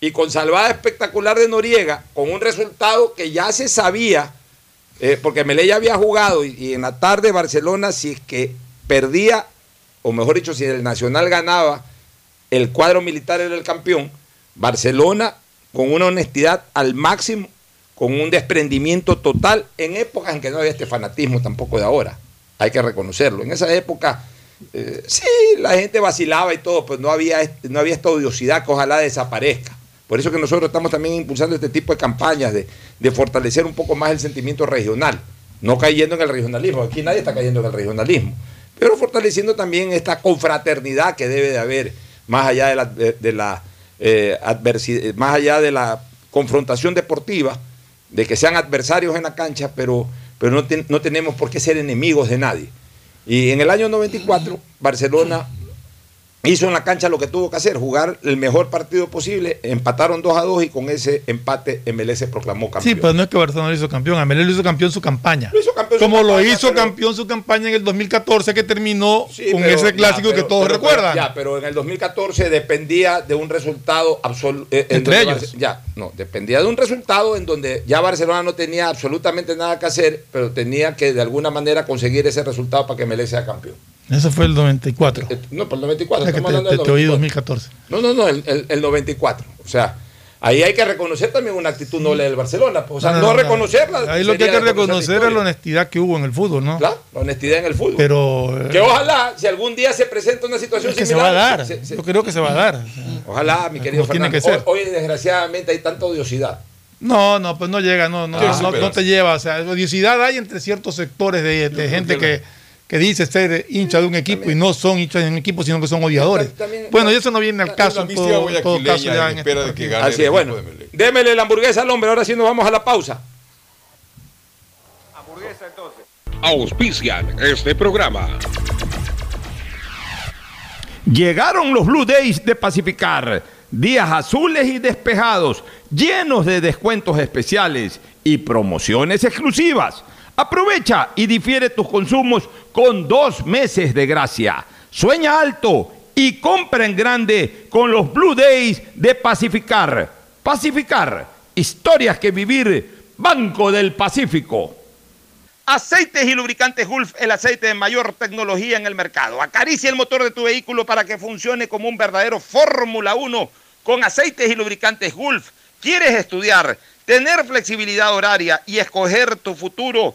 [0.00, 4.32] y con salvada espectacular de Noriega, con un resultado que ya se sabía,
[4.98, 8.50] eh, porque Melé ya había jugado y, y en la tarde Barcelona, si es que
[8.88, 9.46] perdía,
[10.02, 11.84] o mejor dicho, si el Nacional ganaba,
[12.50, 14.10] el cuadro militar era el campeón,
[14.56, 15.36] Barcelona
[15.72, 17.48] con una honestidad al máximo,
[17.98, 22.16] con un desprendimiento total, en épocas en que no había este fanatismo tampoco de ahora,
[22.56, 23.42] hay que reconocerlo.
[23.42, 24.22] En esa época,
[24.72, 25.26] eh, sí,
[25.58, 29.76] la gente vacilaba y todo, pero no había, no había esta odiosidad que ojalá desaparezca.
[30.06, 32.68] Por eso que nosotros estamos también impulsando este tipo de campañas de,
[33.00, 35.20] de fortalecer un poco más el sentimiento regional,
[35.60, 36.82] no cayendo en el regionalismo.
[36.82, 38.32] Aquí nadie está cayendo en el regionalismo,
[38.78, 41.92] pero fortaleciendo también esta confraternidad que debe de haber
[42.28, 43.62] más allá de la, de, la
[43.98, 46.00] eh, adversi- más allá de la
[46.30, 47.58] confrontación deportiva,
[48.10, 50.06] de que sean adversarios en la cancha, pero,
[50.38, 52.68] pero no, no tenemos por qué ser enemigos de nadie.
[53.26, 55.46] Y en el año 94, Barcelona
[56.44, 60.22] hizo en la cancha lo que tuvo que hacer, jugar el mejor partido posible, empataron
[60.22, 62.98] 2 a 2 y con ese empate MLS se proclamó Sí, campeón.
[63.02, 64.18] pero no es que Barcelona lo hizo campeón.
[64.18, 65.50] Amelé lo hizo campeón su campaña.
[65.52, 68.54] Lo hizo campeón su Como lo campaña, hizo pero- campeón su campaña en el 2014,
[68.54, 71.16] que terminó Sí, con pero- ese clásico ya, pero- que todos recuerdan.
[71.16, 74.68] Ya, pero en el 2014 dependía de un resultado absoluto.
[74.70, 75.52] Entre ellos.
[75.58, 79.86] ya, no, dependía de un resultado en donde ya Barcelona no tenía absolutamente nada que
[79.86, 83.74] hacer, pero tenía que de alguna manera conseguir ese resultado para que Melé sea campeón.
[84.10, 85.26] Eso fue el 94.
[85.30, 86.26] Eh, No, por el 94.
[86.26, 87.54] Es que estamos te, hablando del te- te oí 94.
[87.56, 87.70] 2014.
[87.88, 89.46] No, no, no, el, el- el 94.
[89.64, 89.96] O sea,
[90.40, 92.86] ahí hay que reconocer también una actitud noble del Barcelona.
[92.86, 94.10] pues, O sea, no, reconocerla.
[94.12, 96.78] Ahí lo que hay que reconocer es la honestidad que hubo en el fútbol, ¿no?
[96.78, 97.94] Claro, la honestidad en el fútbol.
[97.98, 98.66] Pero.
[98.66, 101.34] eh, Que ojalá, si algún día se presenta una situación es que se similar.
[101.34, 101.66] va a dar.
[101.66, 102.84] se- se- Yo creo que se va a dar.
[103.26, 104.34] Ojalá, mi querido tiene Fernando.
[104.34, 104.62] que ser.
[104.64, 106.60] Hoy, hoy, desgraciadamente, hay tanta odiosidad.
[107.00, 109.34] No, no, pues no llega, no, no, no, no- no te lleva.
[109.34, 112.42] O sea, odiosidad hay entre ciertos sectores de, de gente que,
[112.88, 115.78] que dice ser hincha de un equipo y no son hinchas de un equipo, sino
[115.78, 116.50] que son odiadores.
[116.90, 119.94] bueno, y eso no viene al caso en todo, todo caso ya en este.
[119.96, 120.56] Así es, bueno.
[120.90, 123.20] Démele la hamburguesa al hombre, ahora sí nos vamos a la pausa.
[125.14, 126.04] Hamburguesa entonces.
[126.40, 128.38] Auspician este programa.
[131.04, 133.42] Llegaron los Blue Days de Pacificar.
[133.70, 140.02] Días azules y despejados, llenos de descuentos especiales y promociones exclusivas.
[140.38, 144.64] Aprovecha y difiere tus consumos con dos meses de gracia.
[144.88, 150.08] Sueña alto y compra en grande con los Blue Days de Pacificar.
[150.40, 154.76] Pacificar, historias que vivir, Banco del Pacífico.
[155.66, 159.42] Aceites y lubricantes Gulf, el aceite de mayor tecnología en el mercado.
[159.42, 163.50] Acaricia el motor de tu vehículo para que funcione como un verdadero Fórmula 1
[163.82, 165.50] con aceites y lubricantes Gulf.
[165.80, 170.14] ¿Quieres estudiar, tener flexibilidad horaria y escoger tu futuro?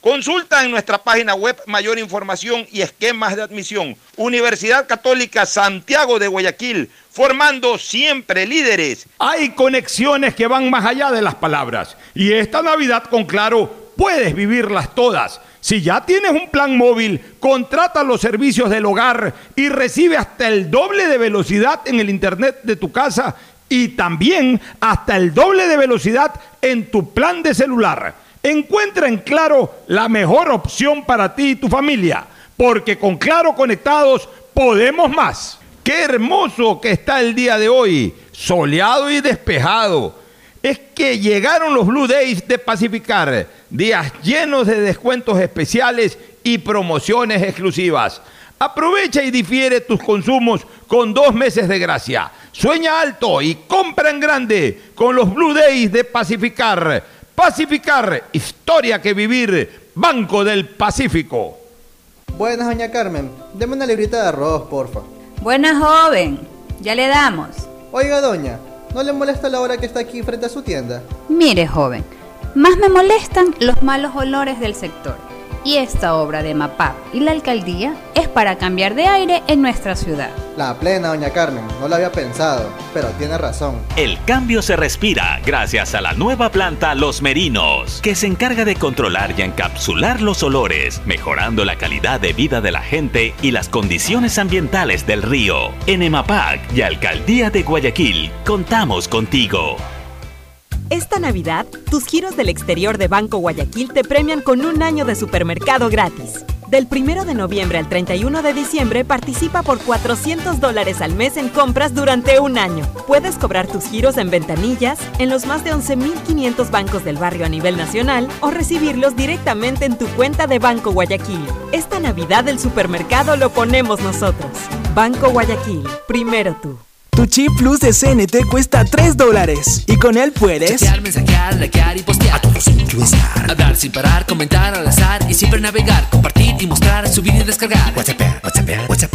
[0.00, 3.94] Consulta en nuestra página web mayor información y esquemas de admisión.
[4.16, 9.06] Universidad Católica Santiago de Guayaquil, formando siempre líderes.
[9.18, 14.34] Hay conexiones que van más allá de las palabras y esta Navidad con Claro puedes
[14.34, 15.38] vivirlas todas.
[15.60, 20.70] Si ya tienes un plan móvil, contrata los servicios del hogar y recibe hasta el
[20.70, 23.36] doble de velocidad en el internet de tu casa
[23.68, 26.32] y también hasta el doble de velocidad
[26.62, 28.29] en tu plan de celular.
[28.42, 32.26] Encuentra en Claro la mejor opción para ti y tu familia,
[32.56, 35.58] porque con Claro conectados podemos más.
[35.84, 40.14] Qué hermoso que está el día de hoy, soleado y despejado.
[40.62, 47.42] Es que llegaron los Blue Days de Pacificar, días llenos de descuentos especiales y promociones
[47.42, 48.20] exclusivas.
[48.58, 52.30] Aprovecha y difiere tus consumos con dos meses de gracia.
[52.52, 57.19] Sueña alto y compra en grande con los Blue Days de Pacificar.
[57.40, 61.56] Pacificar, historia que vivir, Banco del Pacífico.
[62.36, 63.30] Buenas, doña Carmen.
[63.54, 65.00] Deme una librita de arroz, porfa.
[65.40, 66.38] Buenas, joven.
[66.82, 67.66] Ya le damos.
[67.92, 68.58] Oiga, doña,
[68.94, 71.02] ¿no le molesta la hora que está aquí frente a su tienda?
[71.30, 72.04] Mire, joven,
[72.54, 75.16] más me molestan los malos olores del sector.
[75.62, 79.94] Y esta obra de MAPAP y la alcaldía es para cambiar de aire en nuestra
[79.94, 80.30] ciudad.
[80.56, 83.76] La plena, doña Carmen, no lo había pensado, pero tiene razón.
[83.96, 88.76] El cambio se respira gracias a la nueva planta Los Merinos, que se encarga de
[88.76, 93.68] controlar y encapsular los olores, mejorando la calidad de vida de la gente y las
[93.68, 95.72] condiciones ambientales del río.
[95.86, 99.76] En EMAPAC y Alcaldía de Guayaquil, contamos contigo.
[100.90, 105.14] Esta Navidad, tus giros del exterior de Banco Guayaquil te premian con un año de
[105.14, 106.44] supermercado gratis.
[106.66, 111.48] Del 1 de noviembre al 31 de diciembre participa por 400 dólares al mes en
[111.48, 112.84] compras durante un año.
[113.06, 117.48] Puedes cobrar tus giros en ventanillas, en los más de 11.500 bancos del barrio a
[117.48, 121.46] nivel nacional o recibirlos directamente en tu cuenta de Banco Guayaquil.
[121.70, 124.50] Esta Navidad el supermercado lo ponemos nosotros.
[124.92, 126.76] Banco Guayaquil, primero tú.
[127.20, 131.98] Tu chip plus de CNT cuesta 3 dólares y con él puedes Chatear, mensajear, likear
[131.98, 132.36] y postear.
[132.36, 133.50] A todos incluesar.
[133.50, 137.92] Hablar sin parar, comentar al azar y siempre navegar, compartir y mostrar, subir y descargar.
[137.94, 139.12] WhatsApp, WhatsApp, WhatsApp.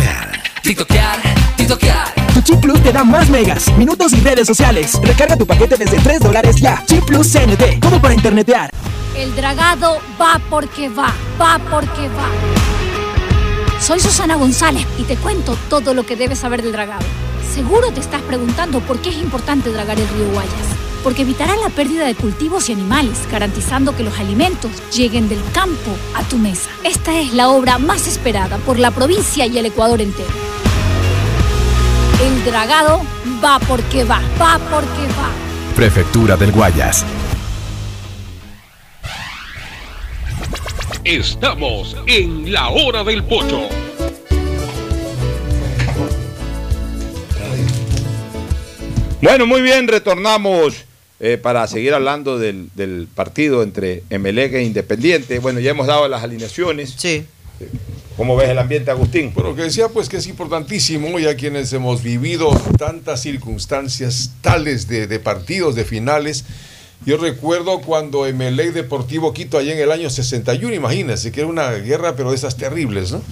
[0.62, 1.18] TikTokear,
[1.58, 2.14] TikTokear.
[2.36, 5.00] Tu chip plus te da más megas, minutos y redes sociales.
[5.02, 6.84] Recarga tu paquete desde 3 dólares ya.
[6.86, 8.70] Chip plus CNT, como para internetear.
[9.18, 11.12] El dragado va porque va,
[11.42, 13.82] va porque va.
[13.82, 17.04] Soy Susana González y te cuento todo lo que debes saber del dragado.
[17.56, 20.52] Seguro te estás preguntando por qué es importante dragar el río Guayas.
[21.06, 25.92] Porque evitará la pérdida de cultivos y animales, garantizando que los alimentos lleguen del campo
[26.16, 26.70] a tu mesa.
[26.84, 30.28] Esta es la obra más esperada por la provincia y el Ecuador entero.
[32.22, 33.04] El dragado
[33.42, 35.30] va porque va, va porque va.
[35.78, 37.06] Prefectura del Guayas.
[41.06, 43.70] Estamos en la hora del pocho.
[49.26, 50.86] Bueno, muy bien, retornamos
[51.20, 55.40] eh, para seguir hablando del, del partido entre Emelec e Independiente.
[55.40, 56.94] Bueno, ya hemos dado las alineaciones.
[56.96, 57.26] Sí.
[58.18, 59.32] ¿Cómo ves el ambiente, Agustín?
[59.34, 65.08] Bueno, que decía pues que es importantísimo, ya quienes hemos vivido tantas circunstancias tales de,
[65.08, 66.46] de partidos, de finales.
[67.04, 71.72] Yo recuerdo cuando Emelec Deportivo Quito, allá en el año 61, imagínense, que era una
[71.72, 73.24] guerra, pero de esas terribles, ¿no?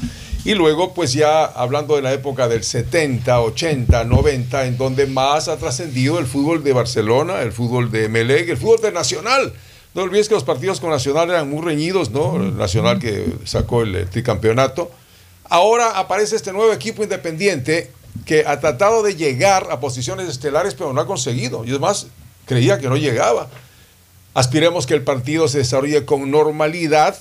[0.45, 5.47] Y luego, pues ya hablando de la época del 70, 80, 90, en donde más
[5.47, 9.53] ha trascendido el fútbol de Barcelona, el fútbol de Emelec, el fútbol de Nacional.
[9.93, 12.35] No olvides que los partidos con Nacional eran muy reñidos, ¿no?
[12.35, 14.91] El Nacional que sacó el, el tricampeonato.
[15.45, 17.91] Ahora aparece este nuevo equipo independiente
[18.25, 21.63] que ha tratado de llegar a posiciones estelares, pero no ha conseguido.
[21.63, 22.07] Y es más,
[22.45, 23.47] creía que no llegaba.
[24.33, 27.15] Aspiremos que el partido se desarrolle con normalidad,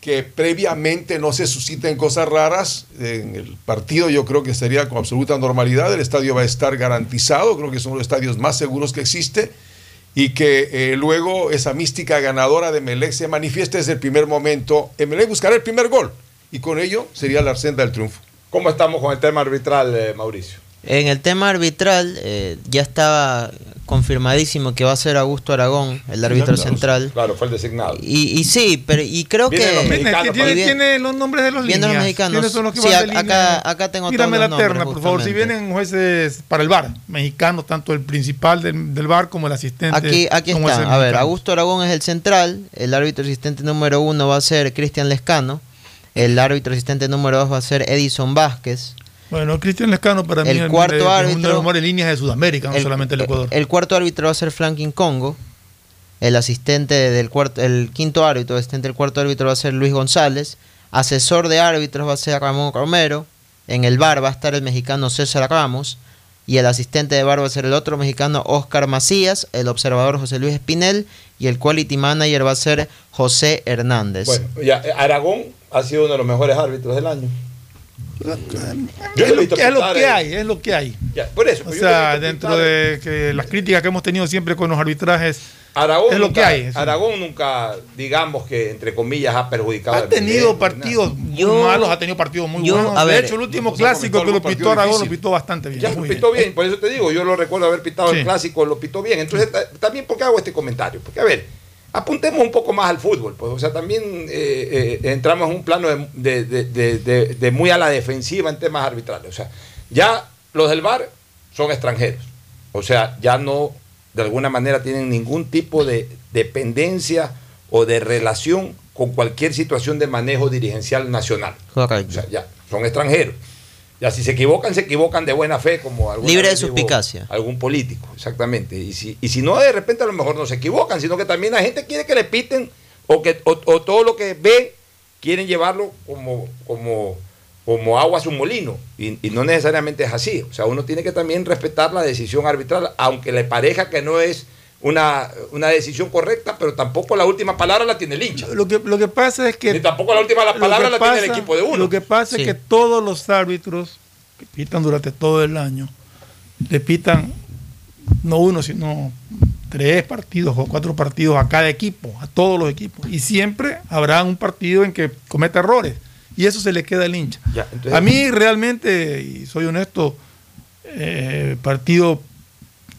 [0.00, 2.86] que previamente no se susciten cosas raras.
[3.00, 5.92] En el partido yo creo que estaría con absoluta normalidad.
[5.92, 9.50] El estadio va a estar garantizado, creo que son los estadios más seguros que existe.
[10.14, 14.90] Y que eh, luego esa mística ganadora de Melec se manifieste desde el primer momento.
[14.98, 16.12] Melec buscará el primer gol
[16.50, 18.20] y con ello sería la senda del triunfo.
[18.50, 20.67] ¿Cómo estamos con el tema arbitral, eh, Mauricio?
[20.84, 23.50] En el tema arbitral eh, ya estaba
[23.84, 27.10] confirmadísimo que va a ser Augusto Aragón, el árbitro Claro, central.
[27.12, 27.96] Claro, fue el designado.
[28.00, 29.74] Y, y sí, pero y creo Vienen que
[30.12, 32.04] los Tiene, bien- tiene los nombres de los Viendo los líneas.
[32.04, 32.32] mexicanos.
[32.32, 33.62] ¿Quiénes son los que Sí, van de acá- línea?
[33.64, 35.22] acá tengo Tírame todos la los terna, nombres, por favor.
[35.24, 39.54] Si vienen jueces para el bar, mexicanos, tanto el principal del, del bar como el
[39.54, 39.96] asistente.
[39.96, 40.84] Aquí, aquí están.
[40.90, 41.16] A ver.
[41.16, 42.60] Augusto Aragón es el central.
[42.76, 45.60] El árbitro asistente número uno va a ser Cristian Lescano.
[46.14, 48.94] El árbitro asistente número dos va a ser Edison Vázquez.
[49.30, 52.08] Bueno, Cristian Lescano para mí El es cuarto es uno de árbitro- los mejores líneas
[52.08, 53.48] de Sudamérica, no El- solamente el Ecuador.
[53.50, 55.36] El cuarto árbitro va a ser Franklin Congo.
[56.20, 59.72] El asistente del cuarto, el quinto árbitro, el asistente del cuarto árbitro va a ser
[59.74, 60.56] Luis González.
[60.90, 63.26] Asesor de árbitros va a ser Ramón Romero.
[63.68, 65.98] En el bar va a estar el mexicano César Ramos.
[66.46, 69.46] Y el asistente de bar va a ser el otro mexicano Oscar Macías.
[69.52, 71.06] El observador José Luis Espinel.
[71.38, 74.26] Y el quality manager va a ser José Hernández.
[74.26, 77.28] Bueno, ya, eh, Aragón ha sido uno de los mejores árbitros del año.
[78.20, 78.36] Es, lo
[79.48, 80.06] que, es lo pitar, que eh.
[80.06, 80.96] hay, es lo que hay.
[81.14, 81.64] Ya, por eso.
[81.66, 85.40] O sea, dentro de que las críticas que hemos tenido siempre con los arbitrajes,
[85.74, 86.70] Aragón es lo nunca, que hay.
[86.74, 89.96] Aragón nunca, digamos que entre comillas, ha perjudicado.
[89.96, 92.96] Ha tenido partidos malos, ha tenido partidos muy yo, buenos.
[92.96, 95.80] a de hecho, el último clásico que lo pitó Aragón lo pitó bastante bien.
[95.80, 96.52] Ya lo pitó bien.
[96.54, 98.18] por eso te digo, yo lo recuerdo haber pitado Sí.
[98.18, 99.20] el clásico, lo pitó bien.
[99.20, 101.00] Entonces, ta- también, ¿por qué hago este comentario?
[101.04, 101.46] Porque, a ver,
[101.98, 103.34] apuntemos un poco más al fútbol.
[103.38, 107.26] Pues, o sea, también eh, eh, entramos en un plano de, de- de- de- de-
[107.34, 109.28] de muy a la defensiva en temas arbitrales.
[109.28, 109.50] O sea,
[109.90, 111.08] ya los del VAR
[111.54, 112.22] son extranjeros.
[112.72, 113.72] O sea, ya no,
[114.14, 117.32] de alguna manera, tienen ningún tipo de dependencia
[117.70, 121.54] o de relación con cualquier situación de manejo dirigencial nacional.
[121.74, 122.10] Correcto.
[122.10, 123.34] O sea, ya, son extranjeros.
[124.00, 127.26] Ya si se equivocan, se equivocan de buena fe, como alguna Libre de suspicacia.
[127.28, 128.76] Algún político, exactamente.
[128.76, 131.24] Y si, y si no, de repente a lo mejor no se equivocan, sino que
[131.24, 132.70] también la gente quiere que le piten
[133.08, 134.74] o que o, o todo lo que ve
[135.20, 137.16] quieren llevarlo como, como,
[137.64, 138.78] como agua a su molino.
[138.98, 140.42] Y, y no necesariamente es así.
[140.48, 144.20] O sea, uno tiene que también respetar la decisión arbitral, aunque le parezca que no
[144.20, 144.46] es
[144.80, 148.46] una, una decisión correcta, pero tampoco la última palabra la tiene el hincha.
[148.54, 149.72] Lo que, lo que pasa es que.
[149.72, 151.76] Ni tampoco la última palabra la tiene el equipo de uno.
[151.76, 152.42] Lo que pasa Sí.
[152.42, 153.98] es que todos los árbitros
[154.38, 155.88] que pitan durante todo el año,
[156.70, 157.32] le pitan
[158.22, 159.12] no uno, sino
[159.68, 163.06] tres partidos o cuatro partidos a cada equipo, a todos los equipos.
[163.10, 165.94] Y siempre habrá un partido en que cometa errores.
[166.36, 167.40] Y eso se le queda al hincha.
[167.52, 170.16] Ya, entonces- a mí realmente, y soy honesto,
[170.84, 172.22] eh, partido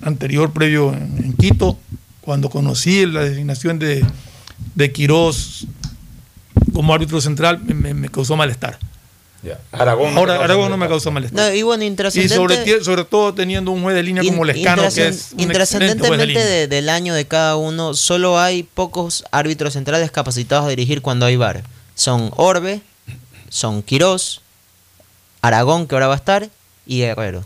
[0.01, 1.77] anterior, previo en, en Quito,
[2.21, 4.05] cuando conocí la designación de,
[4.76, 5.65] de Quirós
[6.73, 8.77] como árbitro central, me, me- me causó malestar.
[9.71, 10.13] Aragón.
[10.13, 10.89] no Ahora, causa Aragón no me malestar.
[10.89, 11.49] causó malestar.
[11.49, 12.84] No, y bueno, y intrascendente.
[12.84, 16.67] sobre, todo teniendo un juez de línea como Lescano, que es un de Intrascendentemente de-
[16.67, 21.38] del año de cada uno, solo hay pocos árbitros centrales capacitados a dirigir cuando hay
[21.38, 21.63] VAR.
[21.95, 22.81] Son Orbe,
[23.47, 24.41] son Quirós,
[25.41, 26.49] Aragón, que ahora va a estar,
[26.85, 27.45] y Guerrero.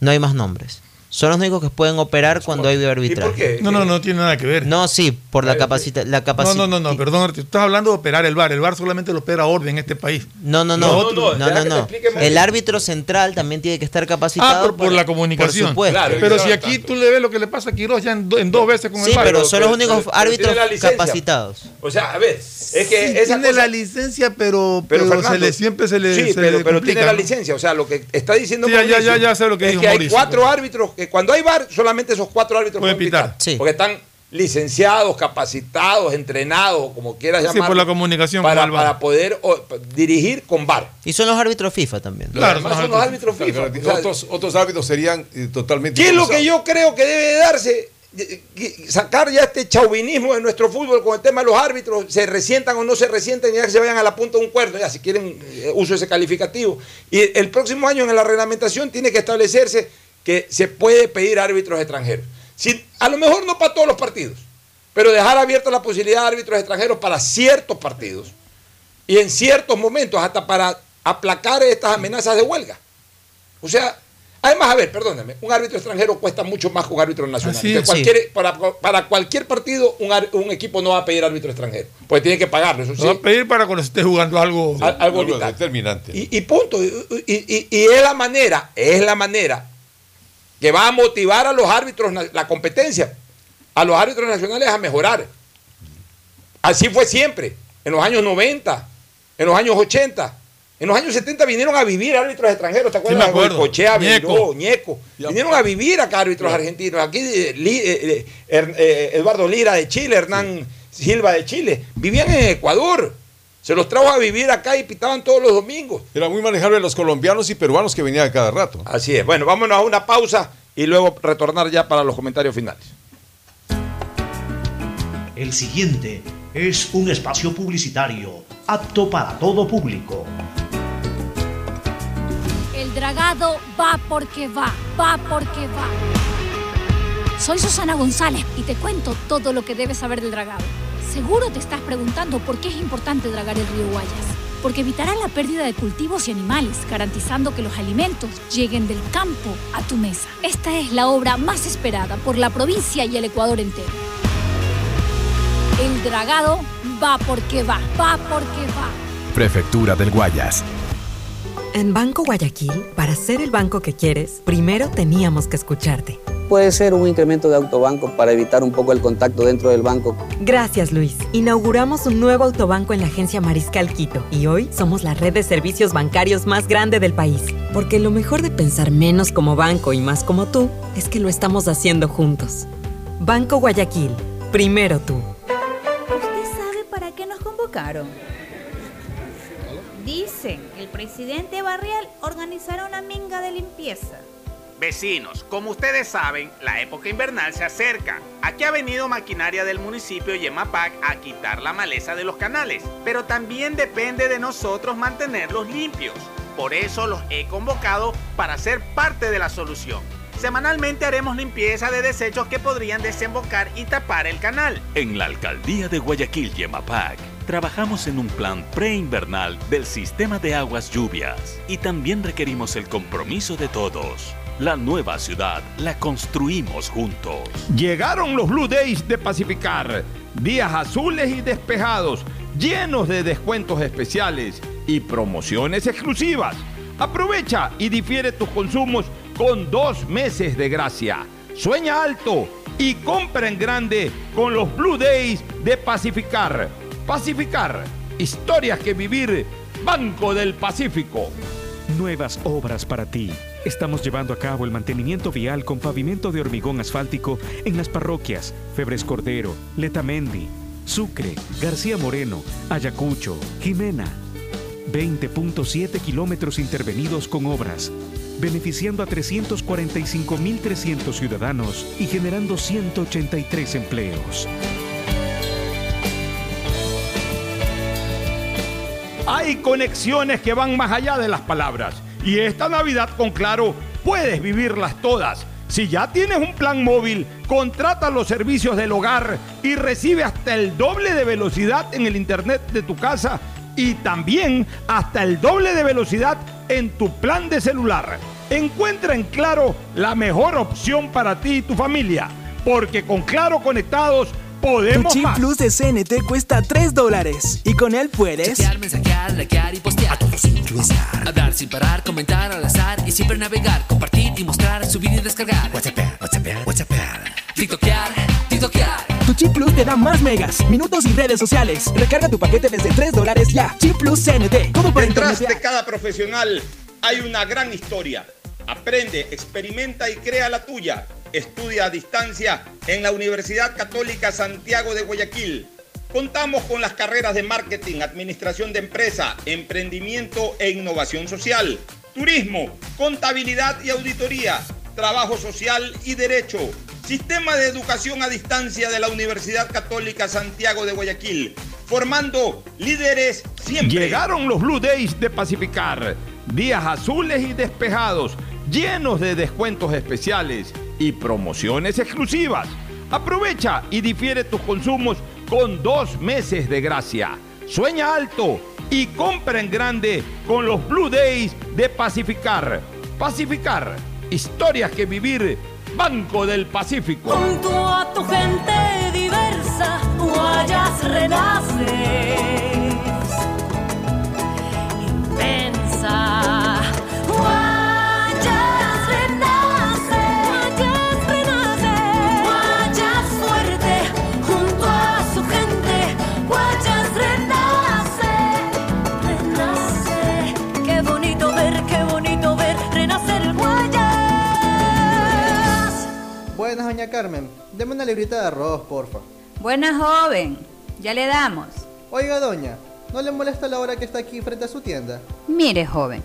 [0.00, 0.80] No hay más nombres.
[1.08, 3.58] Son los únicos que pueden operar cuando hay arbitraje.
[3.62, 4.66] No, no, no tiene nada que ver.
[4.66, 6.54] No, sí, por la capacita la No, capacidad.
[6.56, 8.52] no, no, no, perdón, te estás hablando de operar el VAR.
[8.52, 10.26] El VAR solamente lo opera Orden en este país.
[10.42, 10.86] No, no, no.
[10.88, 11.88] No, otro- no, no.
[12.20, 14.56] El árbitro central también tiene que estar capacitado.
[14.56, 15.74] Ah, por, por para- la comunicación.
[15.74, 16.16] Por supuesto.
[16.20, 18.38] pero si aquí tú le ves lo que le pasa a Quirós ya en, do-
[18.38, 19.24] en dos veces con Sí, el VAR.
[19.26, 21.62] pero son los únicos árbitros capacitados.
[21.80, 25.08] O sea, a ver, es que Sí, esa tiene cosa- la licencia, pero, Pero, pero,
[25.22, 26.14] Fernando, se le, siempre se le.
[26.14, 27.18] Sí, se pero, le pero tiene la ¿no?
[27.18, 27.54] licencia.
[27.54, 29.70] O sea, lo que está diciendo Sí, ya, ya, ya, ya sé lo que es
[29.72, 33.10] dijo que hay cuatro árbitros que cuando hay VAR, solamente esos cuatro árbitros Pueden pueden
[33.10, 33.36] pitar.
[33.38, 33.58] pitar.
[33.58, 33.98] Porque están
[34.30, 37.66] licenciados, capacitados, entrenados, como quieras Sí, llamarlo.
[37.68, 38.86] por la comunicación Para, con el VAR.
[38.86, 39.60] para poder o,
[39.94, 40.90] dirigir con VAR.
[41.04, 42.30] Y son los árbitros FIFA también.
[42.32, 43.62] Claro, Además son los árbitros FIFA.
[43.62, 46.00] O sea, otros, otros árbitros serían eh, totalmente.
[46.02, 47.88] ¿Qué es lo que yo creo que debe de darse?
[48.18, 52.06] Eh, que- Sacar ya este chauvinismo de nuestro fútbol con el tema de los árbitros,
[52.08, 54.50] se resientan o no se resientan, ya que se vayan a la punta de un
[54.50, 56.78] cuerno, ya si quieren eh, uso ese calificativo.
[57.10, 59.88] Y el próximo año en la reglamentación tiene que establecerse
[60.26, 62.26] que se puede pedir árbitros extranjeros.
[62.56, 64.36] Si, a lo mejor no para todos los partidos,
[64.92, 68.26] pero dejar abierta la posibilidad de árbitros extranjeros para ciertos partidos
[69.06, 72.76] y en ciertos momentos, hasta para aplacar estas amenazas de huelga.
[73.60, 73.96] O sea,
[74.42, 77.84] además, a ver, perdóname, un árbitro extranjero cuesta mucho más que un árbitro nacional.
[77.84, 78.04] Así
[78.34, 82.48] para, para cualquier partido, un, equipo no va a pedir árbitro extranjero, porque tiene que
[82.48, 83.04] pagarlo, eso sí.
[83.06, 84.76] Va a pedir para cuando se esté jugando algo.
[84.80, 85.52] Al- algo Algo vital.
[85.52, 86.10] determinante.
[86.18, 86.82] Y, y punto.
[86.82, 86.86] Y,
[87.28, 89.70] y- y- y es la manera, es la manera
[90.60, 93.14] que va a motivar a los árbitros la competencia.
[93.74, 95.26] a los árbitros nacionales a mejorar.
[96.62, 97.54] Así fue siempre,
[97.84, 98.88] en los años 90,
[99.38, 100.34] en los años 80.
[100.78, 103.24] En los años 70 vinieron a vivir árbitros extranjeros, ¿te acuerdas?
[103.24, 103.58] me acuerdo.
[103.58, 104.54] Cochea, Ñeco.
[104.54, 104.98] Ñeco.
[105.16, 107.00] Vinieron a vivir acá árbitros argentinos.
[107.00, 111.84] Aquí eh, eh, eh, eh, Eduardo Lira de Chile, Hernán Silva de Chile.
[111.94, 113.14] Vivían en Ecuador.
[113.66, 116.02] Se los trajo a vivir acá y pitaban todos los domingos.
[116.14, 118.80] Era muy manejable los colombianos y peruanos que venían a cada rato.
[118.84, 119.26] Así es.
[119.26, 122.84] Bueno, vámonos a una pausa y luego retornar ya para los comentarios finales.
[125.34, 126.22] El siguiente
[126.54, 130.24] es un espacio publicitario apto para todo público.
[132.72, 137.40] El dragado va porque va, va porque va.
[137.40, 140.85] Soy Susana González y te cuento todo lo que debes saber del dragado.
[141.16, 144.10] Seguro te estás preguntando por qué es importante dragar el río Guayas.
[144.62, 149.48] Porque evitará la pérdida de cultivos y animales, garantizando que los alimentos lleguen del campo
[149.72, 150.28] a tu mesa.
[150.42, 153.88] Esta es la obra más esperada por la provincia y el Ecuador entero.
[155.80, 156.60] El dragado
[157.02, 158.90] va porque va, va porque va.
[159.34, 160.62] Prefectura del Guayas.
[161.72, 166.20] En Banco Guayaquil, para ser el banco que quieres, primero teníamos que escucharte.
[166.48, 170.16] Puede ser un incremento de autobanco para evitar un poco el contacto dentro del banco.
[170.40, 171.16] Gracias, Luis.
[171.32, 175.42] Inauguramos un nuevo autobanco en la agencia Mariscal Quito y hoy somos la red de
[175.42, 177.42] servicios bancarios más grande del país.
[177.72, 181.28] Porque lo mejor de pensar menos como banco y más como tú es que lo
[181.28, 182.66] estamos haciendo juntos.
[183.18, 184.12] Banco Guayaquil,
[184.52, 185.14] primero tú.
[185.16, 188.06] ¿Usted sabe para qué nos convocaron?
[190.04, 194.20] Dicen que el presidente Barrial organizará una minga de limpieza.
[194.78, 198.20] Vecinos, como ustedes saben, la época invernal se acerca.
[198.42, 203.24] Aquí ha venido maquinaria del municipio Yemapac a quitar la maleza de los canales, pero
[203.24, 206.14] también depende de nosotros mantenerlos limpios.
[206.58, 210.02] Por eso los he convocado para ser parte de la solución.
[210.38, 214.82] Semanalmente haremos limpieza de desechos que podrían desembocar y tapar el canal.
[214.94, 220.90] En la alcaldía de Guayaquil, Yemapac, trabajamos en un plan preinvernal del sistema de aguas
[220.90, 224.34] lluvias y también requerimos el compromiso de todos.
[224.58, 227.40] La nueva ciudad la construimos juntos.
[227.76, 230.02] Llegaron los Blue Days de Pacificar.
[230.32, 232.24] Días azules y despejados,
[232.58, 236.56] llenos de descuentos especiales y promociones exclusivas.
[236.98, 239.04] Aprovecha y difiere tus consumos
[239.36, 241.26] con dos meses de gracia.
[241.54, 246.70] Sueña alto y compra en grande con los Blue Days de Pacificar.
[247.06, 247.84] Pacificar,
[248.16, 249.44] historias que vivir,
[249.84, 251.30] Banco del Pacífico.
[251.94, 253.30] Nuevas obras para ti.
[253.64, 258.52] Estamos llevando a cabo el mantenimiento vial con pavimento de hormigón asfáltico en las parroquias
[258.74, 260.48] Febres Cordero, Letamendi,
[260.84, 264.12] Sucre, García Moreno, Ayacucho, Jimena.
[264.92, 267.92] 20.7 kilómetros intervenidos con obras,
[268.40, 274.48] beneficiando a 345.300 ciudadanos y generando 183 empleos.
[279.28, 281.96] Hay conexiones que van más allá de las palabras.
[282.24, 283.74] Y esta Navidad con Claro
[284.04, 285.44] puedes vivirlas todas.
[285.66, 290.76] Si ya tienes un plan móvil, contrata los servicios del hogar y recibe hasta el
[290.76, 293.40] doble de velocidad en el internet de tu casa
[293.74, 296.38] y también hasta el doble de velocidad
[296.68, 298.18] en tu plan de celular.
[298.48, 302.28] Encuentra en Claro la mejor opción para ti y tu familia,
[302.64, 304.28] porque con Claro conectados
[304.66, 305.38] Tu chip más.
[305.38, 310.14] plus de CNT cuesta 3 dólares y con él puedes Chatear, mensajear, likear y postear.
[310.14, 311.28] A todos influenciar.
[311.28, 313.86] Hablar sin parar, comentar al azar y siempre navegar.
[313.86, 315.70] Compartir y mostrar, subir y descargar.
[315.72, 316.90] WhatsApp, WhatsApp, WhatsApp.
[317.54, 318.08] TikTokear,
[318.48, 319.06] TikTokear.
[319.24, 321.84] Tu chip plus te da más megas, minutos y redes sociales.
[321.94, 323.72] Recarga tu paquete desde 3 dólares ya.
[323.78, 324.72] Chip plus CNT.
[324.72, 326.60] Todo por Detrás de cada profesional
[327.02, 328.26] hay una gran historia.
[328.66, 331.06] Aprende, experimenta y crea la tuya.
[331.36, 335.66] Estudia a distancia en la Universidad Católica Santiago de Guayaquil.
[336.10, 341.78] Contamos con las carreras de marketing, administración de empresa, emprendimiento e innovación social,
[342.14, 344.62] turismo, contabilidad y auditoría,
[344.94, 346.58] trabajo social y derecho.
[347.06, 351.54] Sistema de educación a distancia de la Universidad Católica Santiago de Guayaquil,
[351.84, 353.98] formando líderes siempre.
[353.98, 356.16] Llegaron los Blue Days de Pacificar.
[356.46, 358.38] Días azules y despejados,
[358.70, 362.68] llenos de descuentos especiales y promociones exclusivas.
[363.10, 365.18] Aprovecha y difiere tus consumos
[365.48, 367.38] con dos meses de gracia.
[367.66, 368.60] Sueña alto
[368.90, 372.80] y compra en grande con los Blue Days de Pacificar.
[373.18, 373.96] Pacificar,
[374.30, 375.58] historias que vivir,
[375.96, 377.30] Banco del Pacífico.
[377.30, 382.56] Junto a tu gente diversa, Guayas renaces.
[408.04, 409.18] Librita de arroz, porfa.
[409.60, 410.58] Buena joven,
[411.00, 411.68] ya le damos.
[412.10, 412.76] Oiga, doña,
[413.12, 415.20] ¿no le molesta la hora que está aquí frente a su tienda?
[415.48, 416.22] Mire, joven,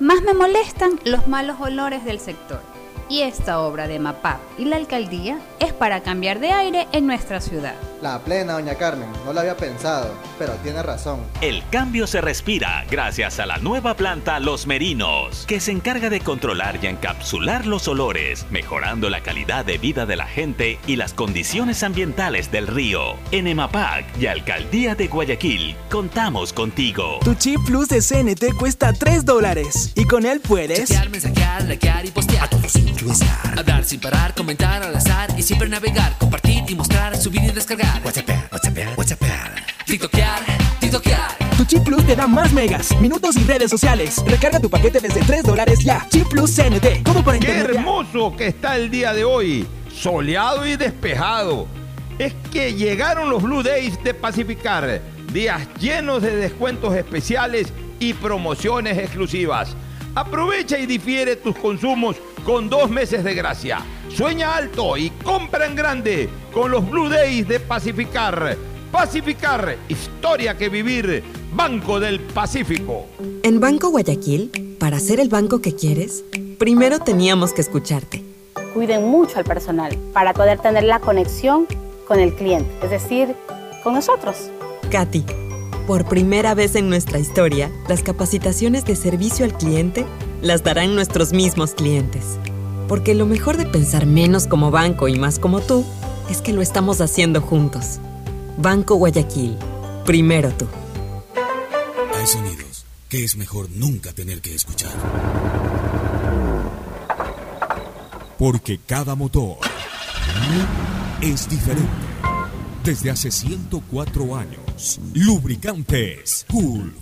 [0.00, 2.71] más me molestan los malos olores del sector.
[3.12, 7.42] Y esta obra de MAPAP y la alcaldía es para cambiar de aire en nuestra
[7.42, 7.74] ciudad.
[8.00, 11.20] La plena, doña Carmen, no lo había pensado, pero tiene razón.
[11.42, 16.20] El cambio se respira gracias a la nueva planta Los Merinos, que se encarga de
[16.20, 21.12] controlar y encapsular los olores, mejorando la calidad de vida de la gente y las
[21.12, 23.16] condiciones ambientales del río.
[23.30, 27.18] En EMAPAC y Alcaldía de Guayaquil, contamos contigo.
[27.22, 32.06] Tu chip plus de CNT cuesta 3 dólares y con él puedes Chatear, mensajear, likear
[32.06, 32.44] y postear.
[32.44, 32.72] A todos
[33.02, 33.58] influenciar.
[33.58, 38.00] Hablar sin parar, comentar al azar y siempre navegar, compartir y mostrar, subir y descargar.
[38.04, 39.20] WhatsApp, WhatsApp, WhatsApp.
[39.86, 40.40] TikTokear,
[40.80, 41.36] TikTokear.
[41.56, 44.22] Tu chip plus te da más megas, minutos y redes sociales.
[44.26, 46.06] Recarga tu paquete desde 3 dólares ya.
[46.10, 47.02] Chip plus CNT.
[47.04, 47.76] ¿Cómo para Qué internet?
[47.76, 51.66] hermoso que está el día de hoy, soleado y despejado.
[52.18, 55.00] Es que llegaron los Blue Days de Pacificar,
[55.32, 59.74] días llenos de descuentos especiales y promociones exclusivas.
[60.14, 63.80] Aprovecha y difiere tus consumos con dos meses de gracia.
[64.10, 68.56] Sueña alto y compra en grande con los Blue Days de Pacificar.
[68.90, 71.24] Pacificar, historia que vivir,
[71.54, 73.06] Banco del Pacífico.
[73.42, 76.24] En Banco Guayaquil, para ser el banco que quieres,
[76.58, 78.22] primero teníamos que escucharte.
[78.74, 81.66] Cuiden mucho al personal para poder tener la conexión
[82.06, 83.34] con el cliente, es decir,
[83.82, 84.50] con nosotros.
[84.90, 85.24] Katy,
[85.86, 90.06] por primera vez en nuestra historia, las capacitaciones de servicio al cliente
[90.40, 92.38] las darán nuestros mismos clientes.
[92.88, 95.84] Porque lo mejor de pensar menos como banco y más como tú
[96.30, 97.98] es que lo estamos haciendo juntos.
[98.58, 99.56] Banco Guayaquil,
[100.04, 100.66] primero tú.
[102.14, 104.92] Hay sonidos que es mejor nunca tener que escuchar.
[108.38, 109.58] Porque cada motor
[111.20, 111.88] es diferente.
[112.82, 114.61] Desde hace 104 años,
[115.14, 117.01] Lubricantes Gulf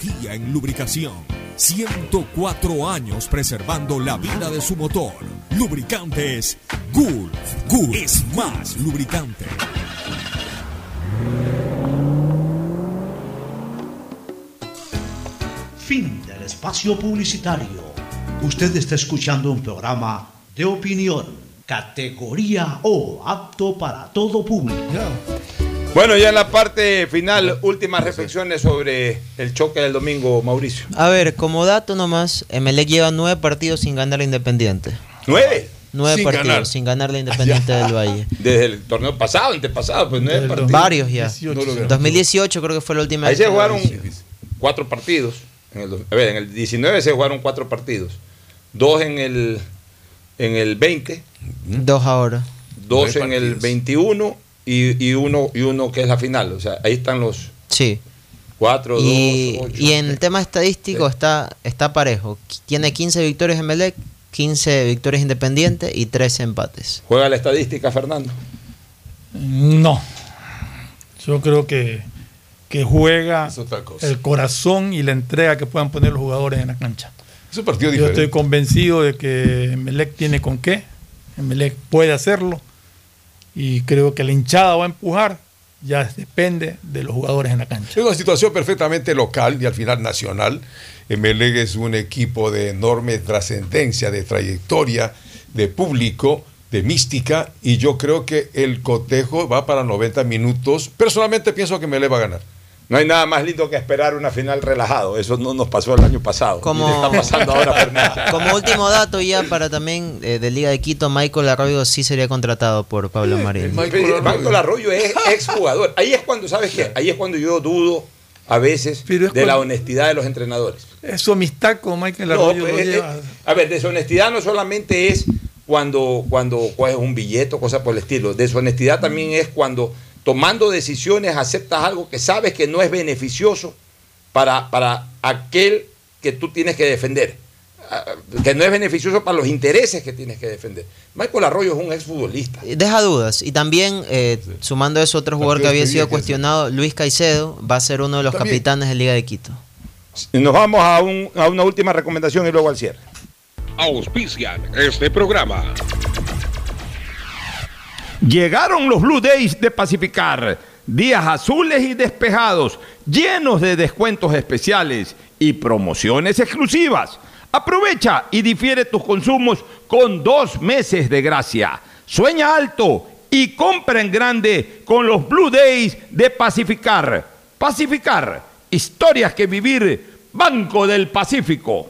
[0.23, 1.13] en lubricación.
[1.55, 5.13] 104 años preservando la vida de su motor.
[5.57, 6.57] Lubricantes
[6.91, 7.31] Gulf.
[7.69, 9.45] Gulf es más lubricante.
[15.77, 17.91] Fin del espacio publicitario.
[18.41, 21.25] Usted está escuchando un programa de opinión,
[21.65, 24.81] categoría O, apto para todo público.
[25.93, 30.85] Bueno, ya en la parte final, últimas reflexiones sobre el choque del domingo, Mauricio.
[30.95, 34.91] A ver, como dato nomás, Emelec lleva nueve partidos sin ganar a Independiente.
[35.27, 35.67] ¿Nueve?
[35.91, 36.65] Nueve Sin partidos ganar.
[36.65, 38.25] sin ganar la Independiente del Valle.
[38.39, 40.71] Desde el torneo pasado, antepasado, pues nueve partidos.
[40.71, 41.29] Varios ya.
[41.41, 41.87] No lo veo.
[41.87, 43.81] 2018 creo que fue la última Ahí se jugaron
[44.59, 45.35] cuatro partidos.
[45.75, 48.13] En el, dos- a ver, en el 19 se jugaron cuatro partidos.
[48.71, 49.59] Dos en el,
[50.37, 51.21] en el 20,
[51.65, 52.43] Dos ahora.
[52.87, 53.61] dos en el partidos.
[53.61, 56.51] 21 y, y uno, y uno que es la final.
[56.53, 57.99] O sea, ahí están los Sí.
[58.59, 59.75] cuatro, Y, dos, ocho.
[59.81, 62.37] y en el tema estadístico está, está parejo.
[62.65, 63.95] Tiene 15 victorias Emelec,
[64.31, 67.03] 15 victorias Independiente y 13 empates.
[67.07, 68.31] ¿Juega la estadística, Fernando?
[69.33, 70.01] No.
[71.25, 72.01] Yo creo que,
[72.69, 73.49] que juega
[74.01, 77.11] el corazón y la entrega que puedan poner los jugadores en la cancha.
[77.51, 78.21] Es un partido Yo diferente.
[78.23, 80.83] estoy convencido de que Melec tiene con qué.
[81.37, 82.59] Melec puede hacerlo.
[83.55, 85.39] Y creo que la hinchada va a empujar.
[85.83, 87.99] Ya depende de los jugadores en la cancha.
[87.99, 90.61] Es una situación perfectamente local y al final nacional.
[91.09, 95.13] Emelec es un equipo de enorme trascendencia, de trayectoria,
[95.53, 100.89] de público, de mística, y yo creo que el cotejo va para 90 minutos.
[100.95, 102.41] Personalmente pienso que Emelec va a ganar.
[102.91, 105.17] No hay nada más lindo que esperar una final relajado.
[105.17, 106.59] Eso no nos pasó el año pasado.
[106.59, 108.27] Como- está pasando ahora.
[108.31, 112.27] Como último dato ya para también eh, de Liga de Quito, Michael Arroyo sí sería
[112.27, 113.73] contratado por Pablo Marín.
[113.77, 114.57] Michael Arroyo.
[114.57, 115.93] Arroyo es exjugador.
[115.95, 116.91] Ahí es cuando, ¿sabes qué?
[116.93, 118.03] Ahí es cuando yo dudo
[118.49, 120.85] a veces de la honestidad de los entrenadores.
[121.01, 122.63] Es su amistad con Michael No, Arroyo.
[122.63, 125.23] pues, lo eh, lleva- eh, a ver, deshonestidad no solamente es
[125.65, 128.33] cuando, cuando coges un billete o cosas por el estilo.
[128.33, 129.93] Deshonestidad también es cuando
[130.23, 133.73] tomando decisiones aceptas algo que sabes que no es beneficioso
[134.33, 135.85] para, para aquel
[136.21, 137.35] que tú tienes que defender.
[138.43, 140.85] que no es beneficioso para los intereses que tienes que defender.
[141.15, 142.61] Michael Arroyo es un exfutbolista.
[142.63, 143.41] Deja dudas.
[143.41, 147.75] Y también, eh, sumando a eso, otro jugador que había sido cuestionado, Luis Caicedo, va
[147.75, 148.55] a ser uno de los También.
[148.57, 149.51] capitanes de Liga de Quito.
[150.31, 152.99] Nos vamos a, un- a una última recomendación y luego al cierre.
[153.77, 155.73] Auspician este programa.
[158.27, 165.53] Llegaron los Blue Days de Pacificar, días azules y despejados, llenos de descuentos especiales y
[165.53, 167.19] promociones exclusivas.
[167.51, 171.81] Aprovecha y difiere tus consumos con dos meses de gracia.
[172.05, 177.27] Sueña alto y compra en grande con los Blue Days de Pacificar.
[177.57, 181.89] Pacificar, historias que vivir, Banco del Pacífico.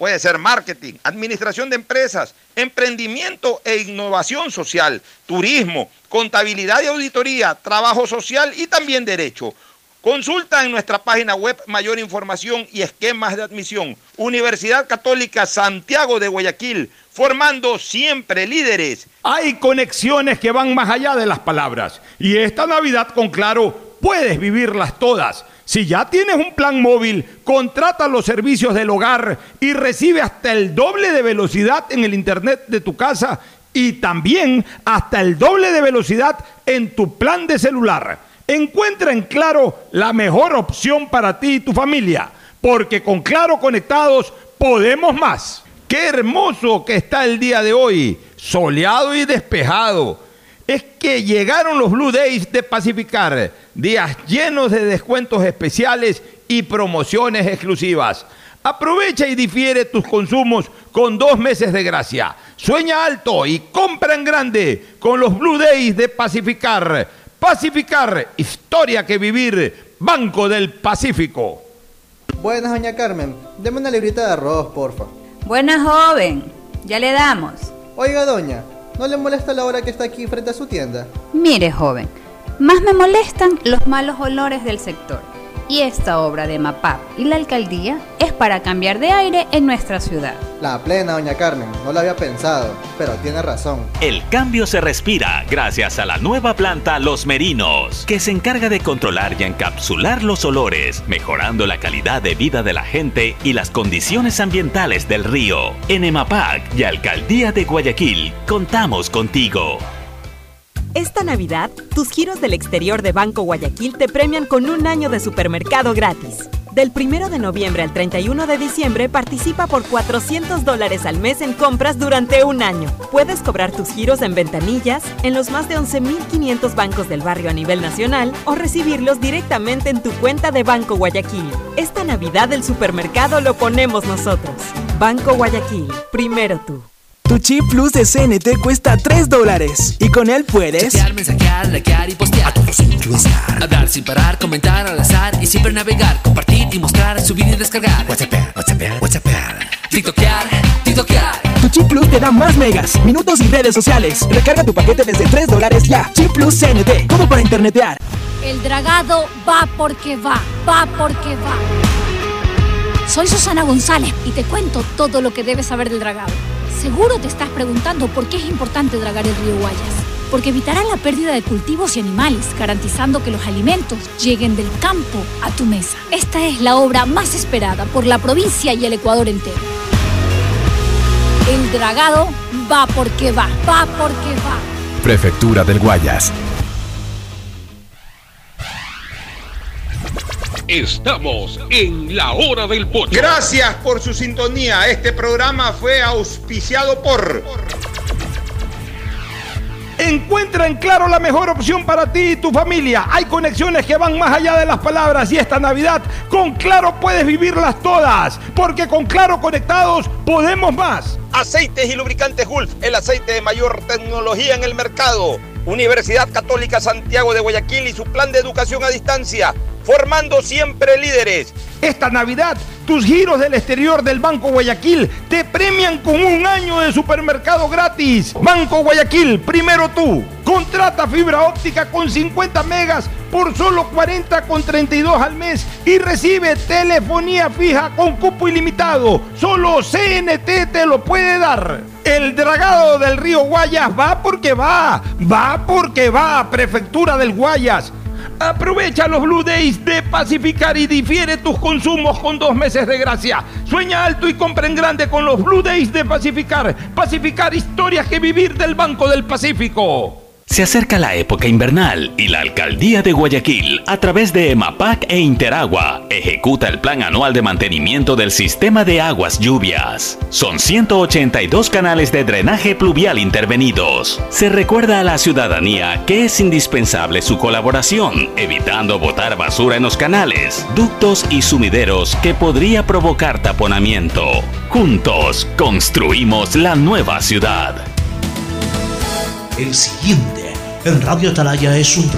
[0.00, 8.06] Puede ser marketing, administración de empresas, emprendimiento e innovación social, turismo, contabilidad y auditoría, trabajo
[8.06, 9.52] social y también derecho.
[10.00, 13.94] Consulta en nuestra página web mayor información y esquemas de admisión.
[14.16, 19.06] Universidad Católica Santiago de Guayaquil, formando siempre líderes.
[19.22, 24.38] Hay conexiones que van más allá de las palabras y esta Navidad con Claro puedes
[24.38, 25.44] vivirlas todas.
[25.64, 30.74] Si ya tienes un plan móvil, contrata los servicios del hogar y recibe hasta el
[30.74, 33.38] doble de velocidad en el internet de tu casa
[33.72, 38.18] y también hasta el doble de velocidad en tu plan de celular.
[38.46, 44.32] Encuentra en Claro la mejor opción para ti y tu familia, porque con Claro conectados
[44.58, 45.62] podemos más.
[45.86, 50.29] Qué hermoso que está el día de hoy, soleado y despejado.
[50.70, 57.44] Es que llegaron los Blue Days de Pacificar, días llenos de descuentos especiales y promociones
[57.44, 58.24] exclusivas.
[58.62, 62.36] Aprovecha y difiere tus consumos con dos meses de gracia.
[62.54, 67.08] Sueña alto y compra en grande con los Blue Days de Pacificar.
[67.40, 71.64] Pacificar, historia que vivir, Banco del Pacífico.
[72.40, 73.34] Buenas, doña Carmen.
[73.58, 75.06] Deme una librita de arroz, porfa.
[75.46, 76.44] Buena joven,
[76.84, 77.54] ya le damos.
[77.96, 78.62] Oiga, doña,
[79.00, 81.06] ¿no le molesta la hora que está aquí frente a su tienda?
[81.32, 82.06] Mire, joven,
[82.58, 85.22] más me molestan los malos olores del sector.
[85.70, 90.00] Y esta obra de MAPAP y la alcaldía es para cambiar de aire en nuestra
[90.00, 90.34] ciudad.
[90.60, 91.68] La plena, doña Carmen.
[91.84, 93.78] No lo había pensado, pero tiene razón.
[94.00, 98.80] El cambio se respira gracias a la nueva planta Los Merinos, que se encarga de
[98.80, 103.70] controlar y encapsular los olores, mejorando la calidad de vida de la gente y las
[103.70, 105.74] condiciones ambientales del río.
[105.86, 109.78] En EMAPAC y Alcaldía de Guayaquil, contamos contigo.
[110.94, 115.20] Esta Navidad, tus giros del exterior de Banco Guayaquil te premian con un año de
[115.20, 116.48] supermercado gratis.
[116.72, 121.52] Del 1 de noviembre al 31 de diciembre participa por 400 dólares al mes en
[121.52, 122.90] compras durante un año.
[123.12, 127.54] Puedes cobrar tus giros en ventanillas, en los más de 11.500 bancos del barrio a
[127.54, 131.50] nivel nacional o recibirlos directamente en tu cuenta de Banco Guayaquil.
[131.76, 134.56] Esta Navidad el supermercado lo ponemos nosotros.
[134.98, 136.82] Banco Guayaquil, primero tú.
[137.30, 142.10] Tu chip plus de CNT cuesta 3 dólares y con él puedes Chatear, mensajear, likear
[142.10, 142.48] y postear.
[142.48, 143.62] A todos incluear.
[143.62, 146.20] Hablar sin parar, comentar al azar y siempre navegar.
[146.24, 148.04] Compartir y mostrar, subir y descargar.
[148.08, 149.24] WhatsApp, WhatsApp, WhatsApp.
[149.90, 150.44] TikTokear,
[150.82, 151.40] TikTokear.
[151.60, 154.26] Tu chip plus te da más megas, minutos y redes sociales.
[154.28, 156.10] Recarga tu paquete desde 3 dólares ya.
[156.12, 157.96] Chip plus CNT, como para internetear.
[158.42, 161.54] El dragado va porque va, va porque va.
[163.06, 166.32] Soy Susana González y te cuento todo lo que debes saber del dragado.
[166.80, 169.80] Seguro te estás preguntando por qué es importante dragar el río Guayas.
[170.30, 175.18] Porque evitará la pérdida de cultivos y animales, garantizando que los alimentos lleguen del campo
[175.42, 175.98] a tu mesa.
[176.10, 179.58] Esta es la obra más esperada por la provincia y el Ecuador entero.
[181.50, 182.28] El dragado
[182.72, 185.02] va porque va, va porque va.
[185.02, 186.32] Prefectura del Guayas.
[190.66, 193.10] Estamos en la hora del pocho.
[193.12, 194.88] Gracias por su sintonía.
[194.88, 197.42] Este programa fue auspiciado por...
[199.98, 203.06] Encuentra en Claro la mejor opción para ti y tu familia.
[203.10, 207.26] Hay conexiones que van más allá de las palabras y esta Navidad con Claro puedes
[207.26, 208.40] vivirlas todas.
[208.56, 211.18] Porque con Claro conectados podemos más.
[211.32, 215.38] Aceites y lubricantes Gulf, el aceite de mayor tecnología en el mercado.
[215.66, 219.54] Universidad Católica Santiago de Guayaquil y su plan de educación a distancia
[219.84, 221.52] formando siempre líderes.
[221.80, 222.56] Esta Navidad,
[222.86, 228.34] tus giros del exterior del Banco Guayaquil te premian con un año de supermercado gratis.
[228.40, 230.22] Banco Guayaquil, primero tú.
[230.44, 236.56] Contrata fibra óptica con 50 megas por solo 40 con 32 al mes y recibe
[236.56, 239.22] telefonía fija con cupo ilimitado.
[239.36, 241.89] Solo CNT te lo puede dar.
[242.04, 247.92] El dragado del río Guayas va porque va, va porque va, Prefectura del Guayas.
[248.38, 253.44] Aprovecha los Blue Days de Pacificar y difiere tus consumos con dos meses de gracia.
[253.64, 256.74] Sueña alto y compra en grande con los Blue Days de Pacificar.
[256.94, 260.29] Pacificar historias que vivir del Banco del Pacífico.
[260.50, 265.20] Se acerca la época invernal y la Alcaldía de Guayaquil, a través de EMAPAC e
[265.20, 270.18] Interagua, ejecuta el Plan Anual de Mantenimiento del Sistema de Aguas Lluvias.
[270.30, 274.20] Son 182 canales de drenaje pluvial intervenidos.
[274.30, 279.96] Se recuerda a la ciudadanía que es indispensable su colaboración, evitando botar basura en los
[279.96, 284.42] canales, ductos y sumideros que podría provocar taponamiento.
[284.68, 287.84] Juntos, construimos la nueva ciudad.
[289.60, 290.54] El siguiente
[290.86, 292.10] en Radio Atalaya es un